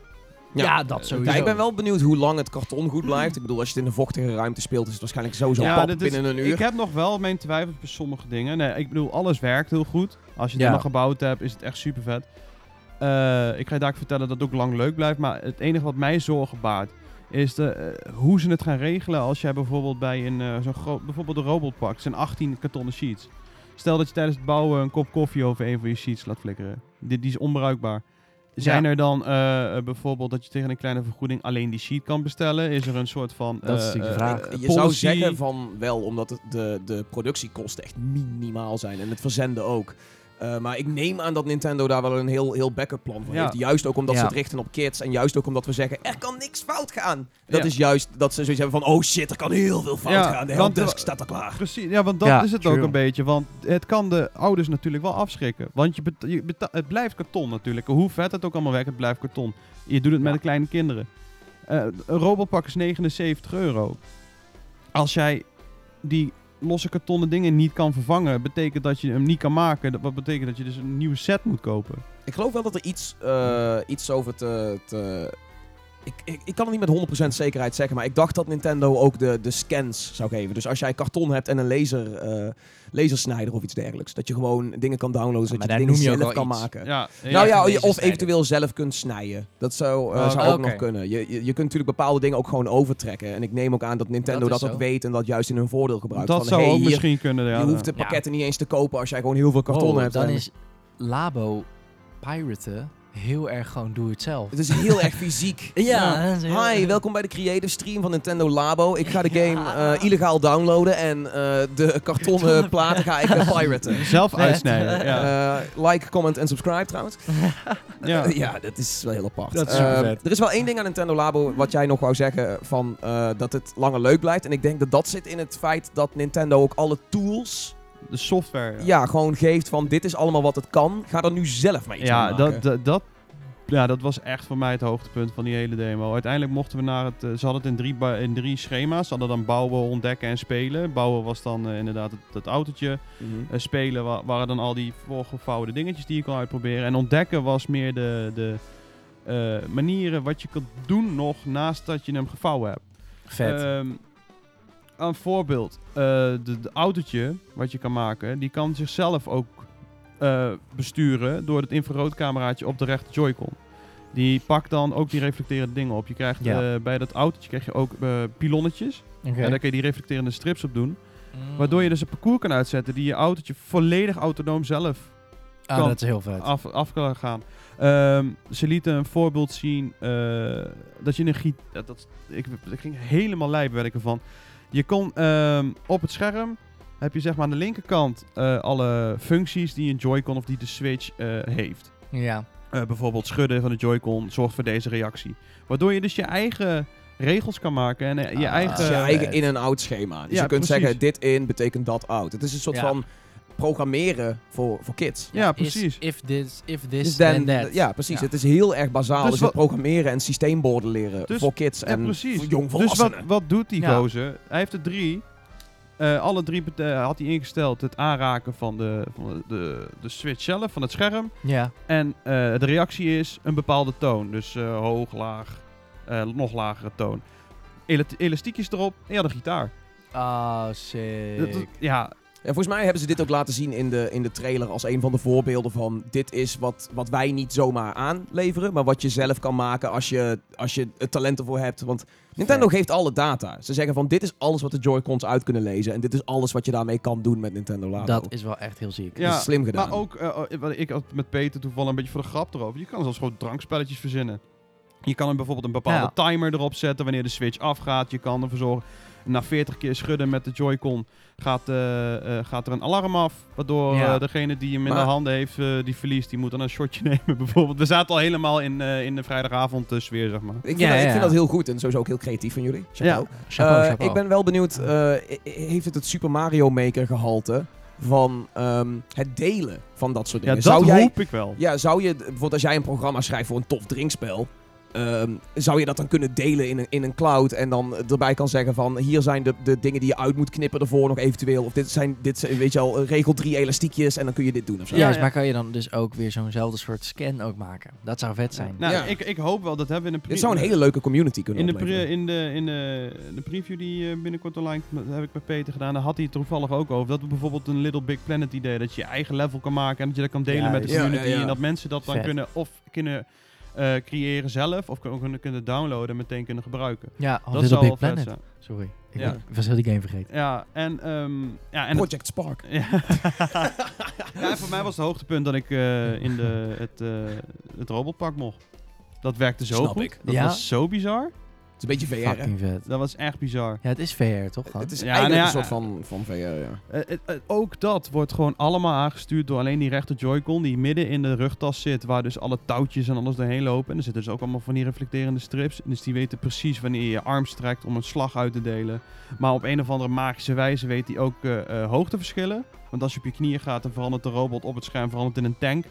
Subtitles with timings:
[0.55, 1.33] Ja, dat sowieso.
[1.33, 3.37] Ja, ik ben wel benieuwd hoe lang het karton goed blijft.
[3.37, 5.75] Ik bedoel, als je het in een vochtige ruimte speelt, is het waarschijnlijk sowieso Ja,
[5.75, 6.53] pap dit is- binnen een uur.
[6.53, 8.57] Ik heb nog wel mijn twijfels bij sommige dingen.
[8.59, 10.19] Nee, ik bedoel, alles werkt heel goed.
[10.37, 10.73] Als je het Ja.
[10.73, 12.27] nog gebouwd hebt, is het echt super vet.
[13.59, 15.19] ik ga je daar vertellen dat het ook lang leuk blijft.
[15.19, 16.91] Maar het enige wat mij zorgen baart,
[17.35, 20.75] is de, eh, hoe ze het gaan regelen als jij bijvoorbeeld bij een eh, zo'n
[20.75, 23.29] groot, bijvoorbeeld een robotpak, het zijn 18 kartonnen sheets.
[23.75, 26.39] Stel dat je tijdens het bouwen een kop koffie over een van je sheets laat
[26.39, 26.83] flikkeren.
[26.99, 28.03] Die, die is onbruikbaar.
[28.55, 28.89] Zijn Ja.
[28.89, 32.71] er dan eh, bijvoorbeeld dat je tegen een kleine vergoeding alleen die sheet kan bestellen?
[32.71, 33.59] Is er een soort van.
[33.63, 34.61] Dat is de vraag.
[34.61, 39.01] je zou zeggen van wel, omdat de, de productiekosten echt minimaal zijn.
[39.01, 39.95] En het verzenden ook.
[40.45, 43.35] Eh, maar ik neem aan dat Nintendo daar wel een heel, heel backup plan voor
[43.35, 43.43] Ja.
[43.43, 43.59] heeft.
[43.59, 45.01] Juist ook omdat ze het richten op kids.
[45.01, 47.29] En juist ook omdat we zeggen, er kan niks fout gaan.
[47.47, 47.67] Dat Ja.
[47.67, 50.23] is juist dat ze zoiets hebben van, oh shit, er kan heel veel fout Ja,
[50.33, 50.47] gaan.
[50.47, 51.55] De helpdesk staat al klaar.
[51.57, 52.77] Precies, ja, want dat Ja, is het true.
[52.77, 53.25] ook een beetje.
[53.25, 55.69] Want het kan de ouders natuurlijk wel afschrikken.
[55.73, 57.87] Want je beta- je beta- het blijft karton natuurlijk.
[57.87, 59.53] Hoe vet het ook allemaal werkt, het blijft karton.
[59.85, 61.07] Je doet het met de kleine kinderen.
[61.67, 61.77] Eh,
[62.07, 63.97] een robotpak is 79 euro.
[64.93, 65.43] Als jij
[66.01, 66.33] die
[66.67, 70.01] losse kartonnen dingen niet kan vervangen, betekent dat je hem niet kan maken.
[70.01, 71.95] Wat betekent dat je dus een nieuwe set moet kopen.
[72.25, 74.81] Ik geloof wel dat er iets, eh, iets over te...
[74.87, 75.33] te
[76.05, 78.97] ik, ik, ik kan het niet met 100% zekerheid zeggen, maar ik dacht dat Nintendo
[78.97, 80.55] ook de, de scans zou geven.
[80.55, 82.49] Dus als jij karton hebt en een laser, eh,
[82.91, 86.11] lasersnijder of iets dergelijks, dat je gewoon dingen kan downloaden, zodat maar je dingen je
[86.11, 86.61] ook zelf kan iets.
[86.61, 86.85] maken.
[86.85, 89.47] Ja, nou ja, of eventueel zelf kunt snijden.
[89.59, 91.09] Dat zou, eh, Oh, zou ook nog kunnen.
[91.09, 93.35] Je, je, je kunt natuurlijk bepaalde dingen ook gewoon overtrekken.
[93.35, 95.69] En ik neem ook aan dat Nintendo Dat ook weet en dat juist in hun
[95.69, 96.27] voordeel gebruikt.
[96.27, 97.45] dat van, zou hey, ook hier, misschien kunnen.
[97.47, 98.03] Ja, je hoeft de Ja.
[98.03, 100.13] pakketten niet eens te kopen als jij gewoon heel veel karton Wow, hebt.
[100.13, 100.51] Dan En is
[100.97, 101.65] Labo
[102.21, 104.51] piraten heel erg gewoon doe-het-zelf.
[104.51, 105.71] Het is heel erg fysiek.
[105.75, 108.95] Ja, heel- Hi, welkom bij de creative stream van Nintendo Labo.
[108.97, 111.33] Ik ga de game eh, illegaal downloaden en eh,
[111.75, 114.05] de kartonnen platen ga ik eh, piraten.
[114.17, 115.05] Zelf uitsnijden.
[115.07, 115.57] Ja.
[115.77, 117.17] Eh, like, comment en subscribe trouwens.
[118.05, 118.25] ja.
[118.35, 119.53] Ja, dat is wel heel apart.
[119.53, 122.59] Dat is er is wel één ding aan Nintendo Labo wat jij nog wou zeggen
[122.63, 124.45] van eh, dat het langer leuk blijft.
[124.45, 127.74] En ik denk dat dat zit in het feit dat Nintendo ook alle tools
[128.11, 128.85] De software.
[128.85, 129.07] ja.
[129.07, 131.05] gewoon geeft van dit is allemaal wat het kan.
[131.09, 132.61] Ga er nu zelf maar iets Ja, maken.
[132.63, 133.03] dat, dat,
[133.67, 136.13] ja, dat was echt voor mij het hoogtepunt van die hele demo.
[136.13, 137.25] Uiteindelijk mochten we naar het...
[137.25, 139.09] eh, ze hadden het in drie, in drie schema's.
[139.09, 140.93] Ze hadden dan bouwen, ontdekken en spelen.
[140.93, 142.99] Bouwen was dan eh, inderdaad het, het autootje.
[143.17, 143.31] Mhm.
[143.55, 146.85] Eh, spelen wa- waren dan al die voorgevouwen dingetjes die je kon uitproberen.
[146.85, 148.55] En ontdekken was meer de, de
[149.25, 152.83] eh, manieren wat je kunt doen nog naast dat je hem gevouwen hebt.
[153.27, 153.63] Vet.
[153.63, 153.87] Ehm,
[154.97, 155.79] een voorbeeld.
[155.89, 159.47] eh, de, de autootje wat je kan maken, die kan zichzelf ook
[160.19, 163.53] eh, besturen door het infraroodcameraatje op de rechter Joy-Con.
[164.13, 166.07] Die pakt dan ook die reflecterende dingen op.
[166.07, 166.75] Je krijgt Ja.
[166.75, 169.03] eh, bij dat autootje krijg je ook eh, pilonnetjes.
[169.23, 170.89] En daar kun je die reflecterende strips op doen.
[170.89, 171.57] Mm.
[171.57, 175.13] Waardoor je dus een parcours kan uitzetten die je autootje volledig autonoom zelf
[175.67, 176.41] Ah, kan- dat is heel vet.
[176.41, 177.43] af, af kan gaan.
[177.79, 180.65] Ehm, ze lieten een voorbeeld zien eh,
[181.01, 181.55] dat je een giet...
[181.73, 184.21] Dat, dat, ik, ik ging helemaal lijp werd ik ervan.
[184.71, 186.57] Je kon ehm, op het scherm
[186.99, 190.57] heb je zeg maar aan de linkerkant eh, alle functies die een Joy-Con of die
[190.57, 191.91] de Switch eh, heeft.
[192.11, 192.45] Ja.
[192.71, 195.35] Eh, bijvoorbeeld schudden van de Joy-Con zorgt voor deze reactie.
[195.67, 196.87] Waardoor je dus je eigen
[197.19, 198.55] regels kan maken en je Ah.
[198.55, 198.71] eigen...
[198.73, 200.23] Het is je eigen in- en out schema.
[200.27, 200.69] Dus ja, je kunt precies.
[200.83, 202.33] zeggen, dit in betekent dat out.
[202.33, 202.83] Het is een soort Ja.
[202.89, 203.05] van
[203.57, 205.29] programmeren voor, voor kids.
[205.33, 205.97] Ja, Is precies.
[205.99, 207.75] if this, if this, Dus then dan- that.
[207.75, 208.19] ja, precies.
[208.19, 208.25] Ja.
[208.25, 209.23] Het is heel erg bazaal.
[209.23, 212.37] Dus Dus, wat- het programmeren en systeemborden leren Dus- voor kids Ja, en precies.
[212.37, 213.97] voor jong Dus wat, wat doet die Ja.
[213.97, 214.39] gozer?
[214.49, 215.23] Hij heeft er drie.
[215.97, 220.43] Eh, alle drie eh, had hij ingesteld het aanraken van, de, van de, de switch
[220.43, 221.31] zelf, van het scherm.
[221.43, 221.71] Ja.
[221.87, 224.31] En eh, de reactie is een bepaalde toon.
[224.31, 225.61] Dus eh, hoog, laag,
[226.05, 227.21] eh, nog lagere toon.
[227.87, 229.71] Ela- elastiekjes erop en je had een gitaar.
[230.15, 231.39] Oh, Dat- sick.
[231.53, 232.11] dat- ja,
[232.45, 234.83] En volgens mij hebben ze dit ook laten zien in de, in de trailer als
[234.83, 239.03] een van de voorbeelden van dit is wat, wat wij niet zomaar aanleveren, maar wat
[239.03, 241.81] je zelf kan maken als je, als je het talent ervoor hebt.
[241.81, 243.57] Want Nintendo geeft alle data.
[243.61, 246.25] Ze zeggen van dit is alles wat de Joy-Cons uit kunnen lezen en dit is
[246.25, 248.07] alles wat je daarmee kan doen met Nintendo Labo.
[248.07, 249.19] Dat is wel echt heel ziek.
[249.19, 249.89] Ja, Dat is slim gedaan.
[249.89, 252.81] Maar ook, eh, wat ik had met Peter toevallig een beetje voor de grap erover.
[252.81, 254.41] Je kan zelfs gewoon drankspelletjes verzinnen.
[255.03, 258.11] Je kan er bijvoorbeeld een bepaalde timer erop zetten wanneer de switch afgaat.
[258.11, 258.85] Je kan ervoor zorgen,
[259.25, 261.07] na 40 keer schudden met de Joy-Con
[261.37, 263.33] gaat, eh, eh, gaat er een alarm af.
[263.55, 264.15] Waardoor Ja.
[264.15, 266.61] eh, degene die hem in Maar- de handen heeft, eh, die verliest, die moet dan
[266.61, 267.79] een shotje nemen bijvoorbeeld.
[267.79, 270.55] We zaten al helemaal in, eh, in de vrijdagavond sfeer, zeg maar.
[270.55, 271.29] ik vind, Ja, dat, ik ja, vind ja.
[271.29, 272.85] dat heel goed en sowieso ook heel creatief van jullie.
[272.93, 273.27] Chapeau.
[273.49, 274.09] Chapeau, chapeau.
[274.09, 275.13] Ik ben wel benieuwd, eh,
[275.43, 277.65] heeft het het Super Mario Maker gehalte
[277.99, 280.65] van ehm, het delen van dat soort Ja, dingen?
[280.65, 281.55] dat zou, jij, hoop ik wel.
[281.59, 284.49] ja, zou je, bijvoorbeeld als jij een programma schrijft voor een tof drinkspel,
[284.95, 288.35] ehm, zou je dat dan kunnen delen in een, in een cloud en dan erbij
[288.35, 291.19] kan zeggen van hier zijn de, de dingen die je uit moet knippen ervoor nog
[291.19, 294.45] eventueel, of dit zijn, dit zijn weet je al, regel drie elastiekjes en dan kun
[294.45, 294.97] je dit doen of zo.
[294.97, 297.91] Ja, maar kan je dan dus ook weer zo'nzelfde soort scan ook maken?
[298.03, 298.75] Dat zou vet zijn.
[298.79, 299.05] Nou, Ja.
[299.05, 301.43] ik, ik hoop wel, dat hebben we in een Het zou een hele leuke community
[301.43, 305.23] kunnen In de, pre- in, de, in de, de preview die eh, binnenkort online heb
[305.23, 305.95] ik met Peter gedaan.
[305.95, 307.09] Daar had hij het toevallig ook over.
[307.09, 308.79] Dat we bijvoorbeeld een Little Big Planet idee.
[308.79, 310.89] Dat je je eigen level kan maken en dat je dat kan delen met de
[310.89, 311.17] community.
[311.17, 311.41] Ja, ja, ja.
[311.41, 312.25] En dat mensen dat dan Vet.
[312.25, 313.27] kunnen of kunnen
[313.75, 314.89] eh, creëren zelf.
[314.89, 317.09] Of kunnen, kunnen, downloaden en meteen kunnen gebruiken.
[317.17, 318.25] Ja, oh, dat Big wel vet Planet.
[318.25, 318.39] zijn.
[318.59, 318.89] Sorry.
[319.11, 319.37] Ik, Ja.
[319.55, 320.35] was heel die game vergeten.
[320.35, 321.01] Ja, en...
[321.01, 322.65] ehm ja, en Project Spark.
[322.71, 322.89] ja.
[324.35, 327.09] en voor mij was het hoogtepunt dat ik eh, in de, het, eh,
[327.79, 328.67] het robotpak mocht.
[329.21, 330.03] Dat werkte zo Snap goed.
[330.03, 330.19] ik.
[330.23, 330.45] Dat Ja?
[330.45, 331.31] was zo bizar.
[331.89, 332.35] Een beetje VR, hè?
[332.35, 332.87] Fucking vet.
[332.87, 333.79] Dat was echt bizar.
[333.83, 334.73] Ja, het is VR, toch?
[334.73, 336.81] Het is Ja, eigenlijk nou ja, een soort van, van VR, ja.
[336.91, 340.79] Eh, eh, eh, ook dat wordt gewoon allemaal aangestuurd door alleen die rechter Joy-Con die
[340.79, 343.91] midden in de rugtas zit, waar dus alle touwtjes en alles doorheen lopen.
[343.91, 345.81] En er zitten dus ook allemaal van die reflecterende strips.
[345.85, 349.01] Dus die weten precies wanneer je je arm strekt om een slag uit te delen.
[349.39, 352.65] Maar op een of andere magische wijze weet hij ook eh, eh, hoogteverschillen.
[352.91, 355.37] Want als je op je knieën gaat, dan verandert de robot op het scherm verandert
[355.37, 355.85] in een tank.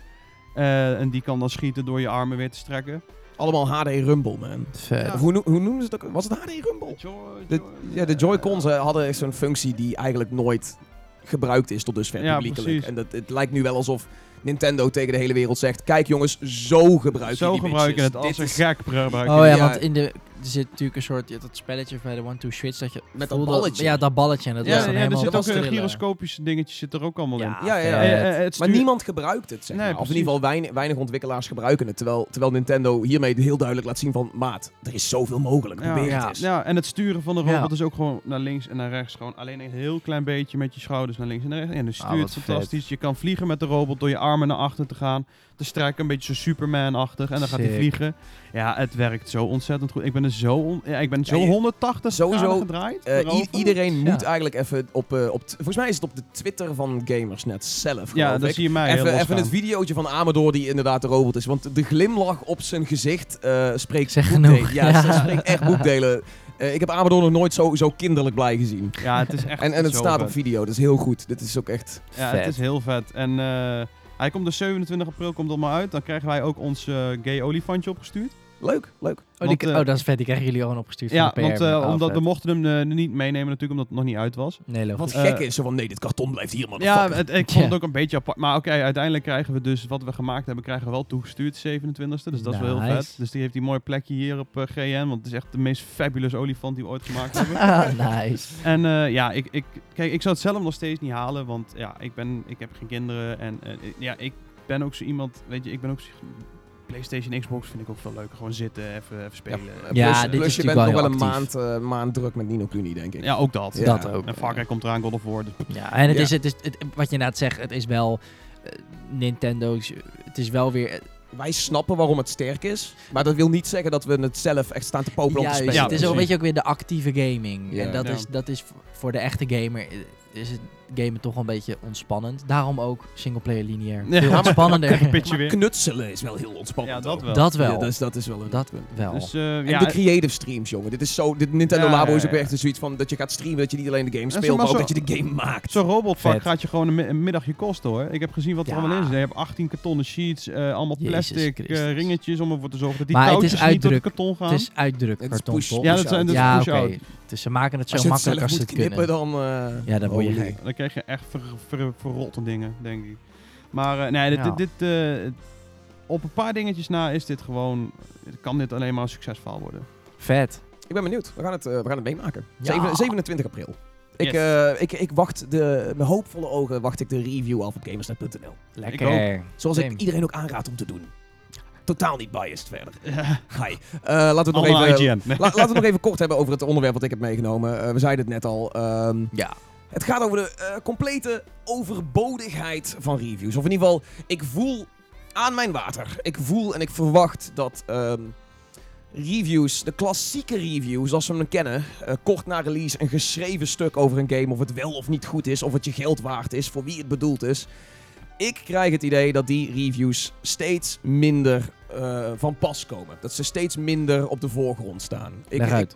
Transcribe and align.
Eh, 0.54 1.00
en 1.00 1.10
die 1.10 1.22
kan 1.22 1.39
dan 1.39 1.50
schieten 1.50 1.86
door 1.86 2.02
je 2.02 2.08
armen 2.08 2.38
weer 2.38 2.52
te 2.52 2.58
strekken. 2.58 3.04
Allemaal 3.36 3.68
HD 3.68 3.88
Rumble, 3.88 4.38
man. 4.40 4.66
Vet. 4.72 5.14
Of 5.14 5.20
hoe, 5.20 5.42
hoe 5.46 5.60
noemen 5.60 5.84
ze 5.84 5.90
het 5.92 6.04
ook? 6.04 6.12
Was 6.14 6.24
het 6.24 6.34
HD 6.34 6.52
Rumble? 6.66 6.96
De, 7.48 7.62
ja, 7.90 8.06
de 8.06 8.14
Joy-Cons 8.16 8.66
eh, 8.66 8.82
hadden 8.82 9.06
echt 9.06 9.18
zo'n 9.18 9.34
functie 9.34 9.74
die 9.76 9.96
eigenlijk 9.96 10.32
nooit 10.32 10.78
gebruikt 11.24 11.72
is 11.72 11.84
tot 11.84 11.96
dusver 11.96 12.24
Ja, 12.24 12.34
publiekelijk. 12.34 12.68
precies. 12.70 12.88
En 12.90 12.96
dat, 12.96 13.06
het 13.12 13.30
lijkt 13.30 13.52
nu 13.52 13.62
wel 13.62 13.76
alsof 13.76 14.08
Nintendo 14.42 14.90
tegen 14.90 15.12
de 15.14 15.18
hele 15.20 15.34
wereld 15.34 15.58
zegt... 15.58 15.84
Kijk 15.84 16.08
jongens, 16.08 16.40
zo 16.42 16.98
gebruik 16.98 17.30
je 17.30 17.36
Zo 17.38 17.52
die 17.52 17.60
gebruiken 17.62 17.96
bitches. 17.96 18.14
het 18.14 18.16
als 18.16 18.38
Dit 18.38 18.60
een 18.60 18.66
gek 18.66 18.78
gebruiken. 18.78 19.36
Oh 19.36 19.40
ja, 19.40 19.46
Ja. 19.46 19.58
want 19.58 19.78
in 19.82 19.94
de, 19.94 20.12
zit 20.52 20.70
natuurlijk 20.70 20.96
een 20.96 21.02
soort, 21.04 21.30
ja, 21.30 21.38
dat 21.39 21.50
spelletje 21.58 21.98
bij 22.04 22.16
de 22.16 22.24
One 22.24 22.38
Two 22.38 22.50
Switch 22.50 22.78
dat 22.78 22.94
je 22.94 23.02
Met 23.12 23.30
dat 23.30 23.46
balletje. 23.46 23.84
Ja, 23.84 23.98
dat 23.98 24.14
balletje. 24.14 24.50
En 24.50 24.56
dat 24.56 24.68
was 24.68 24.86
dan 24.86 24.94
ja, 24.94 25.00
er 25.10 25.18
zit 25.18 25.28
ook 25.28 25.34
een 25.34 25.41
trillen. 25.52 25.70
gyroscopische 25.70 26.44
dingetje 26.44 26.76
zit 26.76 26.94
er 26.94 27.04
ook 27.04 27.18
allemaal 27.18 27.39
in. 27.41 27.48
Ja, 27.48 27.60
Ja, 27.66 27.78
ja, 27.78 28.02
ja. 28.02 28.02
vet. 28.02 28.22
Eh, 28.24 28.38
eh, 28.38 28.44
het 28.44 28.60
Maar 28.60 28.70
niemand 28.70 29.04
gebruikt 29.04 29.50
het, 29.50 29.66
zeg 29.66 29.78
Nee, 29.78 29.86
maar. 29.91 29.96
Of 30.02 30.10
in 30.10 30.16
ieder 30.16 30.24
geval 30.34 30.41
weinig, 30.50 30.72
weinig 30.72 30.98
ontwikkelaars 30.98 31.48
gebruiken 31.48 31.88
het. 31.88 31.98
Terwijl, 31.98 32.28
terwijl 32.32 32.52
Nintendo 32.52 33.04
hiermee 33.04 33.34
heel 33.41 33.58
duidelijk 33.58 33.88
laat 33.88 34.00
zien 34.00 34.12
van... 34.12 34.32
Maat, 34.34 34.72
er 34.84 34.94
is 34.94 35.10
zoveel 35.10 35.39
mogelijk. 35.39 35.82
Ja. 35.84 35.94
Probeer 35.94 36.10
Ja. 36.12 36.20
het 36.20 36.28
eens. 36.30 36.39
Ja, 36.39 36.64
en 36.64 36.76
het 36.76 36.86
sturen 36.86 37.24
van 37.24 37.36
de 37.36 37.44
Ja. 37.44 37.54
robot 37.56 37.72
is 37.72 37.82
ook 37.82 37.94
gewoon 37.94 38.22
naar 38.24 38.39
links 38.39 38.68
en 38.68 38.76
naar 38.78 38.89
rechts. 38.89 39.16
Gewoon 39.16 39.36
alleen 39.36 39.60
een 39.60 39.72
heel 39.72 40.00
klein 40.00 40.24
beetje 40.24 40.58
met 40.58 40.74
je 40.76 40.82
schouders 40.82 41.18
naar 41.18 41.28
links 41.28 41.44
en 41.44 41.50
naar 41.50 41.60
rechts. 41.60 41.76
En 41.76 41.86
de 41.86 41.91
Ah, 41.98 42.10
stuurt 42.10 42.34
fantastisch. 42.46 42.89
Je 42.89 42.98
kan 42.98 43.16
vliegen 43.16 43.48
met 43.48 43.60
de 43.60 43.66
robot 43.66 44.00
door 44.00 44.10
je 44.10 44.18
armen 44.18 44.48
naar 44.48 44.58
achter 44.58 44.86
te 44.88 44.96
gaan. 44.96 45.26
Te 45.64 45.70
strekken, 45.70 46.01
een 46.01 46.07
beetje 46.07 46.34
zo 46.36 46.41
Superman-achtig. 46.41 47.30
En 47.32 47.39
dan 47.39 47.47
gaat 47.47 47.59
hij 47.59 47.68
Sick. 47.68 47.78
vliegen. 47.78 48.16
Ja, 48.53 48.74
het 48.78 48.95
werkt 48.95 49.30
zo 49.30 49.43
ontzettend 49.45 49.91
goed. 49.91 50.03
Ik 50.05 50.14
ben 50.14 50.24
er 50.24 50.32
zo, 50.32 50.55
on- 50.55 50.82
ja, 50.86 50.99
ik 50.99 51.09
ben 51.09 51.26
zo 51.26 51.36
Ja, 51.36 51.41
je- 51.43 51.47
180 51.49 52.14
sowieso, 52.14 52.43
graden 52.43 52.59
gedraaid. 52.59 53.03
Eh, 53.03 53.18
i- 53.18 53.20
erover. 53.20 53.47
iedereen 53.51 54.01
Ja. 54.03 54.11
moet 54.11 54.24
eigenlijk 54.24 54.55
even 54.55 54.88
op, 54.91 55.14
eh, 55.14 55.30
op... 55.32 55.47
t- 55.47 55.53
Volgens 55.55 55.76
mij 55.78 55.88
is 55.89 55.95
het 55.95 56.03
op 56.03 56.16
de 56.16 56.22
Twitter 56.32 56.76
van 56.76 57.01
Gamersnet 57.05 57.66
zelf, 57.66 58.16
ja, 58.16 58.26
geloof 58.26 58.39
dan 58.39 58.49
ik. 58.49 58.55
zie 58.55 58.64
je 58.64 58.70
mij 58.70 58.84
heel 58.88 58.93
Even, 58.93 59.05
even 59.07 59.18
losgaan. 59.18 59.38
het 59.38 59.47
videootje 59.47 59.93
van 59.93 60.07
Amador 60.07 60.51
die 60.51 60.68
inderdaad 60.70 61.01
de 61.01 61.07
robot 61.07 61.36
is. 61.36 61.45
Want 61.45 61.76
de 61.76 61.84
glimlach 61.84 62.41
op 62.41 62.61
zijn 62.61 62.86
gezicht 62.86 63.39
eh, 63.39 63.70
spreekt 63.76 64.11
Zeg 64.11 64.30
boekdelen. 64.30 64.55
genoeg. 64.55 64.72
Ja, 64.72 64.88
Ja. 64.89 65.01
ze 65.01 65.11
spreekt 65.11 65.41
echt 65.43 65.64
boekdelen. 65.64 66.22
Eh, 66.57 66.74
ik 66.74 66.80
heb 66.80 66.89
Amador 66.89 67.22
nog 67.22 67.32
nooit 67.32 67.53
zo, 67.53 67.76
zo 67.76 67.89
kinderlijk 67.97 68.36
blij 68.36 68.57
gezien. 68.57 68.91
Ja, 69.03 69.20
het 69.20 69.34
is 69.34 69.45
echt 69.45 69.61
En, 69.61 69.74
en 69.74 69.84
het 69.84 69.93
zo 69.93 69.99
staat 69.99 70.18
vet. 70.18 70.28
op 70.28 70.32
video, 70.32 70.59
dat 70.59 70.70
is 70.74 70.78
heel 70.78 70.97
goed. 70.97 71.28
Dit 71.28 71.41
is 71.41 71.57
ook 71.57 71.70
echt... 71.70 72.01
Ja, 72.16 72.30
Vet. 72.30 72.39
het 72.39 72.47
is 72.53 72.57
heel 72.59 72.82
vet. 72.82 73.11
En 73.11 73.39
eh, 73.39 73.82
hij 74.24 74.32
komt 74.32 74.45
dus 74.45 74.57
27 74.57 75.07
april 75.07 75.34
komt 75.34 75.51
er 75.51 75.59
maar 75.59 75.74
uit. 75.74 75.91
Dan 75.91 76.03
krijgen 76.03 76.28
wij 76.28 76.43
ook 76.43 76.57
ons 76.57 76.88
eh, 76.88 77.09
gay 77.24 77.41
olifantje 77.41 77.89
opgestuurd. 77.89 78.32
Leuk, 78.66 78.91
leuk. 78.99 79.20
Oh, 79.39 79.47
Want, 79.47 79.64
eh, 79.64 79.70
oh, 79.70 79.86
dat 79.86 79.95
is 79.97 80.01
vet. 80.03 80.16
Die 80.18 80.26
krijgen 80.26 80.45
jullie 80.45 80.61
gewoon 80.61 80.78
opgestuurd 80.78 81.11
Ja, 81.11 81.24
van 81.34 81.43
de 81.43 81.49
PR. 81.53 81.59
want 81.59 81.72
eh, 81.72 81.78
Oh, 81.88 81.91
omdat 81.91 82.07
vet. 82.07 82.18
we 82.18 82.24
mochten 82.24 82.49
hem 82.61 82.80
eh, 82.89 82.95
niet 82.95 83.11
meenemen 83.11 83.47
natuurlijk, 83.47 83.72
omdat 83.72 83.86
het 83.88 83.95
nog 83.95 84.03
niet 84.05 84.16
uit 84.16 84.36
was. 84.36 84.59
Nee, 84.66 84.86
logisch. 84.86 85.14
Wat 85.14 85.26
gek 85.26 85.39
is, 85.39 85.55
zo 85.55 85.64
van 85.64 85.76
nee, 85.76 85.88
dit 85.88 85.99
karton 85.99 86.32
blijft 86.32 86.53
hier, 86.53 86.70
man. 86.70 86.80
Ja, 86.82 87.09
het, 87.11 87.30
ik 87.30 87.51
vond 87.51 87.64
het 87.66 87.74
ook 87.74 87.84
een 87.84 87.91
beetje 87.91 88.18
apart. 88.18 88.38
Maar 88.38 88.55
oké, 88.55 88.70
uiteindelijk 88.72 89.24
krijgen 89.24 89.53
we 89.53 89.61
dus 89.61 89.86
wat 89.86 90.03
we 90.03 90.14
gemaakt 90.14 90.45
hebben, 90.45 90.64
krijgen 90.64 90.86
we 90.86 90.91
wel 90.91 91.05
toegestuurd, 91.07 91.57
27e. 91.68 92.07
Dus 92.09 92.24
dat 92.24 92.34
is 92.53 92.59
wel 92.59 92.82
heel 92.82 92.95
vet. 92.95 93.14
Dus 93.18 93.32
die 93.32 93.41
heeft 93.41 93.53
die 93.53 93.61
mooie 93.61 93.80
plekje 93.80 94.14
hier 94.14 94.39
op 94.39 94.47
GN, 94.55 95.05
want 95.07 95.18
het 95.18 95.26
is 95.26 95.34
echt 95.34 95.47
de 95.51 95.57
meest 95.57 95.82
fabulous 95.82 96.36
olifant 96.36 96.76
die 96.76 96.84
we 96.84 96.89
ooit 96.89 97.03
gemaakt 97.05 97.38
hebben. 97.38 97.57
Ah, 97.74 98.22
nice. 98.24 98.47
En 98.64 98.86
eh, 98.86 99.11
ja, 99.11 99.32
ik, 99.32 99.47
ik, 99.51 99.64
kijk, 99.93 100.11
ik 100.11 100.22
zou 100.22 100.34
het 100.34 100.43
zelf 100.43 100.61
nog 100.64 100.74
steeds 100.74 100.99
niet 100.99 101.11
halen, 101.11 101.45
want 101.45 101.74
ja, 101.76 101.95
ik, 101.99 102.14
ben, 102.16 102.43
ik 102.45 102.59
heb 102.59 102.70
geen 102.78 102.88
kinderen. 102.88 103.39
En 103.39 103.59
ja, 103.97 104.16
ik 104.18 104.34
ben 104.66 104.84
ook 104.84 104.95
zo 104.95 105.03
iemand, 105.03 105.43
weet 105.47 105.64
je, 105.66 105.72
ik 105.72 105.82
ben 105.82 105.89
ook 105.89 105.99
zo- 105.99 106.07
PlayStation, 106.94 107.39
Xbox 107.39 107.68
vind 107.68 107.82
ik 107.82 107.89
ook 107.89 107.98
veel 108.02 108.14
leuker. 108.16 108.36
Gewoon 108.38 108.54
zitten, 108.54 108.84
even, 108.96 109.20
even 109.20 109.36
spelen. 109.36 109.60
Ja, 109.66 109.72
Ja, 109.91 110.10
plus, 110.12 110.22
dit 110.22 110.30
plus 110.32 110.46
is 110.46 110.56
je 110.56 110.64
bent 110.64 110.78
nog 110.78 110.91
wel 110.91 111.06
een 111.06 111.18
maand, 111.18 111.56
eh, 111.56 111.78
maand 111.80 112.14
druk 112.14 112.36
met 112.36 112.48
Nino 112.48 112.66
Kuni, 112.66 112.94
denk 112.94 113.14
ik. 113.14 113.34
ook 113.38 113.54
dat. 113.54 113.78
Ja. 113.78 113.98
Dat 113.98 114.12
ook. 114.12 114.26
En 114.26 114.36
Frankrijk 114.36 114.68
komt 114.68 114.84
eraan, 114.84 115.02
God 115.02 115.14
of 115.14 115.24
War. 115.24 115.44
Dus 115.44 115.54
Ja, 115.76 115.94
en 115.94 116.08
het 116.08 116.18
Ja. 116.18 116.24
is, 116.24 116.30
het 116.30 116.46
is 116.46 116.54
het, 116.62 116.78
wat 116.96 117.10
je 117.12 117.18
net 117.18 117.38
zegt, 117.38 117.60
het 117.62 117.72
is 117.72 117.86
wel 117.86 118.20
eh, 118.64 118.72
Nintendo, 119.10 119.78
het 120.24 120.38
is 120.38 120.50
wel 120.50 120.72
weer... 120.72 121.00
Wij 121.38 121.52
snappen 121.52 121.96
waarom 121.98 122.18
het 122.18 122.30
sterk 122.30 122.64
is, 122.64 122.96
maar 123.12 123.24
dat 123.24 123.36
wil 123.36 123.50
niet 123.50 123.68
zeggen 123.68 123.91
dat 123.91 124.04
we 124.06 124.14
het 124.22 124.38
zelf 124.38 124.70
echt 124.72 124.86
staan 124.86 125.04
te 125.04 125.12
popelen 125.12 125.38
om 125.38 125.44
te 125.44 125.50
Juist, 125.52 125.58
spelen. 125.58 125.74
Ja, 125.76 125.84
het 125.84 125.91
is 126.02 126.06
ook, 126.08 126.16
weet 126.16 126.28
je, 126.28 126.36
ook 126.36 126.41
weer 126.41 126.54
de 126.54 126.64
actieve 126.64 127.10
gaming. 127.14 127.68
Ja. 127.72 127.86
En 127.86 127.91
dat, 127.91 128.08
Ja. 128.08 128.14
is, 128.14 128.26
dat 128.30 128.48
is 128.48 128.64
voor 128.91 129.12
de 129.12 129.18
echte 129.18 129.46
gamer, 129.48 129.88
eh, 129.88 129.98
is 130.41 130.50
het 130.50 130.60
gamen 130.96 131.20
toch 131.20 131.34
wel 131.34 131.41
een 131.41 131.48
beetje 131.56 131.78
ontspannend. 131.82 132.44
Daarom 132.48 132.80
ook 132.80 133.06
singleplayer 133.14 133.64
lineair. 133.64 134.04
Ja, 134.10 134.20
Veel 134.22 134.30
maar- 134.30 134.38
ontspannender. 134.38 135.00
Maar 135.12 135.48
knutselen 135.48 136.12
is 136.12 136.22
wel 136.22 136.36
heel 136.36 136.52
ontspannend. 136.52 137.04
Ja, 137.04 137.10
dat 137.12 137.22
wel. 137.22 137.34
Dat 137.34 137.54
wel. 137.56 137.72
Ja, 137.72 137.78
dus 137.78 137.98
dat 137.98 138.16
is 138.16 138.28
wel 138.28 138.41
een 138.41 138.50
Dat 138.50 138.70
punt. 138.72 138.84
wel. 138.96 139.14
Dus, 139.14 139.34
eh, 139.34 139.58
En 139.58 139.68
ja, 139.68 139.80
de 139.80 139.86
creative 139.86 140.34
streams, 140.34 140.70
jongen. 140.70 140.89
Dit 140.89 141.02
is 141.02 141.14
zo. 141.14 141.36
Dit 141.36 141.54
Nintendo 141.54 141.86
Ja, 141.86 141.91
Labo 141.91 142.10
ja, 142.12 142.18
is 142.18 142.26
ook 142.26 142.32
ja. 142.32 142.38
echt 142.38 142.52
een 142.52 142.58
zoiets 142.58 142.80
van 142.80 142.96
dat 142.96 143.10
je 143.10 143.16
gaat 143.16 143.32
streamen, 143.32 143.58
dat 143.58 143.72
je 143.72 143.78
niet 143.78 143.88
alleen 143.88 144.06
de 144.06 144.12
game 144.12 144.24
Ja, 144.24 144.30
speelt, 144.30 144.48
maar 144.48 144.56
maar 144.58 144.66
ook 144.66 144.72
zo- 144.88 144.94
dat 144.94 144.98
je 144.98 145.04
de 145.04 145.18
game 145.18 145.32
maakt. 145.34 145.72
Zo'n 145.72 145.86
robotvak 145.86 146.41
gaat 146.41 146.62
je 146.62 146.68
gewoon 146.68 146.88
een, 146.88 146.96
mi- 146.96 147.08
een 147.08 147.24
middagje 147.24 147.54
kosten 147.54 147.89
hoor. 147.89 148.08
Ik 148.12 148.20
heb 148.20 148.32
gezien 148.34 148.56
wat 148.56 148.68
er 148.68 148.74
Ja. 148.74 148.80
allemaal 148.80 148.98
in 148.98 149.04
zit. 149.04 149.12
Je 149.14 149.18
hebt 149.20 149.36
18 149.36 149.68
kartonnen 149.68 150.06
sheets, 150.06 150.48
eh, 150.48 150.74
allemaal 150.74 150.98
plastic 151.04 151.60
eh, 151.60 151.94
ringetjes 151.94 152.39
om 152.39 152.52
ervoor 152.52 152.70
te 152.70 152.78
zorgen 152.78 152.98
dat 152.98 153.08
die 153.08 153.16
Maar 153.16 153.26
het 153.30 153.39
touwtjes 153.39 153.62
is 153.62 153.68
niet 153.70 153.82
door 153.82 153.91
het 153.91 154.02
karton 154.02 154.36
gaan. 154.36 154.52
Het 154.52 154.60
is 154.62 154.70
uitdruk 154.74 155.22
Het 155.22 155.32
is 155.32 155.41
karton, 155.44 155.82
ja, 155.84 155.96
dat 155.96 156.08
zijn 156.10 156.26
dus 156.26 156.36
Dus 157.34 157.42
ze 157.42 157.50
maken 157.50 157.80
het 157.80 157.90
zo 157.90 157.96
Als 157.96 158.04
het 158.04 158.12
makkelijk 158.14 158.42
als 158.42 158.52
ze 158.52 158.58
moet 158.60 158.68
het 158.70 158.78
kunnen. 158.80 158.98
knippen, 158.98 159.16
dan... 159.16 159.34
eh, 159.34 159.86
Ja, 159.94 160.00
dan 160.00 160.10
word 160.10 160.26
je 160.26 160.34
gek. 160.34 160.56
Dan 160.64 160.74
krijg 160.74 160.94
je 160.94 161.04
echt 161.04 161.24
ver, 161.30 161.42
ver- 161.68 161.94
verrotte 161.98 162.44
dingen, 162.44 162.76
denk 162.82 163.06
ik. 163.06 163.18
Maar 163.70 164.06
eh, 164.06 164.12
nee, 164.12 164.30
dit, 164.30 164.40
Ja. 164.46 164.52
dit, 164.52 164.70
dit, 164.78 164.90
eh, 164.90 165.32
op 166.06 166.24
een 166.24 166.34
paar 166.34 166.54
dingetjes 166.54 166.88
na 166.90 167.10
is 167.12 167.26
dit 167.26 167.42
gewoon... 167.42 167.92
Kan 168.42 168.58
dit 168.58 168.74
alleen 168.74 168.94
maar 168.94 169.04
een 169.04 169.10
succesverhaal 169.10 169.60
worden. 169.60 169.82
Vet. 170.18 170.62
Ik 170.88 170.94
ben 170.94 171.04
benieuwd. 171.04 171.34
We 171.36 171.42
gaan 171.44 171.52
het, 171.52 171.66
eh, 171.66 171.74
we 171.82 171.88
gaan 171.88 171.98
het 171.98 172.04
meemaken. 172.04 172.46
Ja. 172.58 172.74
Zeven- 172.74 172.96
27 172.96 173.46
april. 173.46 173.76
Ik, 174.18 174.32
Yes. 174.32 174.42
eh, 174.42 174.82
ik, 174.82 174.92
ik 174.92 175.12
wacht 175.14 175.52
de, 175.52 175.94
met 175.96 176.08
hoopvolle 176.08 176.50
ogen 176.50 176.82
wacht 176.82 177.00
ik 177.00 177.10
de 177.10 177.22
review 177.22 177.62
af 177.64 177.76
op 177.76 177.84
gamersnet.nl. 177.84 178.54
Lekker. 178.74 179.42
Zoals 179.56 179.78
ik 179.78 180.00
iedereen 180.00 180.24
ook 180.24 180.32
aanraad 180.32 180.68
om 180.68 180.76
te 180.76 180.86
doen. 180.86 181.02
Totaal 181.84 182.18
niet 182.18 182.32
biased 182.32 182.68
verder. 182.68 182.94
Ja. 183.02 183.40
Hi. 183.66 183.74
Eh, 183.74 183.78
laten 184.04 184.34
we 184.34 184.38
het 184.38 184.46
nog 184.46 184.56
Allemaal 184.66 184.86
even... 184.86 185.00
IGN. 185.06 185.22
Nee. 185.24 185.38
La- 185.38 185.46
laten 185.46 185.60
we 185.60 185.62
het 185.66 185.74
nog 185.74 185.84
even 185.84 186.00
kort 186.00 186.20
hebben 186.20 186.38
over 186.38 186.52
het 186.54 186.62
onderwerp 186.62 186.94
wat 186.94 187.04
ik 187.04 187.10
heb 187.10 187.20
meegenomen. 187.20 187.84
Eh, 187.84 187.92
we 187.92 188.00
zeiden 188.00 188.26
het 188.26 188.34
net 188.34 188.46
al. 188.46 188.72
ehm, 188.72 189.26
Ja. 189.32 189.54
het 189.90 190.04
gaat 190.04 190.22
over 190.22 190.38
de 190.38 190.52
eh, 190.58 190.76
complete 190.84 191.44
overbodigheid 191.64 192.96
van 193.00 193.18
reviews. 193.18 193.56
Of 193.56 193.66
in 193.66 193.72
ieder 193.72 193.88
geval, 193.88 194.04
ik 194.28 194.44
voel 194.44 194.86
aan 195.34 195.56
mijn 195.56 195.72
water. 195.72 196.16
Ik 196.22 196.38
voel 196.42 196.74
en 196.74 196.82
ik 196.82 196.90
verwacht 196.90 197.52
dat 197.54 197.84
ehm, 197.86 198.22
reviews, 199.14 199.84
de 199.84 199.92
klassieke 199.92 200.58
reviews 200.58 201.10
zoals 201.10 201.28
we 201.28 201.34
hem 201.36 201.48
kennen, 201.48 201.84
eh, 202.06 202.14
kort 202.24 202.46
na 202.46 202.60
release 202.60 203.02
een 203.02 203.10
geschreven 203.10 203.68
stuk 203.68 203.98
over 203.98 204.18
een 204.18 204.30
game, 204.30 204.54
of 204.54 204.60
het 204.60 204.74
wel 204.74 204.92
of 204.92 205.08
niet 205.10 205.26
goed 205.26 205.48
is, 205.48 205.64
of 205.64 205.74
het 205.74 205.86
je 205.86 205.92
geld 205.92 206.22
waard 206.22 206.54
is, 206.54 206.70
voor 206.70 206.84
wie 206.84 206.98
het 206.98 207.08
bedoeld 207.08 207.44
is. 207.44 207.68
Ik 208.38 208.62
krijg 208.66 208.92
het 208.92 209.04
idee 209.04 209.32
dat 209.34 209.48
die 209.48 209.74
reviews 209.74 210.34
steeds 210.42 211.00
minder 211.02 211.70
eh, 211.96 212.32
van 212.36 212.56
pas 212.56 212.86
komen. 212.86 213.18
Dat 213.22 213.34
ze 213.34 213.44
steeds 213.44 213.78
minder 213.78 214.28
op 214.28 214.42
de 214.42 214.50
voorgrond 214.50 215.02
staan. 215.02 215.34
Ik, 215.50 215.58
Leg 215.60 215.72
uit. 215.72 215.96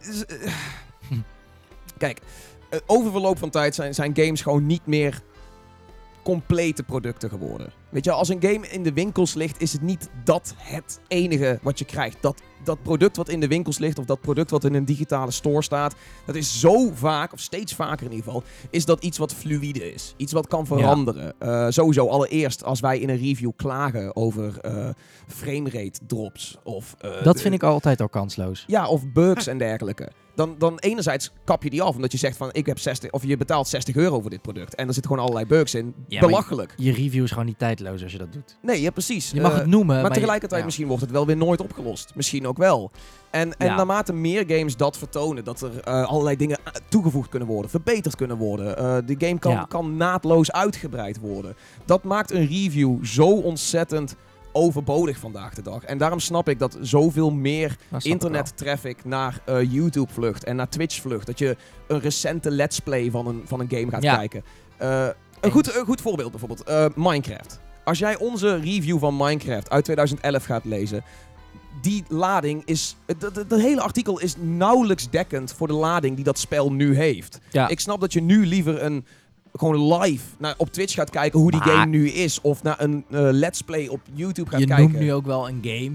is- 0.00 0.24
eh, 0.24 0.52
Kijk, 1.98 2.20
eh, 2.70 2.78
over 2.86 3.10
verloop 3.10 3.38
van 3.38 3.50
tijd 3.50 3.74
zijn, 3.74 3.94
zijn 3.94 4.16
games 4.16 4.42
gewoon 4.42 4.66
niet 4.66 4.86
meer 4.86 5.22
complete 6.22 6.82
producten 6.82 7.28
geworden. 7.30 7.72
Weet 7.88 8.04
je, 8.04 8.10
als 8.12 8.28
een 8.28 8.42
game 8.42 8.68
in 8.68 8.82
de 8.82 8.92
winkels 8.92 9.34
ligt, 9.34 9.60
is 9.60 9.72
het 9.72 9.82
niet 9.82 10.08
dat 10.24 10.54
het 10.58 11.00
enige 11.08 11.58
wat 11.62 11.78
je 11.78 11.84
krijgt. 11.84 12.16
Dat, 12.20 12.42
dat 12.66 12.82
product 12.82 13.16
wat 13.16 13.28
in 13.28 13.40
de 13.40 13.46
winkels 13.48 13.78
ligt, 13.78 13.98
of 13.98 14.04
dat 14.04 14.20
product 14.20 14.50
wat 14.50 14.64
in 14.64 14.74
een 14.74 14.84
digitale 14.84 15.30
store 15.30 15.62
staat, 15.62 15.94
dat 16.24 16.34
is 16.34 16.60
zo 16.60 16.90
vaak, 16.94 17.32
of 17.32 17.40
steeds 17.40 17.74
vaker 17.74 18.06
in 18.06 18.12
ieder 18.12 18.24
geval, 18.24 18.42
is 18.70 18.84
dat 18.84 19.02
iets 19.04 19.18
wat 19.18 19.34
fluïde 19.34 19.92
is. 19.92 20.14
Iets 20.16 20.32
wat 20.32 20.46
kan 20.46 20.66
veranderen. 20.66 21.34
Eh, 21.38 21.66
sowieso, 21.68 22.08
allereerst 22.08 22.64
als 22.64 22.80
wij 22.80 22.98
in 22.98 23.08
een 23.08 23.18
review 23.18 23.50
klagen 23.56 24.16
over 24.16 24.58
eh 24.60 24.88
framerate 25.26 26.00
drops. 26.06 26.58
Of, 26.62 26.94
eh, 26.98 27.22
Dat 27.22 27.40
vind 27.40 27.54
ik 27.54 27.62
altijd 27.62 28.00
al 28.00 28.08
kansloos. 28.08 28.64
ja, 28.66 28.88
of 28.88 29.02
bugs 29.12 29.46
en 29.46 29.58
dergelijke. 29.58 30.08
Dan, 30.34 30.54
dan 30.58 30.78
enerzijds 30.78 31.32
kap 31.44 31.62
je 31.62 31.70
die 31.70 31.82
af, 31.82 31.94
omdat 31.94 32.12
je 32.12 32.18
zegt 32.18 32.36
van 32.36 32.48
ik 32.52 32.66
heb 32.66 32.78
60, 32.78 33.10
of 33.10 33.24
je 33.24 33.36
betaalt 33.36 33.68
60 33.68 33.96
euro 33.96 34.20
voor 34.20 34.30
dit 34.30 34.42
product. 34.42 34.74
En 34.74 34.86
er 34.86 34.94
zitten 34.94 35.12
gewoon 35.12 35.26
allerlei 35.26 35.48
bugs 35.48 35.74
in. 35.74 35.94
Ja, 36.08 36.20
Belachelijk. 36.20 36.74
Je 36.76 36.92
review 36.92 37.22
is 37.22 37.30
gewoon 37.30 37.46
niet 37.46 37.58
tijdloos 37.58 38.02
als 38.02 38.12
je 38.12 38.18
dat 38.18 38.32
doet. 38.32 38.56
Nee, 38.62 38.80
ja, 38.80 38.90
precies. 38.90 39.30
Je 39.30 39.40
mag 39.40 39.54
het 39.54 39.66
noemen, 39.66 40.02
maar 40.02 40.12
tegelijkertijd 40.12 40.60
ja. 40.60 40.66
misschien 40.66 40.86
wordt 40.86 41.02
het 41.02 41.10
wel 41.10 41.26
weer 41.26 41.36
nooit 41.36 41.60
opgelost. 41.60 42.12
Misschien 42.14 42.46
ook 42.46 42.53
wel. 42.58 42.90
En, 43.30 43.56
en 43.58 43.66
Ja. 43.66 43.74
naarmate 43.76 44.12
meer 44.12 44.44
games 44.46 44.76
dat 44.76 44.98
vertonen, 44.98 45.44
dat 45.44 45.60
er 45.60 45.80
eh, 45.80 46.04
allerlei 46.06 46.36
dingen 46.36 46.58
a- 46.68 46.72
toegevoegd 46.88 47.28
kunnen 47.28 47.48
worden, 47.48 47.70
verbeterd 47.70 48.16
kunnen 48.16 48.36
worden. 48.36 48.76
eh 48.78 48.96
de 49.06 49.14
game 49.26 49.38
kan, 49.38 49.52
Ja. 49.52 49.64
kan 49.68 49.96
naadloos 49.96 50.52
uitgebreid 50.52 51.18
worden. 51.20 51.56
Dat 51.84 52.02
maakt 52.04 52.30
een 52.30 52.46
review 52.46 53.04
zo 53.04 53.26
ontzettend 53.40 54.16
overbodig 54.52 55.18
vandaag 55.18 55.54
de 55.54 55.62
dag. 55.62 55.84
En 55.84 55.98
daarom 55.98 56.20
snap 56.20 56.48
ik 56.48 56.58
dat 56.58 56.78
zoveel 56.80 57.30
meer 57.30 57.76
internet 57.98 58.56
traffic 58.56 59.04
naar 59.04 59.40
eh, 59.44 59.72
YouTube 59.72 60.12
vlucht 60.12 60.44
en 60.44 60.56
naar 60.56 60.68
Twitch 60.68 61.00
vlucht. 61.00 61.26
Dat 61.26 61.38
je 61.38 61.56
een 61.86 62.00
recente 62.00 62.50
let's 62.50 62.78
play 62.78 63.10
van 63.10 63.26
een, 63.26 63.42
van 63.44 63.60
een 63.60 63.68
game 63.70 63.90
gaat 63.90 64.02
Ja. 64.02 64.16
kijken. 64.16 64.44
Eh, 64.76 65.06
een, 65.40 65.50
goed, 65.50 65.76
een 65.76 65.84
goed 65.84 66.00
voorbeeld 66.00 66.30
bijvoorbeeld. 66.30 66.62
eh, 66.62 66.86
Minecraft. 66.94 67.60
Als 67.84 67.98
jij 67.98 68.18
onze 68.18 68.56
review 68.56 68.98
van 68.98 69.16
Minecraft 69.16 69.70
uit 69.70 69.84
2011 69.84 70.44
gaat 70.44 70.64
lezen. 70.64 71.04
Die 71.80 72.04
lading 72.08 72.62
is. 72.64 72.96
Het 73.06 73.22
het- 73.22 73.36
het 73.36 73.50
hele 73.54 73.80
artikel 73.80 74.20
is 74.20 74.34
nauwelijks 74.40 75.10
dekkend 75.10 75.52
voor 75.52 75.66
de 75.66 75.72
lading 75.72 76.14
die 76.16 76.24
dat 76.24 76.38
spel 76.38 76.72
nu 76.72 76.96
heeft. 76.96 77.40
Ja. 77.50 77.68
Ik 77.68 77.80
snap 77.80 78.00
dat 78.00 78.12
je 78.12 78.20
nu 78.22 78.46
liever 78.46 78.82
een. 78.82 79.04
Gewoon 79.56 79.92
live 79.98 80.24
naar, 80.38 80.54
op 80.56 80.72
Twitch 80.72 80.94
gaat 80.94 81.10
kijken 81.10 81.40
hoe 81.40 81.50
die 81.50 81.60
Maar- 81.60 81.68
game 81.68 81.86
nu 81.86 82.08
is. 82.08 82.40
Of 82.40 82.62
naar 82.62 82.80
een 82.80 83.04
eh, 83.10 83.20
let's 83.30 83.62
play 83.62 83.88
op 83.88 84.00
YouTube 84.12 84.50
gaat 84.50 84.60
je 84.60 84.66
kijken. 84.66 84.84
noemt 84.84 84.98
nu 84.98 85.12
ook 85.12 85.26
wel 85.26 85.48
een 85.48 85.58
game. 85.62 85.92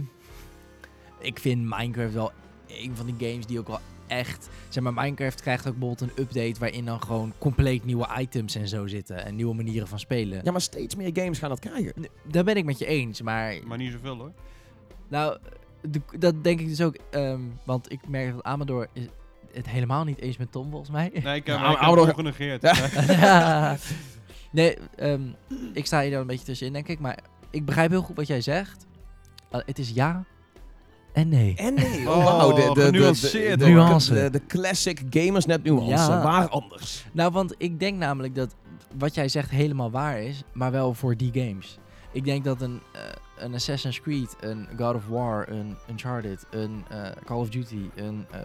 Ik 1.19 1.39
vind 1.39 1.61
Minecraft 1.61 2.13
wel 2.13 2.31
een 2.67 2.91
van 2.95 3.05
die 3.05 3.29
games 3.29 3.45
die 3.45 3.59
ook 3.59 3.67
wel 3.67 3.79
echt... 4.07 4.49
Zeg 4.69 4.83
maar, 4.83 4.93
Minecraft 4.93 5.41
krijgt 5.41 5.67
ook 5.67 5.77
bijvoorbeeld 5.77 6.11
een 6.17 6.23
update 6.23 6.59
waarin 6.59 6.85
dan 6.85 7.01
gewoon 7.01 7.33
compleet 7.37 7.85
nieuwe 7.85 8.07
items 8.19 8.55
en 8.55 8.67
zo 8.67 8.87
zitten. 8.87 9.25
En 9.25 9.35
nieuwe 9.35 9.55
manieren 9.55 9.87
van 9.87 9.99
spelen. 9.99 10.41
Ja, 10.43 10.51
maar 10.51 10.61
steeds 10.61 10.95
meer 10.95 11.09
games 11.13 11.39
gaan 11.39 11.49
dat 11.49 11.59
krijgen. 11.59 11.93
N- 12.01 12.07
Daar 12.31 12.43
ben 12.43 12.55
ik 12.55 12.65
met 12.65 12.77
je 12.79 12.85
eens, 12.85 13.21
maar... 13.21 13.55
Maar 13.65 13.77
niet 13.77 13.91
zoveel 13.91 14.15
hoor. 14.17 14.31
Nou, 15.07 15.37
de- 15.81 16.01
dat 16.19 16.43
denk 16.43 16.59
ik 16.59 16.67
dus 16.67 16.81
ook. 16.81 16.95
ehm, 17.09 17.41
want 17.65 17.91
ik 17.91 17.99
merk 18.07 18.33
dat 18.33 18.43
Amador 18.43 18.87
is 18.93 19.03
het 19.53 19.69
helemaal 19.69 20.03
niet 20.03 20.19
eens 20.21 20.37
met 20.37 20.51
Tom, 20.51 20.69
volgens 20.69 20.89
mij. 20.91 21.09
Nee, 21.23 21.35
ik 21.35 21.45
heb, 21.47 21.59
Nou, 21.59 21.97
heb 21.97 22.05
het 22.07 22.15
genegeerd. 22.15 22.61
Ja. 22.61 23.77
nee, 24.51 24.77
ehm, 24.95 25.21
ik 25.73 25.85
sta 25.85 26.01
hier 26.01 26.11
dan 26.11 26.21
een 26.21 26.27
beetje 26.27 26.45
tussenin, 26.45 26.73
denk 26.73 26.87
ik. 26.87 26.99
Maar 26.99 27.17
ik 27.49 27.65
begrijp 27.65 27.89
heel 27.89 28.01
goed 28.01 28.15
wat 28.15 28.27
jij 28.27 28.41
zegt. 28.41 28.85
Uh, 29.51 29.61
het 29.65 29.79
is 29.79 29.89
ja 29.89 30.23
en 31.13 31.29
nee. 31.29 31.53
En 31.55 31.73
nee, 31.73 32.09
Oh, 32.09 32.23
wauw, 32.23 32.53
de, 32.53 32.61
de, 32.61 32.73
de, 32.73 33.57
de. 33.57 33.67
Nuance. 33.67 34.13
de, 34.13 34.29
de 34.29 34.45
classic 34.47 35.01
gamersnet 35.09 35.63
nuance. 35.63 36.11
Ja. 36.11 36.23
Waar 36.23 36.49
anders? 36.49 37.05
Nou, 37.11 37.31
want 37.31 37.55
ik 37.57 37.79
denk 37.79 37.97
namelijk 37.97 38.35
dat 38.35 38.55
wat 38.97 39.15
jij 39.15 39.27
zegt 39.27 39.49
helemaal 39.49 39.91
waar 39.91 40.21
is, 40.21 40.43
maar 40.53 40.71
wel 40.71 40.93
voor 40.93 41.17
die 41.17 41.31
games. 41.33 41.77
Ik 42.11 42.25
denk 42.25 42.43
dat 42.43 42.61
een, 42.61 42.81
eh, 42.93 43.01
een 43.43 43.53
Assassin's 43.53 44.01
Creed, 44.01 44.35
een 44.39 44.67
God 44.77 44.95
of 44.95 45.07
War, 45.07 45.49
een 45.49 45.77
Uncharted, 45.89 46.45
een 46.49 46.85
eh, 46.89 47.11
Call 47.25 47.37
of 47.37 47.49
Duty, 47.49 47.89
een 47.95 48.25
eh, 48.31 48.39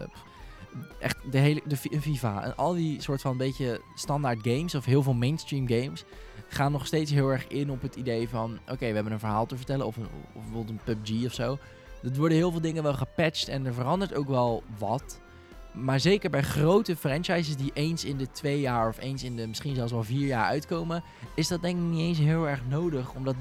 echt 0.99 1.17
de 1.31 1.37
hele 1.37 1.61
de 1.65 1.77
FIFA 1.77 2.43
en 2.43 2.55
al 2.55 2.73
die 2.73 3.01
soort 3.01 3.21
van 3.21 3.37
beetje 3.37 3.81
standaard 3.95 4.39
games 4.41 4.75
of 4.75 4.85
heel 4.85 5.03
veel 5.03 5.13
mainstream 5.13 5.67
games 5.67 6.03
gaan 6.47 6.71
nog 6.71 6.85
steeds 6.85 7.11
heel 7.11 7.29
erg 7.29 7.47
in 7.47 7.71
op 7.71 7.81
het 7.81 7.95
idee 7.95 8.29
van 8.29 8.59
oké, 8.69 8.87
we 8.87 8.93
hebben 8.93 9.13
een 9.13 9.19
verhaal 9.19 9.45
te 9.45 9.57
vertellen 9.57 9.85
of, 9.85 9.97
een, 9.97 10.07
of 10.33 10.43
bijvoorbeeld 10.43 10.69
een 10.69 10.79
PUBG 10.83 11.25
of 11.25 11.33
zo. 11.33 11.57
Er 12.03 12.15
worden 12.15 12.37
heel 12.37 12.51
veel 12.51 12.61
dingen 12.61 12.83
wel 12.83 12.93
gepatcht 12.93 13.47
en 13.47 13.65
er 13.65 13.73
verandert 13.73 14.15
ook 14.15 14.27
wel 14.27 14.63
wat. 14.77 15.19
Maar 15.73 15.99
zeker 15.99 16.29
bij 16.29 16.41
grote 16.41 16.95
franchises 16.95 17.55
die 17.55 17.71
eens 17.73 18.05
in 18.05 18.17
de 18.17 18.31
twee 18.31 18.59
jaar 18.59 18.87
of 18.87 18.99
eens 18.99 19.23
in 19.23 19.35
de 19.35 19.47
misschien 19.47 19.75
zelfs 19.75 19.91
wel 19.91 20.03
vier 20.03 20.27
jaar 20.27 20.45
uitkomen, 20.45 21.03
is 21.35 21.47
dat 21.47 21.61
denk 21.61 21.77
ik 21.77 21.83
niet 21.83 21.99
eens 21.99 22.17
heel 22.17 22.47
erg 22.47 22.61
nodig. 22.69 23.13
Omdat 23.13 23.35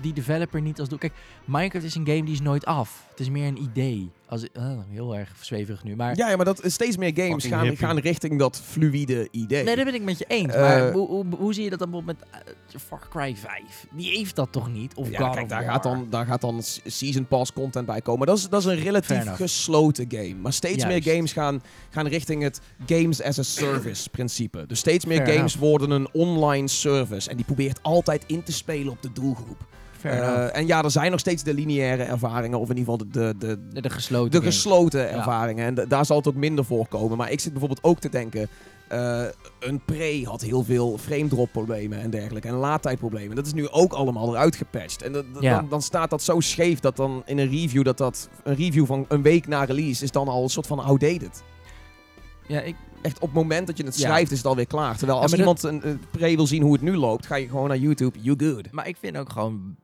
die 0.00 0.12
developer 0.12 0.60
niet 0.60 0.80
als 0.80 0.88
doel. 0.88 0.98
Kijk, 0.98 1.12
Minecraft 1.44 1.86
is 1.86 1.94
een 1.94 2.06
game 2.06 2.24
die 2.24 2.34
is 2.34 2.40
nooit 2.40 2.64
af. 2.64 3.06
Het 3.10 3.20
is 3.20 3.30
meer 3.30 3.46
een 3.46 3.62
idee. 3.62 4.10
Als, 4.28 4.50
eh, 4.52 4.70
heel 4.88 5.16
erg 5.16 5.32
zweverig 5.40 5.84
nu. 5.84 5.96
Maar 5.96 6.16
Ja, 6.16 6.28
ja, 6.28 6.36
maar 6.36 6.44
dat, 6.44 6.60
steeds 6.64 6.96
meer 6.96 7.12
games 7.14 7.44
gaan, 7.46 7.62
hippie. 7.62 7.78
gaan 7.78 7.98
richting 7.98 8.38
dat 8.38 8.60
fluïde 8.64 9.28
idee. 9.30 9.64
nee, 9.64 9.76
daar 9.76 9.84
ben 9.84 9.94
ik 9.94 10.02
met 10.02 10.18
je 10.18 10.24
eens. 10.28 10.54
Eh, 10.54 10.60
maar 10.60 10.92
hoe, 10.92 11.06
hoe, 11.06 11.24
hoe 11.38 11.54
zie 11.54 11.64
je 11.64 11.70
dat 11.70 11.78
dan 11.78 11.90
bijvoorbeeld 11.90 12.18
met 12.30 12.42
eh, 12.72 12.80
Far 12.80 13.08
Cry 13.10 13.36
5? 13.36 13.86
Die 13.92 14.16
heeft 14.16 14.36
dat 14.36 14.52
toch 14.52 14.72
niet? 14.72 14.94
Of 14.94 15.10
ja, 15.10 15.18
God 15.18 15.30
kijk, 15.30 15.42
of 15.42 15.48
daar 15.50 15.64
War? 15.64 15.72
gaat, 15.72 15.82
dan, 15.82 16.06
daar 16.10 16.26
gaat 16.26 16.40
dan 16.40 16.62
Season 16.84 17.26
Pass 17.26 17.52
content 17.52 17.86
bij 17.86 18.00
komen. 18.00 18.26
Dat 18.26 18.38
is, 18.38 18.48
dat 18.48 18.60
is 18.60 18.66
een 18.66 18.80
relatief 18.82 19.34
gesloten 19.34 20.06
game. 20.08 20.34
Maar 20.34 20.52
steeds 20.52 20.82
Juist. 20.82 21.04
meer 21.04 21.14
games 21.14 21.32
gaan, 21.32 21.62
gaan 21.90 22.06
richting 22.06 22.42
het 22.42 22.60
games 22.86 23.22
as 23.22 23.38
a 23.38 23.42
service 23.42 24.10
principe. 24.10 24.64
Dus 24.66 24.78
steeds 24.78 25.04
meer 25.04 25.22
Fair 25.24 25.36
games 25.36 25.54
worden 25.54 25.90
een 25.90 26.08
online 26.12 26.68
service. 26.68 27.30
En 27.30 27.36
die 27.36 27.44
probeert 27.44 27.82
altijd 27.82 28.24
in 28.26 28.42
te 28.42 28.52
spelen 28.52 28.92
op 28.92 29.02
de 29.02 29.12
doelgroep. 29.12 29.66
Eh, 30.02 30.56
en 30.56 30.66
ja, 30.66 30.82
er 30.82 30.90
zijn 30.90 31.10
nog 31.10 31.20
steeds 31.20 31.42
de 31.42 31.54
lineaire 31.54 32.02
ervaringen. 32.02 32.58
Of 32.60 32.70
in 32.70 32.76
ieder 32.76 32.92
geval 32.92 33.10
de, 33.12 33.34
de, 33.38 33.46
de, 33.46 33.68
de, 33.72 33.80
de 33.80 33.90
gesloten 33.90 34.30
de 34.30 34.36
games. 34.36 34.54
gesloten 34.54 35.10
ervaringen. 35.10 35.78
En 35.78 35.88
daar 35.88 36.06
zal 36.06 36.16
het 36.16 36.28
ook 36.28 36.34
minder 36.34 36.64
voorkomen. 36.64 37.16
Maar 37.16 37.30
ik 37.30 37.40
zit 37.40 37.50
bijvoorbeeld 37.52 37.84
ook 37.84 37.98
te 38.00 38.08
denken... 38.08 38.48
eh, 38.88 39.22
een 39.60 39.80
Prey 39.84 40.20
had 40.24 40.40
heel 40.40 40.62
veel 40.64 40.98
frame 40.98 41.28
drop 41.28 41.52
problemen 41.52 42.00
en 42.00 42.10
dergelijke. 42.10 42.48
En 42.48 42.54
laadtijdproblemen. 42.54 43.36
Dat 43.36 43.46
is 43.46 43.52
nu 43.52 43.68
ook 43.68 43.92
allemaal 43.92 44.28
eruit 44.34 44.56
gepatcht. 44.56 45.02
En 45.02 45.12
dat- 45.12 45.24
dat- 45.34 45.42
Ja. 45.42 45.54
dan, 45.54 45.68
dan 45.68 45.82
staat 45.82 46.10
dat 46.10 46.22
zo 46.22 46.40
scheef 46.40 46.80
dat 46.80 46.96
dan 46.96 47.22
in 47.26 47.38
een 47.38 47.50
review... 47.50 47.84
dat 47.84 47.98
dat 47.98 48.28
een 48.44 48.54
review 48.54 48.86
van 48.86 49.04
een 49.08 49.22
week 49.22 49.46
na 49.46 49.64
release 49.64 50.04
is 50.04 50.10
dan 50.10 50.28
al 50.28 50.42
een 50.42 50.48
soort 50.48 50.66
van 50.66 50.78
outdated. 50.78 51.42
Ja, 52.46 52.60
ik, 52.60 52.76
echt 53.02 53.16
op 53.16 53.22
het 53.28 53.32
moment 53.32 53.66
dat 53.66 53.76
je 53.76 53.84
het 53.84 53.98
Ja. 53.98 54.06
schrijft, 54.08 54.30
is 54.30 54.36
het 54.36 54.46
alweer 54.46 54.66
klaar. 54.66 54.96
Terwijl 54.96 55.20
als 55.20 55.34
iemand 55.34 55.62
een, 55.62 55.88
een 55.88 56.00
pre 56.10 56.36
wil 56.36 56.46
zien 56.46 56.62
hoe 56.62 56.72
het 56.72 56.82
nu 56.82 56.96
loopt, 56.96 57.26
ga 57.26 57.34
je 57.36 57.48
gewoon 57.48 57.68
naar 57.68 57.76
YouTube. 57.76 58.18
You 58.20 58.36
good. 58.38 58.72
Maar 58.72 58.88
ik 58.88 58.96
vind 59.00 59.16
ook 59.16 59.32
gewoon, 59.32 59.76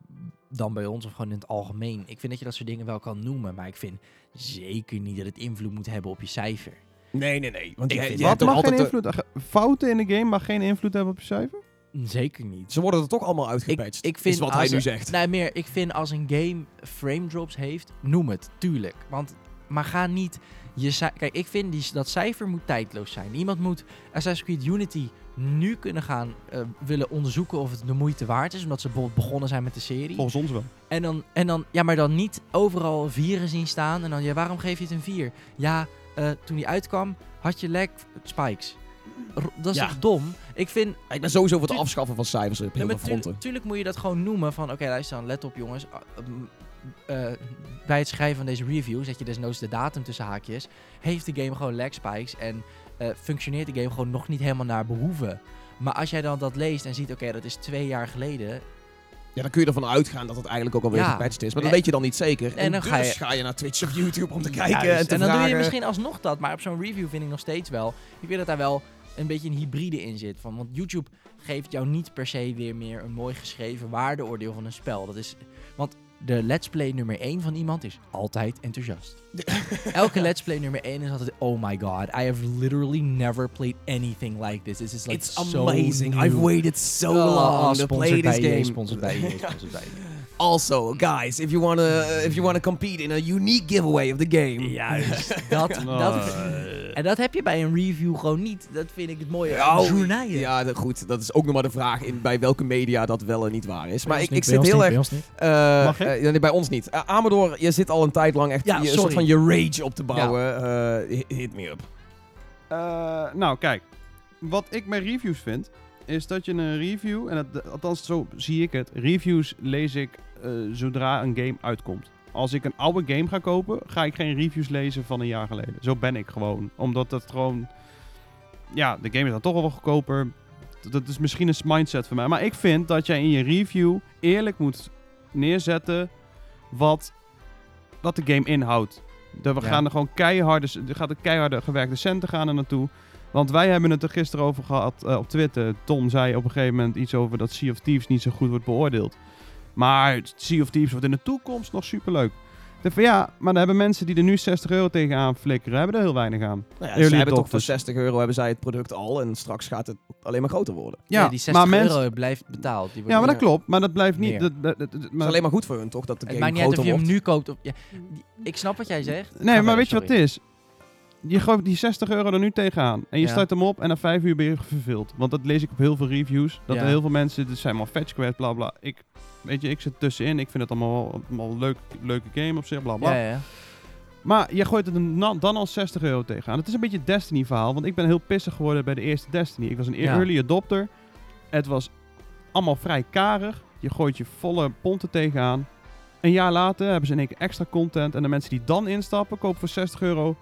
dan 0.57 0.72
bij 0.74 0.86
ons 0.86 1.07
of 1.07 1.12
gewoon 1.12 1.30
in 1.30 1.38
het 1.38 1.48
algemeen, 1.48 2.00
ik 2.07 2.18
vind 2.20 2.28
dat 2.28 2.38
je 2.38 2.44
dat 2.44 2.55
soort 2.55 2.68
dingen 2.68 2.86
wel 2.86 2.98
kan 3.00 3.18
noemen. 3.24 3.55
Maar 3.55 3.66
ik 3.66 3.76
vind 3.76 4.00
zeker 4.32 5.00
niet 5.00 5.16
dat 5.16 5.26
het 5.26 5.38
invloed 5.38 5.72
moet 5.72 5.86
hebben 5.86 6.11
op 6.11 6.20
je 6.20 6.26
cijfer. 6.26 6.72
Nee, 7.12 7.38
nee, 7.40 7.50
nee. 7.50 7.72
Want 7.76 7.92
Ik 7.92 7.98
je, 8.00 8.07
vind- 8.07 8.18
je 8.18 8.24
Wat 8.24 8.40
mag 8.40 8.61
geen 8.61 8.78
invloed... 8.78 9.24
Fouten 9.48 9.90
in 9.90 9.96
de 10.07 10.14
game 10.14 10.24
mag 10.30 10.44
geen 10.44 10.62
invloed 10.62 10.92
hebben 10.94 11.12
op 11.12 11.18
je 11.18 11.24
cijfer? 11.24 11.59
Zeker 12.02 12.44
niet. 12.44 12.72
ze 12.72 12.80
worden 12.80 13.00
er 13.00 13.09
toch 13.09 13.22
allemaal 13.22 13.48
uitgepatcht. 13.48 14.07
Ik 14.07 14.18
vind 14.18 14.34
is 14.34 14.40
wat 14.40 14.52
hij 14.52 14.68
nu 14.68 14.80
zegt. 14.80 15.11
Nee, 15.11 15.26
meer, 15.28 15.57
ik 15.57 15.66
vind 15.66 15.92
als 15.92 16.11
een 16.11 16.26
game 16.28 16.64
frame 16.82 17.26
drops 17.26 17.57
heeft, 17.57 17.92
noem 18.02 18.28
het, 18.28 18.48
tuurlijk. 18.59 18.94
Want, 19.11 19.34
maar 19.66 19.84
ga 19.84 20.06
niet 20.06 20.38
je 20.74 21.10
Kijk, 21.16 21.34
ik 21.34 21.46
vind 21.46 21.72
die, 21.72 21.84
dat 21.92 22.08
cijfer 22.08 22.48
moet 22.48 22.66
tijdloos 22.66 23.12
zijn. 23.12 23.34
Iemand 23.34 23.60
moet 23.60 23.84
Assassin's 24.12 24.42
Creed 24.42 24.64
Unity 24.74 25.08
nu 25.34 25.76
kunnen 25.76 26.02
gaan 26.02 26.34
eh, 26.50 26.60
willen 26.78 27.10
onderzoeken 27.10 27.58
of 27.58 27.70
het 27.70 27.82
de 27.86 27.92
moeite 27.92 28.26
waard 28.26 28.54
is. 28.54 28.62
Omdat 28.62 28.80
ze 28.80 28.86
bijvoorbeeld 28.88 29.14
begonnen 29.24 29.48
zijn 29.48 29.62
met 29.62 29.74
de 29.74 29.80
serie. 29.80 30.14
Volgens 30.14 30.36
ons 30.36 30.50
wel. 30.50 30.64
En 30.88 31.02
dan, 31.02 31.22
en 31.32 31.46
dan, 31.46 31.64
ja, 31.70 31.82
maar 31.82 31.96
dan 31.96 32.14
niet 32.14 32.40
overal 32.50 33.10
vieren 33.10 33.48
zien 33.48 33.66
staan. 33.66 34.04
En 34.04 34.10
dan, 34.10 34.22
ja, 34.22 34.32
waarom 34.34 34.58
geef 34.58 34.78
je 34.78 34.84
het 34.84 34.92
een 34.92 35.00
vier? 35.02 35.32
Ja, 35.56 35.86
eh, 36.14 36.30
toen 36.44 36.56
die 36.56 36.68
uitkwam, 36.68 37.16
had 37.40 37.60
je 37.60 37.68
lek 37.68 37.90
spikes. 38.22 38.76
R- 39.34 39.40
dat 39.56 39.74
is 39.74 39.80
Ja. 39.80 39.86
toch 39.88 39.98
dom? 39.98 40.34
Ik 40.54 40.68
vind, 40.68 40.96
Ik 41.08 41.20
ben 41.20 41.30
sowieso 41.30 41.58
voor 41.58 41.68
het 41.68 41.78
afschaffen 41.78 42.14
van 42.16 42.24
cijfers 42.24 42.60
op 42.60 42.66
heel 42.66 42.72
veel 42.74 42.86
maar 42.86 42.96
tuurlijk, 42.96 43.20
fronten. 43.22 43.40
tuurlijk 43.42 43.64
moet 43.64 43.76
je 43.76 43.84
dat 43.84 43.96
gewoon 43.96 44.22
noemen 44.22 44.52
van, 44.52 44.72
oké, 44.72 44.84
luister 44.88 45.16
dan, 45.16 45.26
let 45.26 45.44
op 45.44 45.56
jongens. 45.56 45.86
Eh, 47.07 47.26
bij 47.87 47.99
het 47.99 48.09
schrijven 48.09 48.37
van 48.37 48.47
deze 48.47 48.64
review 48.64 49.05
zet 49.05 49.18
je 49.18 49.24
desnoods 49.24 49.59
de 49.59 49.68
datum 49.68 50.03
tussen 50.03 50.24
haakjes. 50.24 50.68
Heeft 51.01 51.26
de 51.26 51.43
game 51.43 51.55
gewoon 51.57 51.74
lag 51.76 51.95
spikes 51.95 52.37
en 52.37 52.62
eh, 52.97 53.09
functioneert 53.22 53.66
de 53.66 53.72
game 53.80 53.91
gewoon 53.91 54.11
nog 54.11 54.28
niet 54.28 54.41
helemaal 54.41 54.66
naar 54.66 54.87
behoeven. 54.87 55.41
Maar 55.78 55.93
als 55.95 56.11
jij 56.11 56.20
dan 56.22 56.39
dat 56.39 56.57
leest 56.57 56.85
en 56.85 56.95
ziet, 56.95 57.12
oké, 57.12 57.32
dat 57.32 57.45
is 57.45 57.55
twee 57.55 57.87
jaar 57.87 58.09
geleden. 58.09 58.61
Ja, 59.32 59.43
dan 59.43 59.51
kun 59.51 59.61
je 59.61 59.66
ervan 59.66 59.85
uitgaan 59.87 60.26
dat 60.26 60.37
het 60.37 60.45
eigenlijk 60.45 60.76
ook 60.76 60.85
alweer 60.85 61.01
Ja. 61.01 61.11
gepatcht 61.11 61.43
is. 61.43 61.53
Maar 61.55 61.62
dat 61.62 61.70
En- 61.70 61.76
weet 61.76 61.85
je 61.87 61.91
dan 61.91 62.03
niet 62.03 62.16
zeker. 62.16 62.51
En, 62.53 62.57
en 62.57 62.72
dan 62.72 62.80
dus 62.80 62.91
ga 62.91 63.03
ga 63.26 63.30
je- 63.32 63.37
je... 63.37 63.43
naar 63.43 63.55
Twitch 63.55 63.82
of 63.82 63.95
YouTube 63.95 64.35
om 64.35 64.43
te 64.43 64.51
kijken 64.51 64.87
Juist, 64.87 65.01
en 65.01 65.07
te 65.07 65.14
en 65.14 65.20
dan 65.20 65.28
vragen... 65.28 65.43
doe 65.45 65.51
je 65.51 65.57
misschien 65.62 65.85
alsnog 65.85 66.20
dat. 66.20 66.39
Maar 66.39 66.53
op 66.53 66.61
zo'n 66.61 66.80
review 66.80 67.09
vind 67.09 67.22
ik 67.22 67.28
nog 67.28 67.39
steeds 67.41 67.70
wel. 67.70 67.95
Ik 68.20 68.26
vind 68.26 68.39
dat 68.39 68.47
daar 68.47 68.57
wel 68.57 68.82
een 69.16 69.26
beetje 69.26 69.49
een 69.49 69.57
hybride 69.57 70.03
in 70.03 70.18
zit. 70.18 70.41
Van, 70.41 70.57
want 70.57 70.68
YouTube 70.72 71.11
geeft 71.37 71.72
jou 71.72 71.87
niet 71.87 72.14
per 72.14 72.26
se 72.26 72.53
weer 72.57 72.76
meer 72.76 73.03
een 73.05 73.12
mooi 73.12 73.35
geschreven 73.35 73.89
waardeoordeel 73.91 74.53
van 74.53 74.64
een 74.64 74.72
spel. 74.72 75.07
Dat 75.07 75.16
is, 75.16 75.37
de 76.24 76.42
let's 76.42 76.68
play 76.68 76.92
nummer 76.92 77.20
1 77.20 77.40
van 77.40 77.54
iemand 77.54 77.84
is 77.84 77.98
altijd 78.10 78.60
enthousiast. 78.60 79.14
Elke 79.92 80.20
let's 80.20 80.42
play 80.42 80.58
nummer 80.58 80.80
1 80.80 81.02
is 81.02 81.10
altijd, 81.10 81.30
oh 81.38 81.62
my 81.62 81.76
god, 81.80 82.08
I 82.14 82.24
have 82.24 82.46
literally 82.58 83.00
never 83.00 83.48
played 83.48 83.74
anything 83.86 84.40
like 84.44 84.60
this. 84.64 84.78
This 84.78 84.92
is 84.94 85.06
like 85.06 85.18
It's 85.18 85.50
so 85.50 85.68
amazing. 85.68 86.14
new. 86.14 86.24
I've 86.24 86.38
waited 86.40 86.78
so 86.78 87.08
Oh, 87.10 87.14
long 87.34 87.74
to 87.74 87.82
sponsored 87.82 87.88
play 87.88 88.20
this 88.20 88.22
bij 88.22 88.38
EA, 88.38 88.52
game. 88.52 88.64
Sponsored 88.64 89.00
bij 89.00 89.14
EA, 89.16 89.30
sponsored 89.38 89.70
bij 89.72 89.80
EA. 89.82 90.13
Also, 90.37 90.95
guys, 90.97 91.39
if 91.41 91.51
you 91.51 91.62
want 91.62 91.78
to 91.78 91.85
if 92.24 92.35
you 92.35 92.43
want 92.43 92.55
to 92.55 92.61
compete 92.70 93.03
in 93.03 93.11
a 93.11 93.16
unique 93.18 93.62
giveaway 93.66 94.12
of 94.12 94.18
the 94.18 94.26
game. 94.28 94.70
Juist. 94.70 95.35
Dat, 95.51 95.74
dat, 95.85 96.37
en 96.95 97.03
dat 97.03 97.16
heb 97.16 97.35
je 97.35 97.43
bij 97.43 97.62
een 97.64 97.74
review 97.74 98.16
gewoon 98.18 98.43
niet. 98.43 98.68
Dat 98.72 98.87
vind 98.95 99.11
ik 99.11 99.18
het 99.18 99.30
mooie. 99.30 99.55
Oh. 99.55 100.07
Ja, 100.28 100.64
dat- 100.64 100.76
goed. 100.76 101.09
Dat 101.09 101.20
is 101.20 101.35
ook 101.35 101.45
nog 101.45 101.55
maar 101.55 101.62
de 101.62 101.70
vraag 101.70 102.03
in, 102.03 102.20
bij 102.22 102.39
welke 102.39 102.64
media 102.64 103.07
dat 103.07 103.22
wel 103.22 103.47
en 103.47 103.53
niet 103.53 103.66
waar 103.66 103.89
is. 103.89 104.07
Maar 104.07 104.22
ik, 104.22 104.30
ik 104.30 104.45
zit 104.45 104.62
heel 104.62 104.62
niet, 104.62 104.72
erg... 104.72 104.89
bij 104.89 104.97
ons 104.99 105.11
niet. 105.11 105.24
eh, 105.37 105.85
Mag 105.85 106.01
ik? 106.01 106.07
eh, 106.07 106.22
nee, 106.30 106.39
bij 106.41 106.51
ons 106.51 106.68
niet. 106.68 106.89
Eh, 106.89 107.01
Amador, 107.07 107.57
je 107.59 107.70
zit 107.70 107.91
al 107.91 108.03
een 108.03 108.11
tijd 108.11 108.35
lang 108.35 108.53
echt 108.53 108.64
Ja, 108.64 108.76
je, 108.76 108.89
een 108.89 108.99
soort 108.99 109.12
van 109.12 109.26
je 109.26 109.45
rage 109.49 109.85
op 109.85 109.95
te 109.95 110.03
bouwen. 110.03 110.62
Eh, 110.64 111.09
hit- 111.16 111.24
hit 111.28 111.55
me 111.55 111.68
up. 111.70 111.80
Eh, 112.68 113.22
nou, 113.35 113.59
kijk. 113.59 113.82
Wat 114.39 114.64
ik 114.70 114.87
met 114.87 115.03
reviews 115.03 115.39
vind, 115.43 115.70
is 116.05 116.26
dat 116.26 116.44
je 116.44 116.52
een 116.52 116.76
review, 116.76 117.28
en 117.28 117.46
dat, 117.52 117.70
althans 117.70 118.05
zo 118.05 118.26
zie 118.36 118.62
ik 118.62 118.72
het, 118.72 118.90
reviews 118.94 119.55
lees 119.59 119.94
ik 119.94 120.11
eh, 120.42 120.50
zodra 120.72 121.22
een 121.22 121.36
game 121.36 121.57
uitkomt. 121.61 122.11
Als 122.32 122.52
ik 122.52 122.64
een 122.64 122.72
oude 122.76 123.14
game 123.14 123.28
ga 123.28 123.38
kopen, 123.38 123.80
ga 123.86 124.05
ik 124.05 124.14
geen 124.14 124.34
reviews 124.34 124.68
lezen 124.68 125.05
van 125.05 125.20
een 125.20 125.26
jaar 125.26 125.46
geleden. 125.46 125.76
Zo 125.80 125.96
ben 125.96 126.16
ik 126.16 126.28
gewoon. 126.28 126.70
Omdat 126.76 127.11
dat 127.11 127.30
gewoon... 127.30 127.68
Ja, 128.74 128.96
de 129.02 129.09
game 129.12 129.24
is 129.24 129.30
dan 129.30 129.40
toch 129.40 129.55
al 129.55 129.61
wel 129.61 129.70
goedkoper. 129.70 130.32
Dat 130.90 131.09
is 131.09 131.18
misschien 131.18 131.48
een 131.48 131.55
mindset 131.64 132.07
van 132.07 132.16
mij. 132.16 132.28
Maar 132.28 132.42
ik 132.42 132.55
vind 132.55 132.88
dat 132.88 133.07
jij 133.07 133.18
in 133.18 133.30
je 133.30 133.42
review 133.42 133.96
eerlijk 134.20 134.59
moet 134.59 134.90
neerzetten 135.30 136.11
wat 136.70 137.12
dat 138.00 138.16
de 138.16 138.22
game 138.24 138.44
inhoudt. 138.46 139.02
Dat 139.42 139.55
we 139.55 139.61
Ja. 139.61 139.66
gaan 139.68 139.84
er 139.84 139.90
gewoon 139.90 140.09
keiharde, 140.14 140.66
er 140.88 140.94
gaat 140.94 141.11
een 141.11 141.20
keiharde 141.20 141.62
gewerkte 141.62 141.96
centen 141.96 142.28
gaan 142.28 142.48
er 142.48 142.55
naartoe. 142.55 142.88
Want 143.35 143.51
wij 143.51 143.68
hebben 143.68 143.91
het 143.91 144.03
er 144.03 144.09
gisteren 144.09 144.45
over 144.45 144.64
gehad 144.64 145.05
eh, 145.07 145.16
op 145.16 145.28
Twitter. 145.28 145.74
Tom 145.85 146.09
zei 146.11 146.37
op 146.37 146.45
een 146.45 146.51
gegeven 146.51 146.74
moment 146.74 146.97
iets 146.97 147.14
over 147.14 147.39
dat 147.39 147.51
Sea 147.53 147.70
of 147.70 147.78
Thieves 147.78 148.07
niet 148.07 148.22
zo 148.22 148.30
goed 148.30 148.49
wordt 148.49 148.64
beoordeeld. 148.64 149.16
Maar 149.72 150.20
Sea 150.37 150.62
of 150.62 150.70
Thieves 150.70 150.91
wordt 150.91 151.05
in 151.07 151.11
de 151.12 151.22
toekomst 151.22 151.72
nog 151.72 151.85
superleuk. 151.85 152.30
Ik 152.76 152.91
dacht 152.91 152.95
van 152.95 153.03
ja, 153.05 153.20
maar 153.39 153.53
dan 153.53 153.57
hebben 153.57 153.76
mensen 153.76 154.07
die 154.07 154.16
er 154.16 154.22
nu 154.22 154.37
60 154.37 154.70
euro 154.70 154.89
tegenaan 154.89 155.37
flikkeren, 155.37 155.78
hebben 155.78 155.97
er 155.97 156.03
heel 156.03 156.14
weinig 156.14 156.43
aan. 156.43 156.64
Nou 156.78 156.91
ja, 156.91 156.95
ze 156.95 157.01
hebben 157.01 157.11
toch 157.18 157.26
voor 157.26 157.37
adopters. 157.37 157.64
60 157.64 157.95
euro 157.95 158.16
hebben 158.16 158.35
zij 158.35 158.49
het 158.49 158.61
product 158.61 158.93
al. 158.93 159.20
En 159.20 159.35
straks 159.35 159.66
gaat 159.66 159.87
het 159.87 159.97
alleen 160.22 160.41
maar 160.41 160.51
groter 160.51 160.74
worden. 160.74 161.01
Het 161.03 161.09
Ja, 161.12 161.28
die 161.28 161.39
60 161.39 161.64
maar 161.66 161.80
euro 161.80 161.93
mensen, 161.95 162.12
blijft 162.12 162.45
betaald. 162.51 162.95
Die 162.95 163.03
ja, 163.07 163.18
maar 163.18 163.28
dat 163.28 163.37
klopt. 163.37 163.66
Maar 163.66 163.80
dat 163.80 163.93
blijft 163.93 164.18
niet. 164.18 164.41
Dat, 164.41 164.53
dat, 164.62 164.78
dat- 164.78 164.93
dat- 164.93 165.03
is 165.03 165.09
maar, 165.12 165.26
alleen 165.26 165.43
maar 165.43 165.51
goed 165.51 165.64
voor 165.64 165.76
hun, 165.78 165.89
toch? 165.89 166.05
Dat 166.05 166.20
de 166.20 166.26
Het 166.26 166.35
game 166.35 166.45
maakt 166.51 166.53
niet 166.57 166.64
uit 166.64 166.74
groter 166.74 166.93
of 166.93 166.99
je 167.01 167.07
hem 167.07 167.18
wordt. 167.22 167.26
nu 167.26 167.32
koopt. 167.35 167.49
Of, 167.49 167.57
ja, 167.62 167.72
ik 168.43 168.57
snap 168.57 168.76
wat 168.76 168.89
jij 168.89 169.03
zegt. 169.03 169.30
Nee, 169.45 169.62
maar 169.62 169.76
weet 169.76 169.89
je 169.89 169.95
wat 169.99 170.09
het 170.09 170.18
is? 170.18 170.39
Je 171.26 171.40
gooit 171.40 171.64
die 171.64 171.76
60 171.76 172.08
euro 172.10 172.30
er 172.32 172.38
nu 172.38 172.50
tegenaan. 172.50 173.04
En 173.10 173.18
je 173.20 173.26
Ja. 173.26 173.32
start 173.32 173.50
hem 173.50 173.62
op 173.62 173.80
en 173.80 173.88
na 173.88 173.96
5 173.96 174.22
uur 174.22 174.36
ben 174.36 174.46
je 174.46 174.56
verveeld. 174.56 175.12
Want 175.16 175.30
dat 175.30 175.40
lees 175.44 175.62
ik 175.62 175.70
op 175.70 175.78
heel 175.78 175.96
veel 175.96 176.08
reviews. 176.08 176.60
Dat 176.66 176.76
Ja. 176.76 176.82
er 176.82 176.88
heel 176.88 177.00
veel 177.00 177.10
mensen, 177.10 177.48
er 177.48 177.56
zijn 177.56 177.76
maar 177.76 177.86
fetch 177.86 178.12
quest, 178.12 178.36
bla 178.36 178.52
bla. 178.52 178.74
Ik, 178.80 179.02
weet 179.40 179.62
je, 179.62 179.68
ik 179.68 179.80
zit 179.80 180.00
tussenin. 180.00 180.38
Ik 180.38 180.48
vind 180.50 180.62
het 180.62 180.72
allemaal, 180.72 181.20
wel- 181.28 181.56
leuk, 181.58 181.76
leuke 182.02 182.28
game 182.34 182.58
op 182.58 182.64
zich, 182.66 182.82
bla 182.82 182.96
bla. 182.96 183.14
Ja, 183.14 183.28
ja. 183.30 183.38
Maar 184.22 184.54
je 184.54 184.64
gooit 184.64 184.86
het 184.86 184.94
er 184.96 185.40
dan 185.40 185.56
al 185.56 185.66
60 185.66 186.02
euro 186.02 186.22
tegenaan. 186.22 186.58
Het 186.58 186.68
is 186.68 186.74
een 186.74 186.80
beetje 186.80 186.96
een 186.98 187.04
Destiny 187.04 187.44
verhaal. 187.44 187.74
Want 187.74 187.86
ik 187.86 187.94
ben 187.94 188.06
heel 188.06 188.18
pissig 188.18 188.54
geworden 188.54 188.84
bij 188.84 188.94
de 188.94 189.00
eerste 189.00 189.30
Destiny. 189.30 189.66
Ik 189.66 189.76
was 189.76 189.86
een 189.86 189.94
Ja. 189.96 190.14
early 190.14 190.38
adopter. 190.38 190.88
Het 191.50 191.66
was 191.66 191.90
allemaal 192.52 192.76
vrij 192.76 193.04
karig. 193.10 193.62
Je 193.80 193.90
gooit 193.90 194.16
je 194.16 194.24
volle 194.38 194.70
ponten 194.80 195.10
tegenaan. 195.10 195.66
Een 196.20 196.30
jaar 196.30 196.52
later 196.52 196.86
hebben 196.86 197.06
ze 197.06 197.12
in 197.12 197.18
één 197.18 197.28
keer 197.28 197.36
extra 197.38 197.64
content. 197.70 198.14
En 198.14 198.22
de 198.22 198.28
mensen 198.28 198.50
die 198.50 198.62
dan 198.64 198.88
instappen, 198.88 199.38
kopen 199.38 199.58
voor 199.58 199.68
60 199.68 200.02
euro 200.02 200.36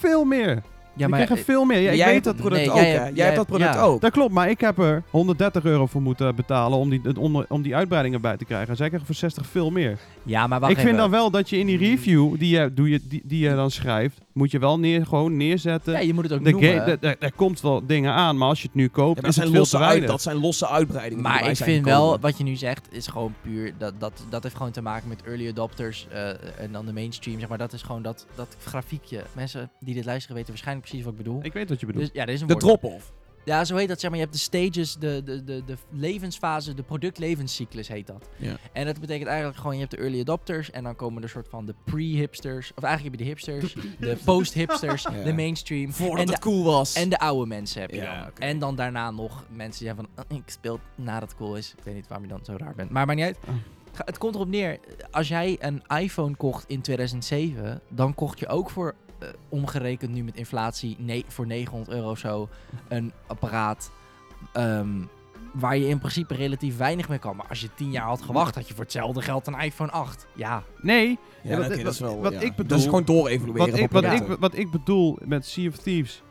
veel 0.00 0.24
meer. 0.24 0.62
Ja, 0.94 1.08
maar 1.08 1.20
krijgt 1.24 1.38
er 1.38 1.52
veel 1.52 1.64
meer. 1.64 1.80
Ja, 1.80 1.90
ik 1.90 1.96
jij 1.96 2.04
weet 2.04 2.14
hebt 2.14 2.24
dat 2.24 2.36
product 2.36 2.60
nee, 2.60 2.70
ook, 2.70 2.76
jij 2.76 2.90
hè? 2.90 2.98
hebt- 2.98 3.16
Jij 3.16 3.24
hebt 3.24 3.36
dat 3.36 3.46
product 3.46 3.76
ook. 3.78 4.00
dat 4.00 4.10
klopt, 4.10 4.32
maar 4.32 4.50
ik 4.50 4.60
heb 4.60 4.78
er 4.78 5.02
130 5.10 5.64
euro 5.64 5.86
voor 5.86 6.02
moeten 6.02 6.34
betalen 6.34 6.78
om 6.78 6.90
die, 6.90 7.00
om 7.48 7.62
die 7.62 7.76
uitbreidingen 7.76 8.20
bij 8.20 8.36
te 8.36 8.44
krijgen. 8.44 8.68
En 8.68 8.76
zij 8.76 8.86
krijgen 8.86 9.06
voor 9.06 9.16
60 9.16 9.46
veel 9.46 9.70
meer. 9.70 9.98
Ja, 10.22 10.46
maar 10.46 10.60
wacht 10.60 10.72
ik 10.72 10.78
vind 10.78 10.88
even. 10.90 11.00
dan 11.00 11.10
wel 11.10 11.30
dat 11.30 11.50
je 11.50 11.58
in 11.58 11.66
die 11.66 11.78
review 11.78 12.38
die 12.38 12.58
je, 12.58 12.74
doe 12.74 12.88
je, 12.90 13.00
die, 13.08 13.22
die 13.24 13.48
je 13.48 13.54
dan 13.54 13.70
schrijft, 13.70 14.20
moet 14.40 14.50
je 14.50 14.58
wel 14.58 14.78
neer, 14.78 15.06
gewoon 15.06 15.36
neerzetten. 15.36 15.92
Ja, 15.92 15.98
je 15.98 16.14
moet 16.14 16.24
het 16.24 16.32
ook 16.32 16.44
de 16.44 16.50
noemen. 16.50 16.70
game, 16.78 16.84
de- 16.84 16.96
de- 17.00 17.16
er 17.18 17.32
komt 17.32 17.60
wel 17.60 17.86
dingen 17.86 18.12
aan, 18.12 18.38
maar 18.38 18.48
als 18.48 18.60
je 18.60 18.66
het 18.66 18.74
nu 18.76 18.88
koopt, 18.88 19.08
Ja, 19.16 19.22
dat, 19.22 19.24
het 19.24 19.34
zijn 19.34 19.56
losse 19.58 19.78
uit, 19.78 20.06
dat 20.06 20.22
zijn 20.22 20.36
losse 20.36 20.68
uitbreidingen. 20.68 21.22
Maar 21.22 21.48
ik 21.50 21.56
vind 21.56 21.84
wel, 21.84 22.18
wat 22.20 22.38
je 22.38 22.44
nu 22.44 22.56
zegt, 22.56 22.88
is 22.90 23.06
gewoon 23.06 23.34
puur, 23.42 23.72
dat, 23.78 23.94
dat, 24.00 24.24
dat 24.30 24.42
heeft 24.42 24.56
gewoon 24.56 24.72
te 24.72 24.82
maken 24.82 25.08
met 25.08 25.22
early 25.22 25.48
adopters 25.48 26.06
eh, 26.10 26.28
en 26.60 26.72
dan 26.72 26.86
de 26.86 26.92
mainstream, 26.92 27.38
zeg 27.38 27.48
maar. 27.48 27.58
Dat 27.58 27.72
is 27.72 27.82
gewoon 27.82 28.02
dat, 28.02 28.26
dat 28.34 28.56
grafiekje. 28.64 29.22
Mensen 29.32 29.70
die 29.80 29.94
dit 29.94 30.04
luisteren 30.04 30.36
weten 30.36 30.50
waarschijnlijk 30.52 30.86
precies 30.88 31.04
wat 31.06 31.14
ik 31.14 31.24
bedoel. 31.24 31.38
Ik 31.42 31.52
weet 31.52 31.68
wat 31.68 31.80
je 31.80 31.86
bedoelt. 31.86 32.04
Dus, 32.04 32.14
ja, 32.14 32.24
dit 32.24 32.34
is 32.34 32.40
een 32.40 32.46
De 32.46 32.56
drop-off. 32.56 33.12
Ja, 33.44 33.64
zo 33.64 33.76
heet 33.76 33.88
dat, 33.88 34.00
zeg 34.00 34.10
maar. 34.10 34.18
Je 34.18 34.24
hebt 34.24 34.36
de 34.36 34.42
stages, 34.42 34.94
de, 34.96 35.22
de, 35.24 35.44
de, 35.44 35.62
de 35.64 35.76
levensfase, 35.90 36.74
de 36.74 36.82
productlevenscyclus 36.82 37.88
heet 37.88 38.06
dat. 38.06 38.28
Ja. 38.36 38.56
En 38.72 38.86
dat 38.86 39.00
betekent 39.00 39.28
eigenlijk 39.28 39.58
gewoon, 39.58 39.74
je 39.74 39.80
hebt 39.80 39.90
de 39.90 39.96
early 39.96 40.20
adopters 40.20 40.70
en 40.70 40.84
dan 40.84 40.96
komen 40.96 41.22
er 41.22 41.28
soort 41.28 41.48
van 41.48 41.66
de 41.66 41.74
pre-hipsters, 41.84 42.72
of 42.74 42.82
eigenlijk 42.82 43.02
heb 43.16 43.26
je 43.26 43.26
de 43.26 43.30
hipsters, 43.30 43.74
de 44.08 44.16
post-hipsters, 44.24 45.02
Ja. 45.02 45.22
de 45.22 45.32
mainstream 45.32 45.92
Voordat 45.92 46.18
en 46.18 46.26
de, 46.26 46.32
het 46.32 46.40
cool 46.40 46.64
was. 46.64 46.94
en 46.94 47.08
de 47.08 47.18
oude 47.18 47.46
mensen 47.46 47.80
heb 47.80 47.90
je 47.90 47.96
Ja, 47.96 48.22
dan. 48.22 48.48
En 48.48 48.58
dan 48.58 48.76
daarna 48.76 49.10
nog 49.10 49.44
mensen 49.50 49.84
die 49.84 49.88
zeggen 49.94 50.08
van, 50.14 50.24
"Oh, 50.30 50.36
ik 50.38 50.50
speel 50.50 50.80
nadat 50.94 51.28
het 51.28 51.38
cool 51.38 51.56
is. 51.56 51.74
Ik 51.78 51.84
weet 51.84 51.94
niet 51.94 52.08
waarom 52.08 52.26
je 52.26 52.32
dan 52.32 52.44
zo 52.44 52.54
raar 52.56 52.74
bent. 52.74 52.90
Maar 52.90 53.06
maar 53.06 53.14
niet 53.14 53.24
uit. 53.24 53.36
Oh. 53.48 53.54
Ga- 53.92 54.02
Het 54.04 54.18
komt 54.18 54.34
erop 54.34 54.48
neer, 54.48 54.78
als 55.10 55.28
jij 55.28 55.56
een 55.60 55.82
iPhone 55.98 56.36
kocht 56.36 56.64
in 56.68 56.80
2007, 56.80 57.80
dan 57.88 58.14
kocht 58.14 58.38
je 58.38 58.48
ook 58.48 58.70
voor, 58.70 58.94
eh, 59.20 59.28
omgerekend 59.48 60.12
nu 60.12 60.22
met 60.24 60.36
inflatie, 60.36 60.96
nee, 60.98 61.24
voor 61.28 61.46
900 61.46 61.90
euro 61.96 62.10
of 62.10 62.18
zo, 62.18 62.48
een 62.88 63.12
apparaat 63.26 63.90
ehm, 64.52 64.88
waar 65.52 65.76
je 65.76 65.88
in 65.88 65.98
principe 65.98 66.34
relatief 66.34 66.76
weinig 66.76 67.08
mee 67.08 67.18
kan. 67.18 67.36
Maar 67.36 67.46
als 67.48 67.60
je 67.60 67.68
10 67.74 67.90
jaar 67.90 68.06
had 68.06 68.22
gewacht, 68.22 68.54
had 68.54 68.68
je 68.68 68.74
voor 68.74 68.84
hetzelfde 68.84 69.22
geld 69.22 69.46
een 69.46 69.58
iPhone 69.60 69.90
8. 69.90 70.26
Ja, 70.34 70.62
nee, 70.80 71.08
Ja, 71.42 71.50
Ja, 71.50 71.56
wat- 71.68 71.68
dat 71.82 71.92
is 71.92 71.98
wel, 72.00 72.20
wat 72.20 72.32
ja. 72.32 72.40
ik 72.40 72.50
bedoel- 72.50 72.66
Dat 72.68 72.78
is 72.78 72.84
gewoon 72.84 73.04
door-evalueren 73.04 73.70
wat 73.70 73.78
ik, 73.80 73.90
wat, 73.90 74.04
ik, 74.04 74.36
wat 74.40 74.56
ik 74.56 74.70
bedoel 74.70 75.18
met 75.24 75.46
Sea 75.46 75.68
of 75.68 75.76
Thieves, 75.76 76.22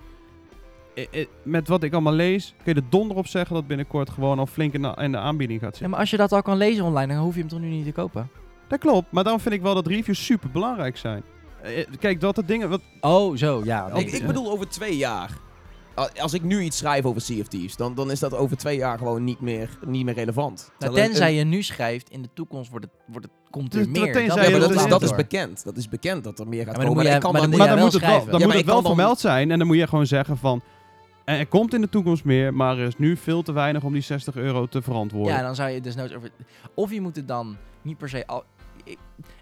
met 1.43 1.67
wat 1.67 1.83
ik 1.83 1.93
allemaal 1.93 2.13
lees, 2.13 2.53
kun 2.63 2.73
je 2.73 2.81
er 2.81 2.89
donder 2.89 3.17
op 3.17 3.27
zeggen 3.27 3.55
dat 3.55 3.67
binnenkort 3.67 4.09
gewoon 4.09 4.39
al 4.39 4.45
flink 4.45 4.73
in 4.73 4.81
de, 4.81 4.93
in 4.97 5.11
de 5.11 5.17
aanbieding 5.17 5.59
gaat 5.59 5.67
Ja, 5.69 5.73
zitten. 5.73 5.89
maar 5.89 5.99
als 5.99 6.09
je 6.09 6.17
dat 6.17 6.31
al 6.31 6.41
kan 6.41 6.57
lezen 6.57 6.85
online, 6.85 7.13
dan 7.13 7.23
hoef 7.23 7.33
je 7.33 7.39
hem 7.39 7.49
toch 7.49 7.59
nu 7.59 7.67
niet 7.69 7.85
te 7.85 7.91
kopen? 7.91 8.29
Dat 8.67 8.79
klopt, 8.79 9.11
maar 9.11 9.23
daarom 9.23 9.41
vind 9.41 9.55
ik 9.55 9.61
wel 9.61 9.73
dat 9.73 9.87
reviews 9.87 10.25
super 10.25 10.49
belangrijk 10.51 10.97
zijn. 10.97 11.23
Eh, 11.64 11.86
Kijk, 11.99 12.22
dat 12.22 12.36
de 12.36 12.45
dingen... 12.45 12.70
Wat, 12.70 12.82
Oh, 13.01 13.36
zo, 13.38 13.62
ja. 13.64 13.88
Ik, 13.93 14.12
ik 14.12 14.26
bedoel 14.28 14.51
over 14.51 14.68
twee 14.70 14.97
jaar. 14.97 15.32
als 16.18 16.34
ik 16.34 16.43
nu 16.43 16.62
iets 16.62 16.78
schrijf 16.78 17.05
over 17.05 17.22
Sea 17.22 17.39
of 17.39 17.47
Thieves, 17.47 17.76
dan, 17.76 17.95
dan 17.95 18.12
is 18.12 18.20
dat 18.20 18.34
over 18.36 18.57
twee 18.57 18.78
jaar 18.78 18.97
gewoon 18.97 19.24
niet 19.24 19.39
meer, 19.41 19.70
niet 19.86 20.05
meer 20.05 20.14
relevant. 20.14 20.72
Nou, 20.80 20.93
tenzij 20.93 21.34
je 21.34 21.43
nu 21.43 21.62
schrijft, 21.62 22.10
in 22.10 22.22
de 22.22 22.30
toekomst 22.34 22.70
wordt 22.70 22.86
het, 22.86 22.93
wordt 23.07 23.26
het, 23.26 23.36
komt 23.49 23.74
er 23.74 23.80
Dus 23.80 23.88
meer. 23.88 24.14
Dat- 24.14 24.22
je 24.22 24.28
Ja, 24.28 24.36
maar 24.36 24.51
dat 24.60 24.62
dat, 24.62 24.72
is, 24.84 24.88
dat 24.88 25.01
is 25.01 25.16
bekend. 25.16 25.64
Dat 25.64 25.78
is 25.78 25.89
bekend 25.89 26.24
dat 26.24 26.39
er 26.39 26.47
meer 26.47 26.66
gaat 26.66 26.76
maar 26.76 26.86
dan 26.86 26.95
komen. 26.95 27.03
moet 27.05 27.14
ik 27.16 27.22
kan 27.22 27.32
maar 27.32 27.41
dan 27.41 27.49
dan 27.51 27.60
moet 27.80 27.93
het 27.93 28.01
wel, 28.01 28.10
schrijven. 28.10 28.32
dan 28.32 28.39
Ja, 28.39 28.45
moet 28.45 28.55
het 28.55 28.66
wel 28.66 28.82
vermeld 28.82 29.20
zijn. 29.20 29.51
En 29.51 29.57
dan 29.57 29.68
moet 29.68 29.78
je 29.78 29.88
gewoon 29.88 30.05
zeggen 30.07 30.38
van... 30.38 30.62
"Eh, 31.26 31.39
Er 31.39 31.47
komt 31.47 31.74
in 31.74 31.82
de 31.82 31.89
toekomst 31.89 32.24
meer, 32.24 32.53
maar 32.53 32.78
er 32.78 32.88
is 32.88 32.97
nu 32.97 33.18
veel 33.18 33.41
te 33.41 33.51
weinig 33.51 33.84
om 33.84 33.93
die 33.93 34.01
60 34.01 34.36
euro 34.36 34.66
te 34.66 34.82
verantwoorden. 34.82 35.34
Ja, 35.34 35.41
dan 35.41 35.55
zou 35.55 35.70
je 35.70 35.82
dus 35.82 35.95
nooit 35.95 36.16
over... 36.16 36.30
Of 36.74 36.91
je 36.91 37.01
moet 37.01 37.16
het 37.16 37.28
dan 37.28 37.57
niet 37.82 37.97
per 37.97 38.10
se... 38.10 38.28
Al, 38.28 38.43
ik, 38.84 38.97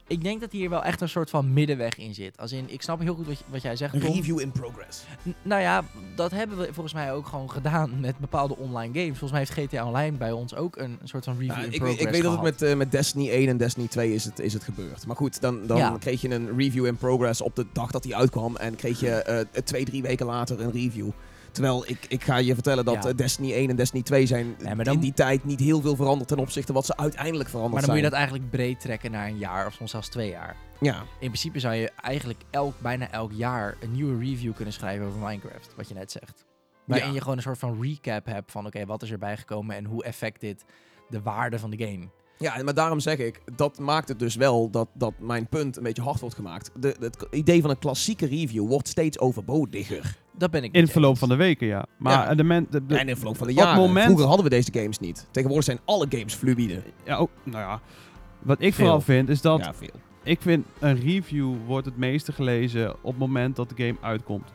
ik 0.07 0.23
denk 0.23 0.41
dat 0.41 0.51
hier 0.51 0.69
wel 0.69 0.83
echt 0.83 1.01
een 1.01 1.09
soort 1.09 1.29
van 1.29 1.53
middenweg 1.53 1.97
in 1.97 2.13
zit. 2.13 2.37
Als 2.37 2.51
in, 2.51 2.65
ik 2.67 2.81
snap 2.81 2.99
heel 2.99 3.15
goed 3.15 3.25
wat, 3.27 3.43
wat 3.49 3.61
jij 3.61 3.75
zegt, 3.75 3.91
Tom. 4.01 4.13
review 4.13 4.39
in 4.39 4.51
progress. 4.51 5.03
N- 5.29 5.35
Nou 5.41 5.61
ja, 5.61 5.83
dat 6.15 6.31
hebben 6.31 6.57
we 6.57 6.63
volgens 6.65 6.93
mij 6.93 7.13
ook 7.13 7.27
gewoon 7.27 7.51
gedaan 7.51 7.99
met 7.99 8.17
bepaalde 8.17 8.57
online 8.57 8.93
games. 8.99 9.17
Volgens 9.17 9.31
mij 9.31 9.39
heeft 9.39 9.71
GTA 9.73 9.85
Online 9.87 10.17
bij 10.17 10.31
ons 10.31 10.55
ook 10.55 10.75
een 10.77 10.99
soort 11.03 11.23
van 11.23 11.37
review 11.37 11.51
in 11.57 11.63
ik, 11.63 11.69
weet- 11.69 11.79
progress 11.79 12.01
ik 12.03 12.09
weet 12.11 12.21
dat 12.21 12.31
het 12.31 12.41
met, 12.41 12.61
eh, 12.61 12.75
met 12.75 12.91
Destiny 12.91 13.29
1 13.29 13.47
en 13.47 13.57
Destiny 13.57 13.87
2 13.87 14.13
is 14.13 14.25
het, 14.25 14.39
is 14.39 14.53
het 14.53 14.63
gebeurd. 14.63 15.05
Maar 15.07 15.15
goed, 15.15 15.41
dan, 15.41 15.67
dan 15.67 15.77
Ja. 15.77 15.97
kreeg 15.99 16.21
je 16.21 16.29
een 16.29 16.57
review 16.57 16.85
in 16.85 16.97
progress 16.97 17.41
op 17.41 17.55
de 17.55 17.65
dag 17.73 17.91
dat 17.91 18.03
hij 18.03 18.13
uitkwam. 18.15 18.55
En 18.55 18.75
kreeg 18.75 18.99
je 18.99 19.09
eh, 19.11 19.61
twee, 19.63 19.85
drie 19.85 20.01
weken 20.01 20.25
later 20.25 20.61
een 20.61 20.71
review. 20.71 21.09
Terwijl 21.57 21.89
ik, 21.89 22.05
ik 22.07 22.23
ga 22.23 22.37
je 22.37 22.53
vertellen 22.53 22.85
dat 22.85 23.03
Ja. 23.03 23.09
eh, 23.09 23.15
Destiny 23.15 23.53
1 23.53 23.69
en 23.69 23.75
Destiny 23.75 24.03
2 24.03 24.25
zijn 24.25 24.55
Nee, 24.63 24.75
maar 24.75 24.85
dan- 24.85 24.93
in 24.93 24.99
die 24.99 25.13
tijd 25.13 25.43
niet 25.43 25.59
heel 25.59 25.81
veel 25.81 25.95
veranderd 25.95 26.27
ten 26.27 26.37
opzichte 26.39 26.73
wat 26.73 26.85
ze 26.85 26.97
uiteindelijk 26.97 27.49
veranderd 27.49 27.73
Maar 27.73 27.81
dan 27.85 27.95
moet 27.95 28.03
je 28.03 28.09
zijn. 28.09 28.11
dat 28.11 28.29
eigenlijk 28.29 28.49
breed 28.51 28.79
trekken 28.79 29.11
naar 29.11 29.27
een 29.27 29.37
jaar 29.37 29.65
of 29.67 29.73
soms 29.73 29.91
zelfs 29.91 30.09
twee 30.09 30.29
jaar. 30.29 30.55
Ja, 30.79 30.95
In 30.99 31.05
principe 31.19 31.59
zou 31.59 31.73
je 31.75 31.91
eigenlijk 32.01 32.41
elk, 32.49 32.79
bijna 32.81 33.11
elk 33.11 33.31
jaar 33.31 33.75
een 33.79 33.91
nieuwe 33.91 34.19
review 34.25 34.53
kunnen 34.55 34.73
schrijven 34.73 35.05
over 35.05 35.19
Minecraft, 35.19 35.73
wat 35.75 35.87
je 35.87 35.93
net 35.93 36.11
zegt. 36.11 36.45
Waarin 36.85 37.07
Ja. 37.07 37.13
je 37.13 37.21
gewoon 37.21 37.37
een 37.37 37.43
soort 37.43 37.57
van 37.59 37.81
recap 37.81 38.25
hebt 38.25 38.51
van 38.51 38.65
oké, 38.65 38.85
wat 38.85 39.03
is 39.03 39.11
erbij 39.11 39.37
gekomen 39.37 39.75
en 39.75 39.85
hoe 39.85 40.03
effect 40.03 40.39
dit 40.41 40.63
de 41.09 41.21
waarde 41.21 41.59
van 41.59 41.69
de 41.69 41.85
game. 41.85 42.07
Ja, 42.39 42.63
maar 42.63 42.73
daarom 42.73 42.99
zeg 42.99 43.17
ik, 43.17 43.41
dat 43.55 43.79
maakt 43.79 44.07
het 44.09 44.19
dus 44.19 44.35
wel 44.35 44.69
dat, 44.69 44.87
dat 44.93 45.13
mijn 45.19 45.47
punt 45.47 45.77
een 45.77 45.83
beetje 45.83 46.01
hard 46.01 46.19
wordt 46.19 46.35
gemaakt. 46.35 46.71
De, 46.79 46.95
het 46.99 47.25
idee 47.31 47.61
van 47.61 47.69
een 47.69 47.79
klassieke 47.79 48.25
review 48.25 48.67
wordt 48.67 48.87
steeds 48.87 49.19
overbodiger. 49.19 50.15
Dat 50.37 50.51
ben 50.51 50.63
ik 50.63 50.73
In 50.73 50.87
verloop 50.87 51.09
eens. 51.09 51.19
van 51.19 51.29
de 51.29 51.35
weken, 51.35 51.67
ja. 51.67 51.85
Maar 51.97 52.29
Ja. 52.29 52.35
de, 52.35 52.43
men, 52.43 52.67
de, 52.69 52.85
de- 52.85 52.97
en 52.97 53.09
in 53.09 53.15
verloop 53.15 53.37
van 53.37 53.47
de 53.47 53.53
jaren. 53.53 53.77
moment- 53.81 54.05
Vroeger 54.05 54.25
hadden 54.25 54.43
we 54.43 54.49
deze 54.49 54.71
games 54.73 54.99
niet. 54.99 55.27
Tegenwoordig 55.31 55.65
zijn 55.65 55.79
alle 55.85 56.05
games 56.09 56.33
fluïde. 56.33 56.81
ja, 57.03 57.15
ook, 57.15 57.29
nou 57.43 57.57
ja, 57.57 57.81
wat 58.39 58.61
ik 58.61 58.73
Veel. 58.73 58.83
vooral 58.85 59.01
vind, 59.01 59.29
is 59.29 59.41
dat 59.41 59.59
ja, 59.59 59.73
veel. 59.73 59.93
ik 60.23 60.41
vind 60.41 60.65
een 60.79 60.99
review 60.99 61.53
wordt 61.65 61.85
het 61.85 61.97
meeste 61.97 62.31
gelezen 62.31 62.91
op 62.93 63.09
het 63.11 63.17
moment 63.17 63.55
dat 63.55 63.69
de 63.69 63.75
game 63.85 63.95
uitkomt. 64.01 64.49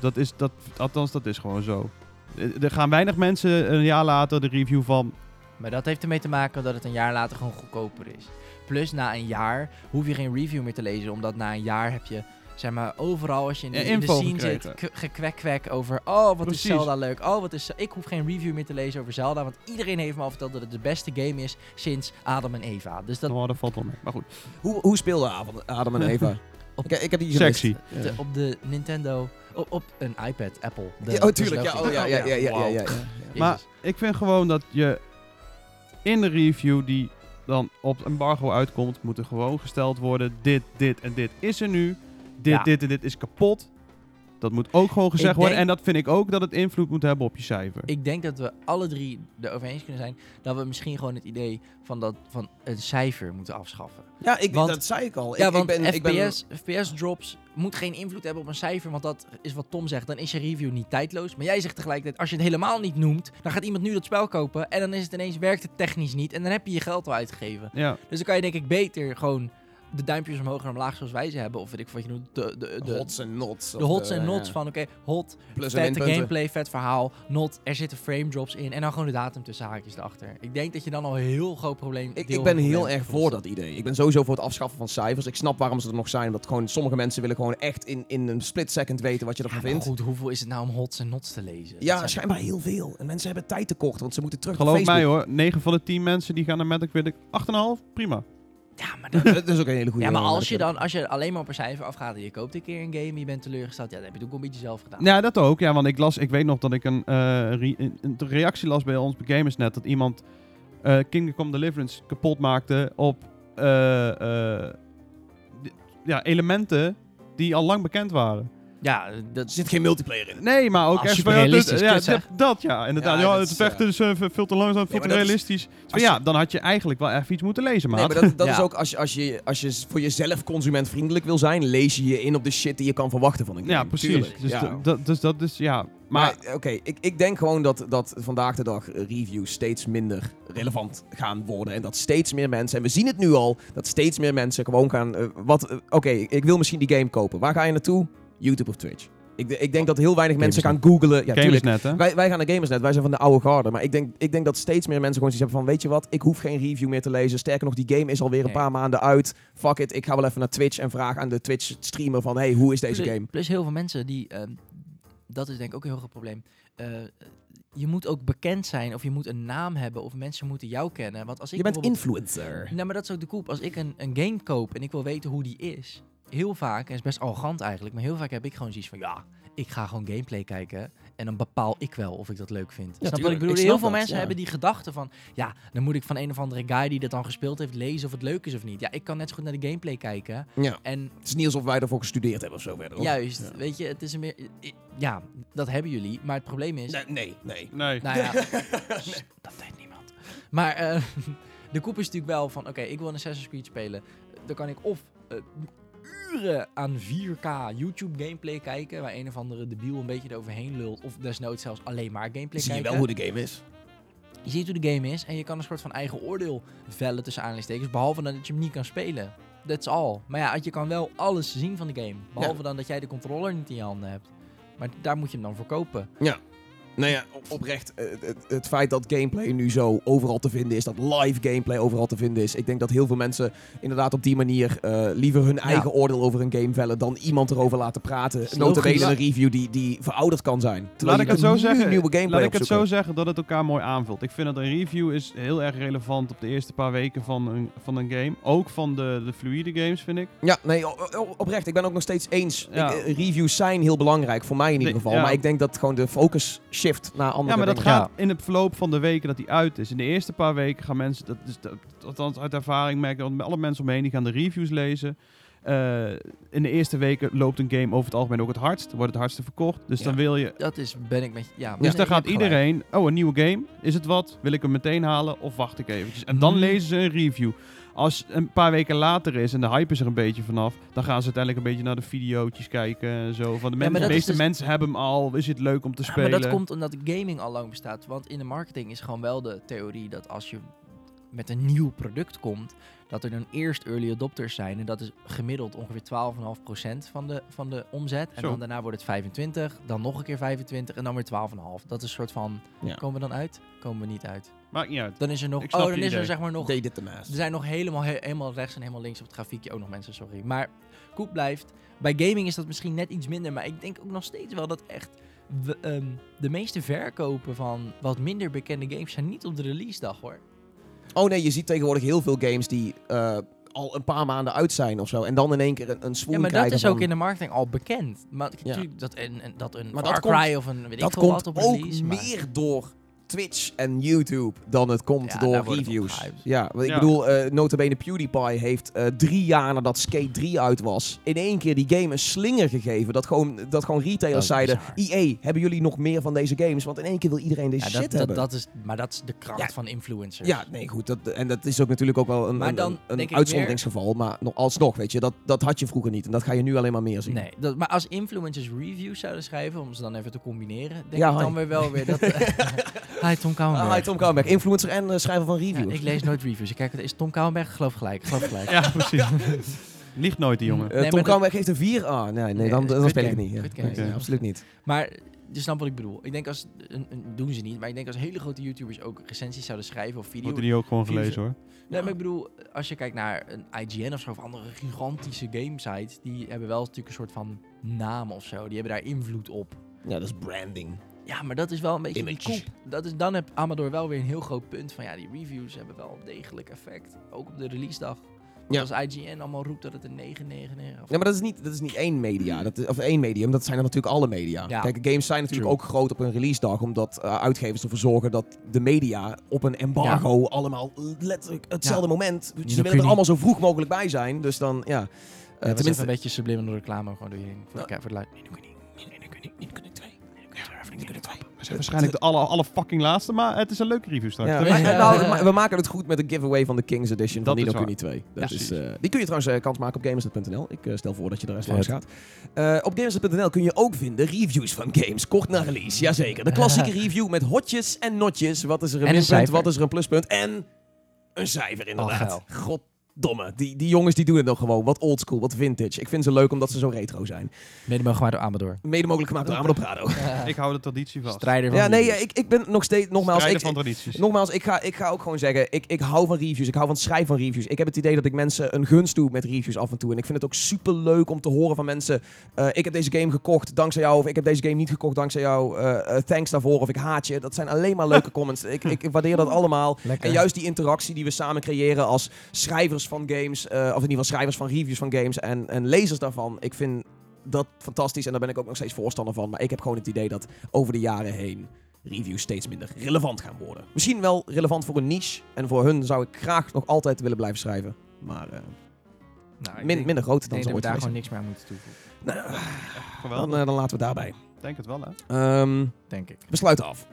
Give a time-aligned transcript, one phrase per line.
[0.00, 1.90] Dat is, dat, althans, dat is gewoon zo.
[2.36, 5.12] Eh, Er gaan weinig mensen een jaar later de review van...
[5.56, 8.24] Maar dat heeft ermee te maken dat het een jaar later gewoon goedkoper is.
[8.66, 11.92] Plus na een jaar hoef je geen review meer te lezen, omdat na een jaar
[11.92, 12.22] heb je,
[12.54, 14.90] zeg maar, overal als je in de, Ja, in de info scene zit, gekregen.
[14.94, 16.64] k- gekwek-kwek over, oh wat Precies.
[16.64, 19.42] is Zelda leuk, oh wat is, ik hoef geen review meer te lezen over Zelda,
[19.42, 22.62] want iedereen heeft me al verteld dat het de beste game is sinds Adam en
[22.62, 23.02] Eva.
[23.06, 23.94] Dus dat Oh, dat valt wel mee.
[24.02, 24.24] Maar goed.
[24.60, 25.28] Hoe, hoe speelde
[25.66, 26.36] Adam, en Eva?
[26.74, 27.58] Op- ik, ik heb die gemist.
[27.60, 27.76] Sexy.
[28.02, 30.90] de- op de Nintendo, op, op een iPad, Apple.
[31.04, 31.62] De, Ja, oh, tuurlijk.
[31.62, 32.84] Ja, oh, ja, ja, ja, ja, ja, ja.
[33.34, 35.00] Maar ik vind gewoon dat je
[36.06, 37.08] in de review die
[37.46, 41.68] dan op embargo uitkomt, moet er gewoon gesteld worden: dit, dit en dit is er
[41.68, 41.96] nu.
[42.42, 42.62] Dit, Ja.
[42.62, 43.70] dit en dit is kapot.
[44.38, 45.56] Dat moet ook gewoon gezegd worden.
[45.58, 47.82] En dat vind ik ook dat het invloed moet hebben op je cijfer.
[47.84, 51.24] Ik denk dat we alle drie erover eens kunnen zijn dat we misschien gewoon het
[51.24, 54.02] idee van, dat, van een cijfer moeten afschaffen.
[54.22, 55.36] Ja, ik, Want- dat zei ik al.
[55.36, 58.54] ja, ik, want ik ben, ik ben, FPS, FPS-drops moet geen invloed hebben op een
[58.54, 60.06] cijfer, want dat is wat Tom zegt.
[60.06, 61.36] Dan is je review niet tijdloos.
[61.36, 64.04] Maar jij zegt tegelijkertijd, als je het helemaal niet noemt, dan gaat iemand nu dat
[64.04, 66.72] spel kopen en dan is het ineens, werkt het technisch niet en dan heb je
[66.72, 67.70] je geld al uitgegeven.
[67.72, 69.50] ja, Dus dan kan je denk ik beter gewoon
[69.90, 72.28] de duimpjes omhoog en omlaag zoals wij ze hebben, of weet ik wat je noemt,
[72.32, 73.70] de, de, de, hots en nots.
[73.70, 74.52] de hots de- en nots ja.
[74.52, 78.72] van oké, hot, Plus en vette gameplay, vet verhaal, not, er zitten frame drops in
[78.72, 80.36] en dan gewoon de datum tussen haakjes erachter.
[80.40, 83.04] Ik denk dat je dan al een heel groot probleem Ik, ik ben heel erg
[83.04, 83.76] voor dat idee.
[83.76, 85.26] Ik ben sowieso voor het afschaffen van cijfers.
[85.26, 86.26] Ik snap waarom ze er nog zijn.
[86.26, 89.42] Omdat gewoon sommige mensen willen gewoon echt in, in een split second weten wat je
[89.42, 89.86] ervan Ja, maar vindt.
[89.88, 91.76] goed, hoeveel is het nou om hots en nots te lezen?
[91.78, 92.94] Ja, zijn- schijnbaar heel veel.
[92.98, 95.24] En mensen hebben tijd tekort, want ze moeten terug geloof naar mij hoor.
[95.28, 97.82] 9 van de 10 mensen die gaan naar Metacritic 8,5.
[97.94, 98.22] Prima.
[98.76, 101.08] Ja, maar, dat is ook een hele goede ja, maar als je dan als je
[101.08, 103.24] alleen maar op een cijfer afgaat en je koopt een keer een game en je
[103.24, 105.04] bent teleurgesteld, ja, dan heb je het ook een beetje zelf gedaan.
[105.04, 105.60] Ja, dat ook.
[105.60, 107.14] Ja, want ik las, ik weet nog dat ik een, eh,
[107.54, 109.74] re- een- een reactie las bij ons bij Gamersnet.
[109.74, 110.22] Dat iemand
[110.82, 113.22] eh Kingdom Come Deliverance kapot maakte op
[113.54, 113.64] eh,
[116.04, 116.96] ja, elementen
[117.36, 118.50] die al lang bekend waren.
[118.82, 120.36] Ja, dat Er zit geen multiplayer in.
[120.40, 123.20] Nee, maar ook Ah, echt super realistisch, dat- ja, dat, dat, ja, inderdaad.
[123.20, 125.68] Ja, het vechten is eh, veel te langzaam, veel maar te is- realistisch.
[125.84, 128.12] Dus als ja, je- dan had je eigenlijk wel even iets moeten lezen, Nee, maat.
[128.14, 131.38] maar dat, dat is ook als je, als, je, als je voor jezelf consumentvriendelijk wil
[131.38, 133.72] zijn, lees je je in op de shit die je kan verwachten van een game.
[133.74, 134.26] ja, precies.
[134.40, 134.78] Dus, ja.
[134.82, 135.86] dat- dus dat is, ja.
[136.08, 139.86] Maar, Maar oké, ik, ik denk gewoon dat, dat vandaag de dag eh, reviews steeds
[139.86, 140.22] minder
[140.52, 141.74] relevant gaan worden.
[141.74, 144.64] En dat steeds meer mensen, en we zien het nu al, dat steeds meer mensen
[144.64, 145.14] gewoon gaan...
[145.16, 147.38] eh, wat, eh, oké, ik wil misschien die game kopen.
[147.38, 148.06] Waar ga je naartoe?
[148.38, 149.08] YouTube of Twitch.
[149.36, 151.26] Ik, ik denk dat heel weinig mensen gaan googlen.
[151.26, 151.64] Ja, tuurlijk.
[151.64, 151.96] Gamersnet, hè?
[151.96, 153.70] Wij, wij gaan naar Gamersnet, wij zijn van de oude garde.
[153.70, 155.64] Maar ik denk, ik denk dat steeds meer mensen gewoon zoiets hebben van...
[155.64, 157.38] Weet je wat, ik hoef geen review meer te lezen.
[157.38, 158.54] Sterker nog, die game is alweer een Nee.
[158.54, 159.34] paar maanden uit.
[159.54, 162.36] Fuck it, ik ga wel even naar Twitch en vraag aan de Twitch-streamer van...
[162.36, 163.26] Hey, hoe is deze plus, game?
[163.26, 164.50] plus heel veel mensen die, ehm,
[165.26, 166.42] dat is denk ik ook een heel groot probleem.
[166.74, 166.86] Eh,
[167.72, 170.92] je moet ook bekend zijn of je moet een naam hebben of mensen moeten jou
[170.92, 171.26] kennen.
[171.26, 172.68] Want als ik Je bent influencer.
[172.74, 173.48] Nou, maar dat is ook de koep.
[173.48, 176.80] Als ik een, een game koop en ik wil weten hoe die is, heel vaak,
[176.80, 179.24] en het is best arrogant eigenlijk, maar heel vaak heb ik gewoon zoiets van, ja,
[179.54, 182.96] ik ga gewoon gameplay kijken en dan bepaal ik wel of ik dat leuk vind.
[183.00, 183.54] Snap je wat ik bedoel?
[183.54, 184.18] Ik heel veel dat, mensen ja.
[184.18, 187.10] hebben die gedachte van, ja, dan moet ik van een of andere guy die dat
[187.10, 188.80] dan gespeeld heeft lezen of het leuk is of niet.
[188.80, 190.78] Ja, ik kan net zo goed naar de gameplay kijken Ja.
[190.82, 193.02] en Het is niet alsof wij ervoor gestudeerd hebben of zo verder.
[193.02, 193.56] juist, Ja.
[193.58, 194.34] weet je, het is een meer,
[194.98, 195.22] ja,
[195.54, 197.68] dat hebben jullie, maar het probleem is, Nee, nee, nee.
[197.72, 198.00] Nee.
[198.02, 198.32] nou ja,
[199.40, 200.12] dat weet niemand.
[200.50, 201.02] Maar eh,
[201.72, 204.02] de koep is natuurlijk wel van, oké, ik wil een Assassin's Creed spelen.
[204.46, 205.36] Dan kan ik of eh,
[206.32, 211.00] uren aan 4K YouTube gameplay kijken, waar een of andere debiel een beetje eroverheen lult,
[211.04, 212.90] of desnoods zelfs alleen maar gameplay Zie je kijken.
[212.98, 213.62] wel hoe de game is.
[214.42, 217.22] Je ziet hoe de game is en je kan een soort van eigen oordeel vellen
[217.22, 219.34] tussen aanleidingstekens, behalve dan dat je hem niet kan spelen.
[219.66, 220.20] That's all.
[220.26, 223.06] Maar ja, je kan wel alles zien van de game, behalve dan dat jij de
[223.06, 224.28] controller niet in je handen hebt.
[224.78, 226.08] Maar daar moet je hem dan voor kopen.
[226.96, 230.76] Nou ja, op- oprecht, eh, het, het feit dat gameplay nu zo overal te vinden
[230.76, 232.54] is, dat live gameplay overal te vinden is.
[232.54, 236.22] Ik denk dat heel veel mensen inderdaad op die manier eh, liever hun eigen oordeel
[236.22, 238.46] over een game vellen dan iemand erover laten praten.
[238.56, 240.88] Notabene een review die, die verouderd kan zijn.
[240.96, 241.88] Terwijl Laat ik het zo nu zeggen.
[241.88, 244.22] nieuwe gameplay Laat ik het zo zeggen dat het elkaar mooi aanvult.
[244.22, 247.48] Ik vind dat een review is heel erg relevant op de eerste paar weken van
[247.48, 248.32] een, van een game.
[248.42, 250.28] Ook van de, de fluide games, vind ik.
[250.40, 250.84] Ja, nee,
[251.36, 251.66] oprecht.
[251.66, 252.68] Ik ben ook nog steeds eens.
[252.72, 252.90] Ja.
[252.92, 255.12] Ik, eh, reviews zijn heel belangrijk, voor mij in ieder geval.
[255.12, 255.22] ja.
[255.22, 257.92] Maar ik denk dat gewoon de focus shift naar andere Ja, maar dat dingen.
[257.92, 259.90] gaat in het verloop van de weken dat die uit is.
[259.90, 261.72] In de eerste paar weken gaan mensen, dat is dat,
[262.04, 265.16] althans uit ervaring merk ik, dat alle mensen omheen die gaan de reviews lezen.
[265.62, 266.10] Eh,
[266.50, 269.20] in de eerste weken loopt een game over het algemeen ook het hardst, wordt het
[269.20, 269.80] hardste verkocht.
[269.86, 270.04] Dus Ja.
[270.04, 270.54] dan wil je.
[270.56, 271.76] Dat is, ben ik met ja.
[271.80, 272.42] Dus dan gaat gelijk.
[272.42, 274.38] iedereen, oh een nieuwe game, is het wat?
[274.42, 276.24] Wil ik hem meteen halen of wacht ik eventjes?
[276.24, 276.58] En dan Mm.
[276.58, 277.50] lezen ze een review.
[277.96, 280.74] Als het een paar weken later is en de hype is er een beetje vanaf,
[280.92, 283.56] dan gaan ze uiteindelijk een beetje naar de video's kijken en zo.
[283.56, 286.30] Van de, meeste dus- mensen hebben hem al, is het leuk om te Ja, spelen?
[286.30, 288.06] maar dat komt omdat gaming al lang bestaat.
[288.06, 290.58] Want in de marketing is gewoon wel de theorie dat als je
[291.30, 292.74] met een nieuw product komt,
[293.08, 294.78] dat er dan eerst early adopters zijn.
[294.78, 296.02] En dat is gemiddeld ongeveer
[297.04, 298.28] 12,5% van de, van de omzet.
[298.34, 298.48] En Zo.
[298.48, 301.86] dan daarna wordt het 25, dan nog een keer 25 en dan weer 12,5.
[301.86, 302.94] Dat is een soort van, Ja.
[302.94, 303.60] komen we dan uit?
[303.80, 304.52] Komen we niet uit.
[304.70, 305.18] Maakt niet uit.
[305.18, 306.66] Dan is er nog, oh, dan is er zeg maar nog
[307.30, 309.88] er zijn nog helemaal, he- helemaal rechts en helemaal links op het grafiekje ook nog
[309.88, 310.40] mensen, sorry.
[310.44, 310.68] Maar
[311.14, 311.72] goed blijft.
[311.98, 314.66] Bij gaming is dat misschien net iets minder, maar ik denk ook nog steeds wel
[314.66, 315.08] dat echt
[315.62, 316.06] we- ehm,
[316.40, 320.38] de meeste verkopen van wat minder bekende games zijn niet op de release dag hoor.
[321.16, 323.38] Oh nee, je ziet tegenwoordig heel veel games die eh,
[323.72, 325.22] al een paar maanden uit zijn of zo.
[325.22, 327.14] En dan in één keer een, een swoon Ja, maar dat is ook in de
[327.14, 328.26] marketing al bekend.
[328.30, 328.76] Maar Ja.
[328.96, 331.18] dat een, een- dat een Maar Far dat Cry komt- of een weet Dat ik
[331.20, 332.04] veel komt wat op ook release.
[332.04, 332.92] maar- meer door
[333.26, 336.30] Twitch en YouTube dan het komt Ja, door reviews.
[336.42, 336.98] Ja, want ik Ja.
[336.98, 341.58] bedoel, eh notabene PewDiePie heeft eh, drie jaar nadat Skate 3 uit was, in één
[341.58, 343.12] keer die game een slinger gegeven.
[343.12, 344.78] Dat gewoon, dat gewoon Dat retailers zeiden.
[344.94, 346.84] EA, hebben jullie nog meer van deze games?
[346.84, 348.36] Want in één keer wil iedereen deze Ja, shit dat, dat, hebben.
[348.36, 349.68] dat is, maar dat is de kracht Ja.
[349.68, 350.48] van influencers.
[350.48, 351.06] Ja, nee, goed.
[351.06, 353.30] Dat, en dat is ook natuurlijk ook wel een, Maar een, dan een, een denk
[353.30, 354.12] ik uitzonderingsgeval.
[354.14, 356.24] Maar nog, alsnog, weet je, dat, dat had je vroeger niet.
[356.26, 357.34] En dat ga je nu alleen maar meer zien.
[357.34, 361.22] Nee, dat, maar als influencers reviews zouden schrijven, om ze dan even te combineren, denk
[361.22, 362.20] Ja, ik dan weer wel weer dat...
[363.22, 363.88] hi, Tom Kouwenberg.
[363.90, 365.92] Ah, hi, Tom Kouwenberg, influencer en eh, schrijver van Ja, reviews.
[365.94, 366.70] ik lees nooit reviews.
[366.70, 367.76] Ik kijk, is Tom Kouwenberg?
[367.76, 368.70] Geloof gelijk, geloof gelijk.
[368.76, 369.24] Ja, precies.
[370.14, 370.90] Liegt nooit die jongen.
[370.90, 372.04] Eh, Nee, Tom Kouwenberg geeft een 4.
[372.06, 373.52] Ah, nee, nee, Nee, dan, dan speel ik niet.
[373.52, 373.82] Ja.
[373.96, 374.64] Nee, absoluut niet.
[374.84, 375.08] Maar
[375.52, 376.18] je snapt wat ik bedoel.
[376.22, 379.00] Ik denk als, een, een- doen ze niet, maar ik denk als hele grote YouTubers
[379.00, 380.42] ook recensies zouden schrijven of video.
[380.42, 381.54] Wordt die ook gewoon gelezen hoor.
[381.88, 385.48] Nee, maar ik bedoel, als je kijkt naar een IGN of zo, of andere gigantische
[385.50, 388.64] gamesites, die hebben wel natuurlijk een soort van naam of zo.
[388.68, 389.74] Die hebben daar invloed op.
[390.04, 390.96] Ja, dat is branding.
[391.26, 392.50] Ja, maar dat is wel een beetje die Image.
[392.62, 392.74] koep.
[392.90, 395.74] Dat is, dan heb Amador wel weer een heel groot punt van ja, die reviews
[395.74, 397.16] hebben wel degelijk effect.
[397.30, 398.16] Ook op de release dag.
[398.68, 398.80] Ja.
[398.80, 401.72] Als IGN allemaal roept dat het een 999 of Ja, maar dat is niet, dat
[401.72, 402.62] is niet één media.
[402.62, 403.50] Dat is, of één medium.
[403.50, 404.64] Dat zijn er natuurlijk alle media.
[404.68, 404.80] Ja.
[404.80, 405.80] Kijk, games zijn natuurlijk True.
[405.82, 406.80] ook groot op een release dag.
[406.80, 412.44] Omdat eh, uitgevers ervoor zorgen dat de media op een embargo allemaal letterlijk hetzelfde moment.
[412.44, 413.04] Ze willen er niet.
[413.04, 414.40] allemaal zo vroeg mogelijk bij zijn.
[414.40, 414.98] Dus dan, ja.
[415.00, 415.08] Dat is
[415.60, 417.64] even tenminste, een beetje subliminal reclame gewoon door je heen.
[417.68, 419.06] Voor, de, voor de lui- Nee, nu kun je niet.
[419.08, 419.18] Nee, nee,
[419.58, 419.95] nu kun je niet.
[420.98, 424.50] We zijn waarschijnlijk de alle, alle fucking laatste, maar het is een leuke review straks.
[424.50, 424.76] Ja.
[424.78, 424.96] Ja.
[424.96, 427.78] nou, we maken het goed met de giveaway van de Kings Edition Dat van Nino.
[427.78, 428.22] Kuni 2.
[428.34, 430.66] Dat Ja, is, eh, die kun je trouwens eh, kans maken op gamersnet.nl.
[430.68, 432.04] Ik eh, stel voor dat je er eens langs gaat.
[432.54, 436.00] Eh, op gamersnet.nl kun je ook vinden reviews van games kort na release.
[436.02, 436.44] Jazeker.
[436.44, 438.62] De klassieke review met hotjes en notjes.
[438.62, 440.66] Wat is er een En een minpunt, wat is er een pluspunt en
[441.34, 442.42] een cijfer inderdaad.
[442.46, 442.80] geil.
[443.20, 443.52] Goddomme.
[443.56, 444.84] Die, die jongens die doen het nog gewoon.
[444.84, 446.00] Wat oldschool, wat vintage.
[446.00, 447.50] Ik vind ze leuk omdat ze zo retro zijn.
[447.84, 448.78] Mede mogen gemaakt door Amador.
[448.82, 450.08] Mede mogelijk gemaakt door Amado Prado.
[450.50, 451.34] Ik hou de traditie vast.
[451.34, 453.42] Strijder van Ja, nee, ja, ik, ik ben nog steeds, nogmaals...
[453.42, 454.16] Strijden Ik, van tradities.
[454.16, 456.68] Nogmaals, ik ga, ik ga ook gewoon zeggen, ik, ik hou van reviews.
[456.68, 457.66] Ik hou van het schrijven van reviews.
[457.66, 460.12] Ik heb het idee dat ik mensen een gunst doe met reviews af en toe.
[460.12, 462.22] En ik vind het ook super leuk om te horen van mensen.
[462.54, 464.18] eh, ik heb deze game gekocht dankzij jou.
[464.18, 465.78] Of ik heb deze game niet gekocht dankzij jou.
[465.78, 466.80] eh, eh, thanks daarvoor.
[466.80, 467.40] Of ik haat je.
[467.40, 468.64] Dat zijn alleen maar leuke comments.
[468.64, 469.98] Ik, ik waardeer dat allemaal.
[470.02, 470.26] Lekker.
[470.26, 473.68] En juist die interactie die we samen creëren als schrijvers van games.
[473.68, 475.38] eh, of in ieder geval schrijvers van reviews van games.
[475.38, 476.56] En, en lezers daarvan.
[476.60, 477.04] Ik vind
[477.44, 478.24] dat fantastisch.
[478.26, 479.50] En daar ben ik ook nog steeds voorstander van.
[479.50, 481.66] Maar ik heb gewoon het idee dat over de jaren heen
[482.02, 483.84] reviews steeds minder relevant gaan worden.
[483.92, 485.42] Misschien wel relevant voor een niche.
[485.54, 487.96] En voor hun zou ik graag nog altijd willen blijven schrijven.
[488.18, 488.58] Maar eh,
[489.58, 492.02] Nou, min- minder groot dan ze ooit daar gewoon niks meer aan moeten toevoegen.
[492.24, 494.34] Nou, dan, eh, dan laten we het daarbij.
[494.60, 495.60] Denk het wel, hè?
[495.60, 496.38] Ehm, Denk ik.
[496.48, 497.06] we sluiten af.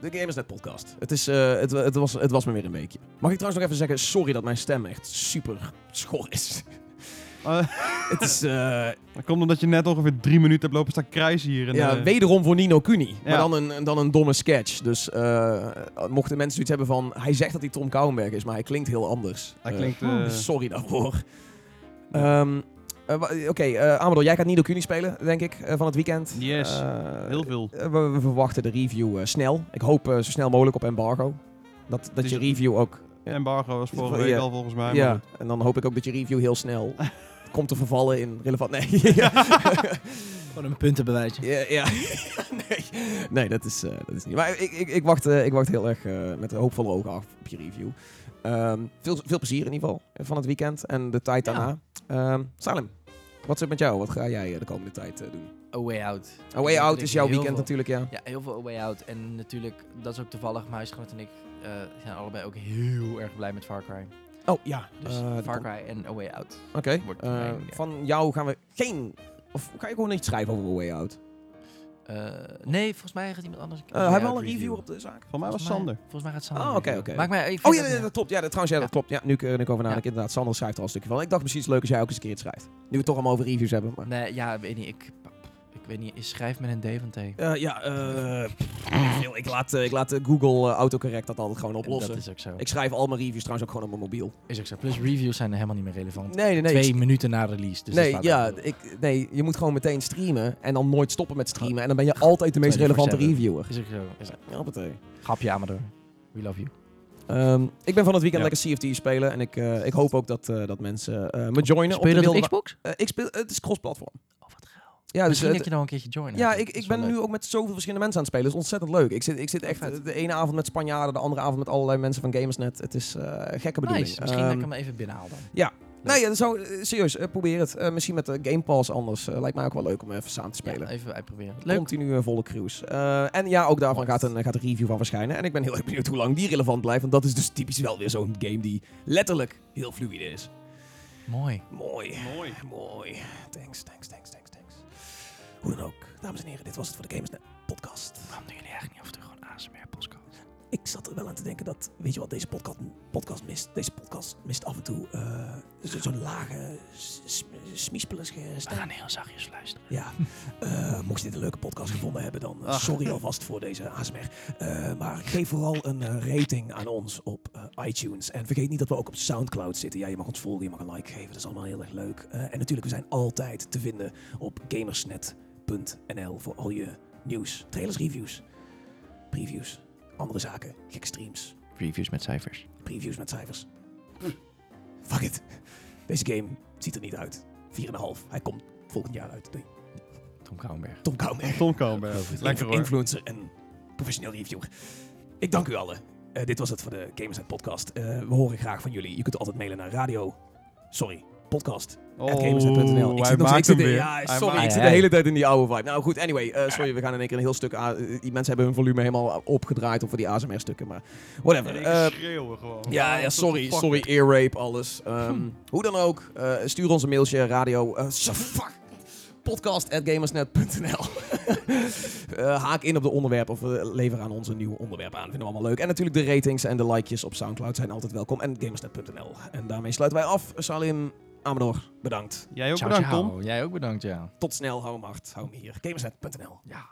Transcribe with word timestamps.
De 0.00 0.18
Gamersnet 0.18 0.46
podcast. 0.46 0.96
Het, 0.98 1.10
is, 1.10 1.28
eh, 1.28 1.52
het, 1.54 1.70
het, 1.70 1.94
was, 1.94 2.12
het 2.12 2.30
was 2.30 2.44
me 2.44 2.52
weer 2.52 2.64
een 2.64 2.72
weekje. 2.72 2.98
Mag 3.18 3.30
ik 3.30 3.36
trouwens 3.38 3.54
nog 3.54 3.64
even 3.64 3.76
zeggen, 3.86 3.98
sorry 3.98 4.32
dat 4.32 4.44
mijn 4.44 4.56
stem 4.56 4.86
echt 4.86 5.06
super 5.06 5.72
schor 5.90 6.26
is. 6.30 6.62
Eh, 7.44 7.58
Het 8.10 8.20
is 8.20 8.42
eh, 8.42 8.88
dat 9.14 9.24
komt 9.24 9.40
omdat 9.42 9.60
je 9.60 9.66
net 9.66 9.86
ongeveer 9.86 10.20
drie 10.20 10.40
minuten 10.40 10.60
hebt 10.60 10.74
lopen 10.74 10.92
staan 10.92 11.08
krijzen 11.08 11.50
hier. 11.50 11.68
In 11.68 11.74
ja, 11.74 11.94
de- 11.94 12.02
wederom 12.02 12.42
voor 12.44 12.54
Nino 12.54 12.80
Kuni. 12.80 13.14
Maar 13.24 13.36
dan 13.36 13.52
een, 13.52 13.84
dan 13.84 13.98
een 13.98 14.10
domme 14.10 14.32
sketch. 14.32 14.80
Dus 14.80 15.08
mochten 16.08 16.36
mensen 16.36 16.50
zoiets 16.50 16.68
hebben 16.68 16.86
van... 16.86 17.12
Hij 17.18 17.32
zegt 17.32 17.52
dat 17.52 17.60
hij 17.60 17.70
Tom 17.70 17.88
Kouwenberg 17.88 18.30
is, 18.32 18.44
maar 18.44 18.54
hij 18.54 18.62
klinkt 18.62 18.88
heel 18.88 19.08
anders. 19.08 19.54
Hij 19.60 19.72
klinkt... 19.72 20.32
Sorry 20.32 20.68
daarvoor. 20.68 21.22
Wa- 22.10 22.46
Oké, 23.48 23.62
eh, 23.62 23.96
Amador, 23.96 24.22
jij 24.24 24.36
gaat 24.36 24.46
Nino 24.46 24.62
Kuni 24.62 24.80
spelen, 24.80 25.16
denk 25.24 25.40
ik, 25.40 25.54
eh, 25.54 25.76
van 25.76 25.86
het 25.86 25.94
weekend. 25.94 26.34
Yes, 26.38 26.80
Eh, 26.80 26.88
heel 27.28 27.44
veel. 27.48 27.68
eh, 27.72 27.86
we, 27.86 27.98
we 27.98 28.20
verwachten 28.20 28.62
de 28.62 28.70
review 28.70 29.18
eh, 29.18 29.24
snel. 29.24 29.64
Ik 29.72 29.80
hoop 29.80 30.08
eh, 30.08 30.14
zo 30.14 30.22
snel 30.30 30.50
mogelijk 30.50 30.76
op 30.76 30.84
embargo. 30.84 31.34
Dat, 31.86 32.10
dat 32.14 32.30
je 32.30 32.38
review 32.38 32.76
ook... 32.76 32.98
ja. 33.24 33.32
Embargo 33.32 33.78
was 33.78 33.90
vorige 33.94 34.18
Ja. 34.18 34.24
week 34.24 34.36
al 34.38 34.50
volgens 34.50 34.74
mij. 34.74 34.84
maar 34.84 34.94
Ja, 34.94 35.12
goed. 35.12 35.22
en 35.40 35.46
dan 35.46 35.60
hoop 35.62 35.76
ik 35.76 35.84
ook 35.84 35.94
dat 35.94 36.04
je 36.04 36.10
review 36.10 36.38
heel 36.40 36.54
snel 36.54 36.94
komt 37.52 37.68
te 37.68 37.76
vervallen 37.76 38.20
in 38.20 38.40
relevant... 38.42 38.70
Nee. 38.70 38.88
Gewoon 40.54 40.70
een 40.70 40.76
puntenbewijsje. 40.76 41.46
Ja, 41.46 41.64
ja. 41.68 41.84
nee. 42.68 42.84
nee, 43.30 43.48
dat 43.48 43.64
is, 43.64 43.82
eh, 43.82 43.90
dat 44.06 44.16
is 44.16 44.24
niet. 44.24 44.34
Maar 44.36 44.50
ik, 44.60 44.70
ik, 44.70 44.88
ik, 44.88 45.02
wacht, 45.02 45.26
eh, 45.26 45.44
ik 45.44 45.52
wacht 45.52 45.68
heel 45.68 45.88
erg 45.88 46.04
eh, 46.04 46.12
met 46.38 46.52
hoopvolle 46.52 46.88
ogen 46.88 47.10
af 47.10 47.24
op 47.40 47.46
je 47.46 47.56
review. 47.56 47.88
Ehm, 48.42 48.78
veel, 49.00 49.20
veel 49.26 49.38
plezier 49.38 49.66
in 49.66 49.72
ieder 49.72 49.88
geval 49.88 50.02
eh, 50.12 50.26
van 50.26 50.36
het 50.36 50.46
weekend 50.46 50.86
en 50.86 51.10
de 51.10 51.22
tijd 51.22 51.46
Ja. 51.46 51.52
daarna. 51.52 51.78
Ehm, 52.06 52.42
Salim, 52.56 52.90
wat 53.50 53.58
is 53.58 53.68
het 53.68 53.80
met 53.80 53.88
jou? 53.88 53.98
Wat 53.98 54.10
ga 54.10 54.28
jij 54.28 54.52
eh, 54.52 54.58
de 54.58 54.64
komende 54.64 54.90
tijd 54.90 55.20
eh, 55.20 55.26
doen? 55.30 55.48
A 55.74 55.84
Way 55.84 56.02
Out. 56.02 56.28
A 56.56 56.62
Way 56.62 56.78
Out 56.78 57.02
is 57.02 57.12
jouw 57.12 57.26
weekend 57.26 57.46
veel- 57.48 57.56
natuurlijk, 57.56 57.88
ja. 57.88 58.08
Ja, 58.10 58.20
heel 58.24 58.42
veel 58.42 58.58
A 58.58 58.62
Way 58.62 58.78
Out. 58.80 59.00
En 59.00 59.34
natuurlijk, 59.34 59.84
dat 60.02 60.12
is 60.12 60.20
ook 60.20 60.30
toevallig, 60.30 60.62
mijn 60.62 60.74
huisgenoot 60.74 61.10
en 61.10 61.18
ik 61.18 61.28
eh, 61.62 61.70
zijn 62.04 62.16
allebei 62.16 62.44
ook 62.44 62.54
heel 62.56 63.20
erg 63.20 63.36
blij 63.36 63.52
met 63.52 63.64
Far 63.64 63.82
Cry. 63.84 64.06
Oh, 64.46 64.58
ja. 64.62 64.88
Dus 65.02 65.14
Far 65.44 65.60
Cry 65.60 65.88
en 65.88 66.06
A 66.06 66.12
Way 66.12 66.28
Out. 66.28 66.58
Oké. 66.74 67.00
van 67.70 68.06
jou 68.06 68.32
gaan 68.32 68.46
we 68.46 68.56
geen... 68.74 69.14
Of 69.52 69.70
ga 69.78 69.88
je 69.88 69.94
gewoon 69.94 70.10
iets 70.10 70.26
schrijven 70.26 70.52
over 70.54 70.64
A 70.64 70.72
Way 70.74 70.92
Out? 70.92 71.18
Eh, 72.10 72.32
nee, 72.64 72.90
volgens 72.92 73.12
mij 73.12 73.34
gaat 73.34 73.42
iemand 73.44 73.62
anders. 73.62 73.82
Eh, 73.88 74.02
hebben 74.02 74.20
we 74.20 74.26
al 74.36 74.38
een 74.42 74.48
review 74.48 74.72
op 74.72 74.86
de 74.86 75.00
zaak? 75.00 75.22
Voor 75.30 75.38
mij 75.40 75.50
was 75.50 75.62
Volgens 75.62 75.78
Sander. 75.78 75.96
Volgens 76.00 76.22
mij 76.22 76.32
gaat 76.32 76.44
Sander. 76.44 76.66
Oh, 76.68 76.74
oké, 76.74 76.96
oké. 76.98 77.14
Maakt 77.14 77.30
mij 77.30 77.44
even. 77.44 77.68
Oh 77.68 77.74
ja, 77.74 78.00
dat 78.00 78.10
klopt. 78.10 78.30
Ja, 78.30 78.40
dat, 78.40 78.50
trouwens, 78.50 78.74
ja, 78.74 78.80
dat 78.80 78.94
Ja. 78.94 79.00
klopt. 79.00 79.08
Ja, 79.08 79.20
nu, 79.24 79.36
nu 79.40 79.54
ik 79.62 79.70
over 79.70 79.82
Ja. 79.82 79.88
nadenk, 79.88 80.04
inderdaad. 80.04 80.30
Sander 80.30 80.54
schrijft 80.54 80.74
er 80.74 80.78
al 80.80 80.84
een 80.84 80.90
stukje 80.90 81.08
van. 81.08 81.20
Ik 81.20 81.30
dacht 81.30 81.42
misschien 81.42 81.62
is 81.62 81.66
het 81.66 81.74
leuk 81.74 81.82
als 81.82 81.90
jij 81.90 82.00
ook 82.00 82.06
eens 82.06 82.16
een 82.16 82.22
keer 82.22 82.30
iets 82.30 82.40
schrijft. 82.42 82.64
Nu 82.66 82.72
we 82.90 82.96
het 82.96 83.06
toch 83.06 83.14
allemaal 83.14 83.32
over 83.32 83.44
reviews 83.44 83.70
hebben. 83.70 83.92
Maar... 83.96 84.06
Nee, 84.06 84.34
ja, 84.34 84.60
weet 84.60 84.76
niet. 84.76 84.86
Ik, 84.86 85.04
ik 85.04 85.19
weet 85.90 86.14
niet. 86.14 86.24
Schrijf 86.26 86.60
met 86.60 86.70
een 86.70 86.80
D 86.80 87.00
van 87.00 87.10
T. 87.10 87.16
Eh, 87.16 87.54
ja, 87.54 87.82
eh, 87.82 88.50
ik 89.34 89.46
laat, 89.46 89.72
eh, 89.72 89.84
ik 89.84 89.90
laat 89.90 90.18
Google 90.22 90.72
autocorrect 90.72 91.26
dat 91.26 91.38
altijd 91.38 91.58
gewoon 91.58 91.74
oplossen. 91.74 92.08
Dat 92.08 92.18
is 92.18 92.28
ook 92.28 92.38
zo. 92.38 92.54
Ik 92.56 92.68
schrijf 92.68 92.92
al 92.92 93.06
mijn 93.06 93.20
reviews 93.20 93.42
trouwens 93.42 93.62
ook 93.62 93.76
gewoon 93.76 93.92
op 93.92 93.98
mijn 93.98 94.10
mobiel. 94.10 94.32
Is 94.46 94.58
ook 94.58 94.66
zo. 94.66 94.76
Plus 94.76 95.00
reviews 95.00 95.36
zijn 95.36 95.52
helemaal 95.52 95.74
niet 95.74 95.84
meer 95.84 95.92
relevant. 95.92 96.34
Nee, 96.34 96.52
nee, 96.52 96.60
nee. 96.60 96.72
Twee 96.72 96.94
minuten 96.94 97.30
na 97.30 97.44
release. 97.44 97.84
Dus 97.84 97.94
nee, 97.94 98.16
ja, 98.20 98.52
ik, 98.62 98.74
nee, 99.00 99.28
je 99.32 99.42
moet 99.42 99.56
gewoon 99.56 99.72
meteen 99.72 100.02
streamen 100.02 100.56
en 100.60 100.74
dan 100.74 100.88
nooit 100.88 101.12
stoppen 101.12 101.36
met 101.36 101.48
streamen. 101.48 101.80
En 101.82 101.86
dan 101.86 101.96
ben 101.96 102.04
je 102.04 102.14
altijd 102.14 102.54
de 102.54 102.60
meest 102.60 102.78
24/7. 102.78 102.80
relevante 102.80 103.16
reviewer. 103.16 103.66
Is 103.68 103.78
ook 103.78 103.84
zo. 103.90 104.02
Is 104.18 104.32
ook. 104.32 104.38
Ja, 104.50 104.56
hoppatee. 104.56 104.90
Grapje 105.22 105.50
Amador. 105.50 105.78
We 106.32 106.42
love 106.42 106.60
you. 106.60 106.68
Ehm, 107.26 107.62
ik 107.84 107.94
ben 107.94 108.04
van 108.04 108.12
het 108.12 108.22
weekend 108.22 108.42
Ja. 108.42 108.48
lekker 108.48 108.88
CFT 108.88 108.96
spelen 108.96 109.32
en 109.32 109.40
ik, 109.40 109.56
ik 109.84 109.92
hoop 109.92 110.14
ook 110.14 110.26
dat, 110.26 110.46
dat 110.46 110.80
mensen 110.80 111.20
me 111.52 111.62
joinen. 111.62 111.96
Speel 111.96 112.10
op 112.10 112.14
de 112.16 112.20
wilde 112.20 112.40
Xbox? 112.40 112.76
ik 112.96 113.08
speel, 113.08 113.28
het 113.30 113.50
is 113.50 113.60
cross-platform. 113.60 114.12
Ja, 115.12 115.18
dus 115.20 115.28
Misschien 115.28 115.48
het- 115.48 115.56
dat 115.56 115.64
je 115.64 115.70
nou 115.70 115.82
een 115.82 115.88
keertje 115.88 116.08
joinen. 116.08 116.38
Ja, 116.38 116.54
ik, 116.54 116.68
ik 116.70 116.86
ben 116.86 117.00
leuk. 117.00 117.08
nu 117.08 117.18
ook 117.18 117.30
met 117.30 117.44
zoveel 117.44 117.72
verschillende 117.72 118.00
mensen 118.04 118.20
aan 118.20 118.26
het 118.26 118.34
spelen. 118.34 118.42
Dat 118.52 118.52
is 118.54 118.58
ontzettend 118.70 118.90
leuk. 118.90 119.10
Ik 119.10 119.22
zit, 119.22 119.38
ik 119.38 119.48
zit 119.48 119.62
echt 119.62 119.78
Vet. 119.78 120.04
de 120.04 120.14
ene 120.14 120.32
avond 120.32 120.54
met 120.54 120.66
Spanjaarden, 120.66 121.14
de 121.14 121.20
andere 121.20 121.40
avond 121.40 121.58
met 121.58 121.68
allerlei 121.68 121.98
mensen 121.98 122.22
van 122.22 122.32
Gamersnet. 122.34 122.78
Het 122.78 122.94
is 122.94 123.14
eh 123.14 123.60
gekke 123.60 123.80
bedoeling. 123.80 124.06
Nice. 124.06 124.20
Misschien 124.20 124.42
dat 124.42 124.50
Ehm, 124.50 124.58
ik 124.58 124.64
hem 124.64 124.72
even 124.72 124.96
binnenhaal 124.96 125.28
dan. 125.28 125.70
Nee, 126.02 126.34
zou, 126.34 126.60
eh, 126.62 126.82
serieus, 126.82 127.16
eh, 127.16 127.26
probeer 127.30 127.58
het. 127.58 127.74
Eh, 127.76 127.90
misschien 127.92 128.14
met 128.14 128.26
de 128.26 128.38
Game 128.42 128.60
Pass 128.62 128.90
anders. 128.90 129.26
Lijkt 129.26 129.56
mij 129.56 129.64
ook 129.64 129.72
wel 129.72 129.82
leuk 129.82 130.02
om 130.02 130.12
even 130.12 130.30
samen 130.30 130.50
te 130.50 130.56
spelen. 130.56 130.80
Ja, 130.88 130.92
even 130.92 131.14
uitproberen. 131.14 131.54
Leuk. 131.62 131.76
Continu 131.76 132.14
een 132.14 132.22
volle 132.22 132.42
cruise. 132.42 132.86
Eh, 132.86 133.34
en 133.36 133.46
ja, 133.48 133.64
ook 133.64 133.80
daarvan 133.80 134.06
gaat 134.06 134.22
een, 134.22 134.42
gaat 134.42 134.54
een 134.54 134.60
review 134.60 134.86
van 134.86 134.96
verschijnen. 134.96 135.36
En 135.36 135.44
ik 135.44 135.52
ben 135.52 135.62
heel 135.62 135.72
erg 135.72 135.84
benieuwd 135.84 136.06
hoe 136.06 136.16
lang 136.16 136.36
die 136.36 136.48
relevant 136.48 136.80
blijft. 136.80 137.00
Want 137.00 137.12
dat 137.12 137.24
is 137.24 137.34
dus 137.34 137.48
typisch 137.48 137.78
wel 137.78 137.98
weer 137.98 138.10
zo'n 138.10 138.34
game 138.38 138.60
die 138.60 138.82
letterlijk 139.04 139.60
heel 139.72 139.92
fluide 139.92 140.24
is. 140.24 140.50
Mooi. 141.26 141.62
Mooi. 141.70 142.14
Mooi. 142.36 142.52
Mooi. 142.70 143.16
Thanks, 143.50 143.82
thanks, 143.82 144.06
thanks, 144.08 144.30
thanks. 144.30 144.39
Hoe 145.60 145.74
dan 145.76 145.84
ook, 145.84 145.94
dames 146.20 146.40
en 146.42 146.46
heren, 146.48 146.64
dit 146.64 146.76
was 146.76 146.86
het 146.86 146.96
voor 146.96 147.06
de 147.08 147.14
Gamersnet 147.14 147.40
podcast. 147.66 148.20
Waarom 148.28 148.46
doen 148.46 148.56
jullie 148.56 148.70
eigenlijk 148.70 148.92
niet 148.92 149.00
af 149.00 149.06
en 149.06 149.12
toe 149.12 149.22
gewoon 149.30 149.54
ASMR 149.54 149.88
podcast? 149.90 150.18
Ik 150.70 150.80
zat 150.82 151.06
er 151.06 151.14
wel 151.14 151.28
aan 151.28 151.34
te 151.34 151.42
denken 151.42 151.64
dat, 151.64 151.90
weet 151.96 152.14
je 152.14 152.20
wat, 152.20 152.30
deze 152.30 152.46
podcast, 152.46 152.78
podcast 153.10 153.44
mist? 153.44 153.68
Deze 153.74 153.90
podcast 153.90 154.36
mist 154.44 154.64
af 154.64 154.76
en 154.76 154.82
toe 154.82 155.08
eh, 155.10 155.56
zo- 155.84 155.98
zo'n 156.00 156.18
lage, 156.22 156.78
smiespelige 157.74 158.40
We 158.40 158.60
gaan 158.74 158.88
heel 158.88 159.10
zachtjes 159.10 159.48
luisteren. 159.48 159.86
Ja, 159.88 160.12
eh, 160.60 161.00
mocht 161.00 161.18
je 161.20 161.24
dit 161.24 161.34
een 161.34 161.40
leuke 161.40 161.58
podcast 161.58 161.90
gevonden 161.90 162.22
hebben, 162.22 162.40
dan 162.40 162.58
eh, 162.62 162.66
Ach. 162.68 162.80
sorry 162.80 163.10
alvast 163.10 163.44
voor 163.44 163.60
deze 163.60 163.88
ASMR. 163.88 164.28
Maar 164.98 165.16
geef 165.16 165.48
vooral 165.48 165.76
een 165.86 166.20
rating 166.20 166.72
aan 166.72 166.86
ons 166.86 167.22
op 167.22 167.70
iTunes. 167.84 168.30
En 168.30 168.46
vergeet 168.46 168.68
niet 168.70 168.78
dat 168.78 168.88
we 168.88 168.96
ook 168.96 169.08
op 169.08 169.16
Soundcloud 169.16 169.76
zitten. 169.76 170.00
Ja, 170.00 170.06
je 170.08 170.16
mag 170.16 170.26
ons 170.26 170.40
volgen, 170.40 170.62
je 170.64 170.70
mag 170.70 170.80
een 170.80 170.92
like 170.92 171.12
geven, 171.12 171.26
dat 171.26 171.36
is 171.36 171.44
allemaal 171.44 171.64
heel 171.64 171.80
erg 171.80 171.92
leuk. 171.92 172.20
En 172.30 172.58
natuurlijk, 172.58 172.82
we 172.82 172.88
zijn 172.88 173.04
altijd 173.08 173.70
te 173.70 173.80
vinden 173.80 174.12
op 174.38 174.60
gamersnet.nl 175.70 176.38
voor 176.38 176.54
al 176.54 176.70
je 176.70 176.88
nieuws, 177.24 177.66
trailers, 177.68 177.96
reviews, 177.96 178.42
previews, 179.30 179.80
andere 180.16 180.38
zaken, 180.38 180.74
gekke 180.88 181.06
streams, 181.06 181.54
Reviews 181.76 182.10
met 182.10 182.22
cijfers. 182.22 182.66
previews 182.82 183.16
met 183.16 183.30
cijfers. 183.30 183.66
Fuck 185.02 185.20
it. 185.20 185.42
Deze 186.06 186.26
game 186.26 186.48
ziet 186.78 186.94
er 186.94 187.00
niet 187.00 187.16
uit. 187.16 187.44
4,5. 187.70 187.82
Hij 188.28 188.40
komt 188.40 188.62
volgend 188.86 189.14
jaar 189.14 189.30
uit. 189.30 189.52
Doei. 189.52 189.64
Tom 190.42 190.56
Kouwenberg. 190.56 191.00
Tom 191.02 191.16
Kouwenberg. 191.16 191.56
Tom 191.56 191.74
Kouwenberg. 191.74 192.40
Lekker 192.40 192.66
hoor. 192.66 192.74
Influencer 192.74 193.20
en 193.24 193.50
professioneel 193.96 194.32
reviewer. 194.32 194.68
Ik 195.38 195.50
dank 195.50 195.68
u 195.68 195.74
allen. 195.74 195.98
Eh, 196.32 196.44
dit 196.44 196.58
was 196.58 196.70
het 196.70 196.82
voor 196.82 196.90
de 196.90 197.10
Gamersnet 197.14 197.46
podcast. 197.46 197.88
Eh, 197.88 198.18
we 198.18 198.34
horen 198.34 198.58
graag 198.58 198.80
van 198.82 198.90
jullie. 198.90 199.16
Je 199.16 199.22
kunt 199.22 199.38
altijd 199.38 199.56
mailen 199.56 199.76
naar 199.76 199.90
radio... 199.90 200.34
Sorry, 200.90 201.24
podcast. 201.48 201.98
Oh, 202.20 202.30
gamersnet.nl. 202.30 203.10
Ik 203.10 203.18
hij 203.18 203.26
zit 203.26 203.38
nog 203.38 203.60
de, 203.62 203.74
weer. 203.76 203.94
ja, 203.94 204.26
sorry, 204.26 204.62
ik 204.64 204.70
zit 204.70 204.82
de 204.82 204.88
hele 204.88 205.08
tijd 205.08 205.26
in 205.26 205.34
die 205.34 205.46
oude 205.46 205.74
vibe. 205.74 205.88
Nou 205.88 206.02
goed, 206.02 206.18
anyway, 206.18 206.48
eh, 206.50 206.70
sorry, 206.70 206.94
we 206.94 207.00
gaan 207.00 207.12
in 207.14 207.18
één 207.18 207.28
keer 207.28 207.36
een 207.36 207.42
heel 207.42 207.54
stuk... 207.54 207.74
a- 207.74 207.94
eh, 207.94 207.98
die 208.20 208.32
mensen 208.32 208.46
hebben 208.46 208.64
hun 208.64 208.74
volume 208.74 209.00
helemaal 209.00 209.42
opgedraaid 209.44 210.04
over 210.04 210.16
die 210.16 210.28
ASMR-stukken, 210.28 210.86
maar 210.86 211.02
whatever. 211.42 211.82
Eh, 211.82 212.06
schreeuwen 212.06 212.58
gewoon. 212.58 212.84
ja, 212.90 213.16
ja, 213.16 213.28
sorry, 213.30 213.70
sorry, 213.70 214.02
ear 214.06 214.26
rape, 214.42 214.58
alles. 214.58 215.00
Ehm, 215.04 215.38
hoe 215.70 215.82
dan 215.82 215.94
ook, 215.96 216.22
eh, 216.34 216.52
stuur 216.64 216.90
ons 216.90 217.02
een 217.02 217.08
mailtje, 217.08 217.46
radio, 217.46 217.94
eh, 217.94 218.04
so- 218.08 218.32
fuck, 218.32 218.70
podcast 219.42 219.90
at 219.92 220.02
gamersnet.nl. 220.04 221.04
Eh, 222.36 222.62
haak 222.64 222.82
in 222.82 222.96
op 222.96 223.02
de 223.02 223.10
onderwerpen 223.10 223.54
of 223.54 223.62
uh, 223.62 223.92
lever 223.94 224.20
aan 224.20 224.30
ons 224.30 224.48
een 224.48 224.56
nieuw 224.56 224.74
onderwerp 224.78 225.14
aan. 225.14 225.22
Vinden 225.22 225.38
we 225.40 225.44
allemaal 225.44 225.62
leuk. 225.62 225.78
En 225.80 225.86
natuurlijk 225.86 226.16
de 226.16 226.34
ratings 226.34 226.64
en 226.64 226.76
de 226.76 226.86
likejes 226.92 227.24
op 227.24 227.34
Soundcloud 227.34 227.76
zijn 227.76 227.90
altijd 227.90 228.12
welkom. 228.12 228.40
En 228.40 228.56
gamersnet.nl. 228.60 229.30
En 229.52 229.66
daarmee 229.66 229.92
sluiten 229.92 230.18
wij 230.20 230.28
af. 230.28 230.52
Salim, 230.56 231.12
Amador, 231.42 231.90
bedankt. 232.02 232.48
Jij 232.54 232.72
ook 232.72 232.78
bedankt, 232.78 233.08
ciao. 233.08 233.28
Tom. 233.28 233.42
Jij 233.42 233.64
ook 233.64 233.72
bedankt, 233.72 234.02
ja. 234.02 234.32
Tot 234.38 234.54
snel, 234.54 234.80
hou 234.82 234.94
hem 234.94 235.04
hard, 235.04 235.32
hou 235.34 235.46
hem 235.50 235.60
hier. 235.60 235.74
Gamerset.nl. 235.80 236.60
Ja. 236.64 236.88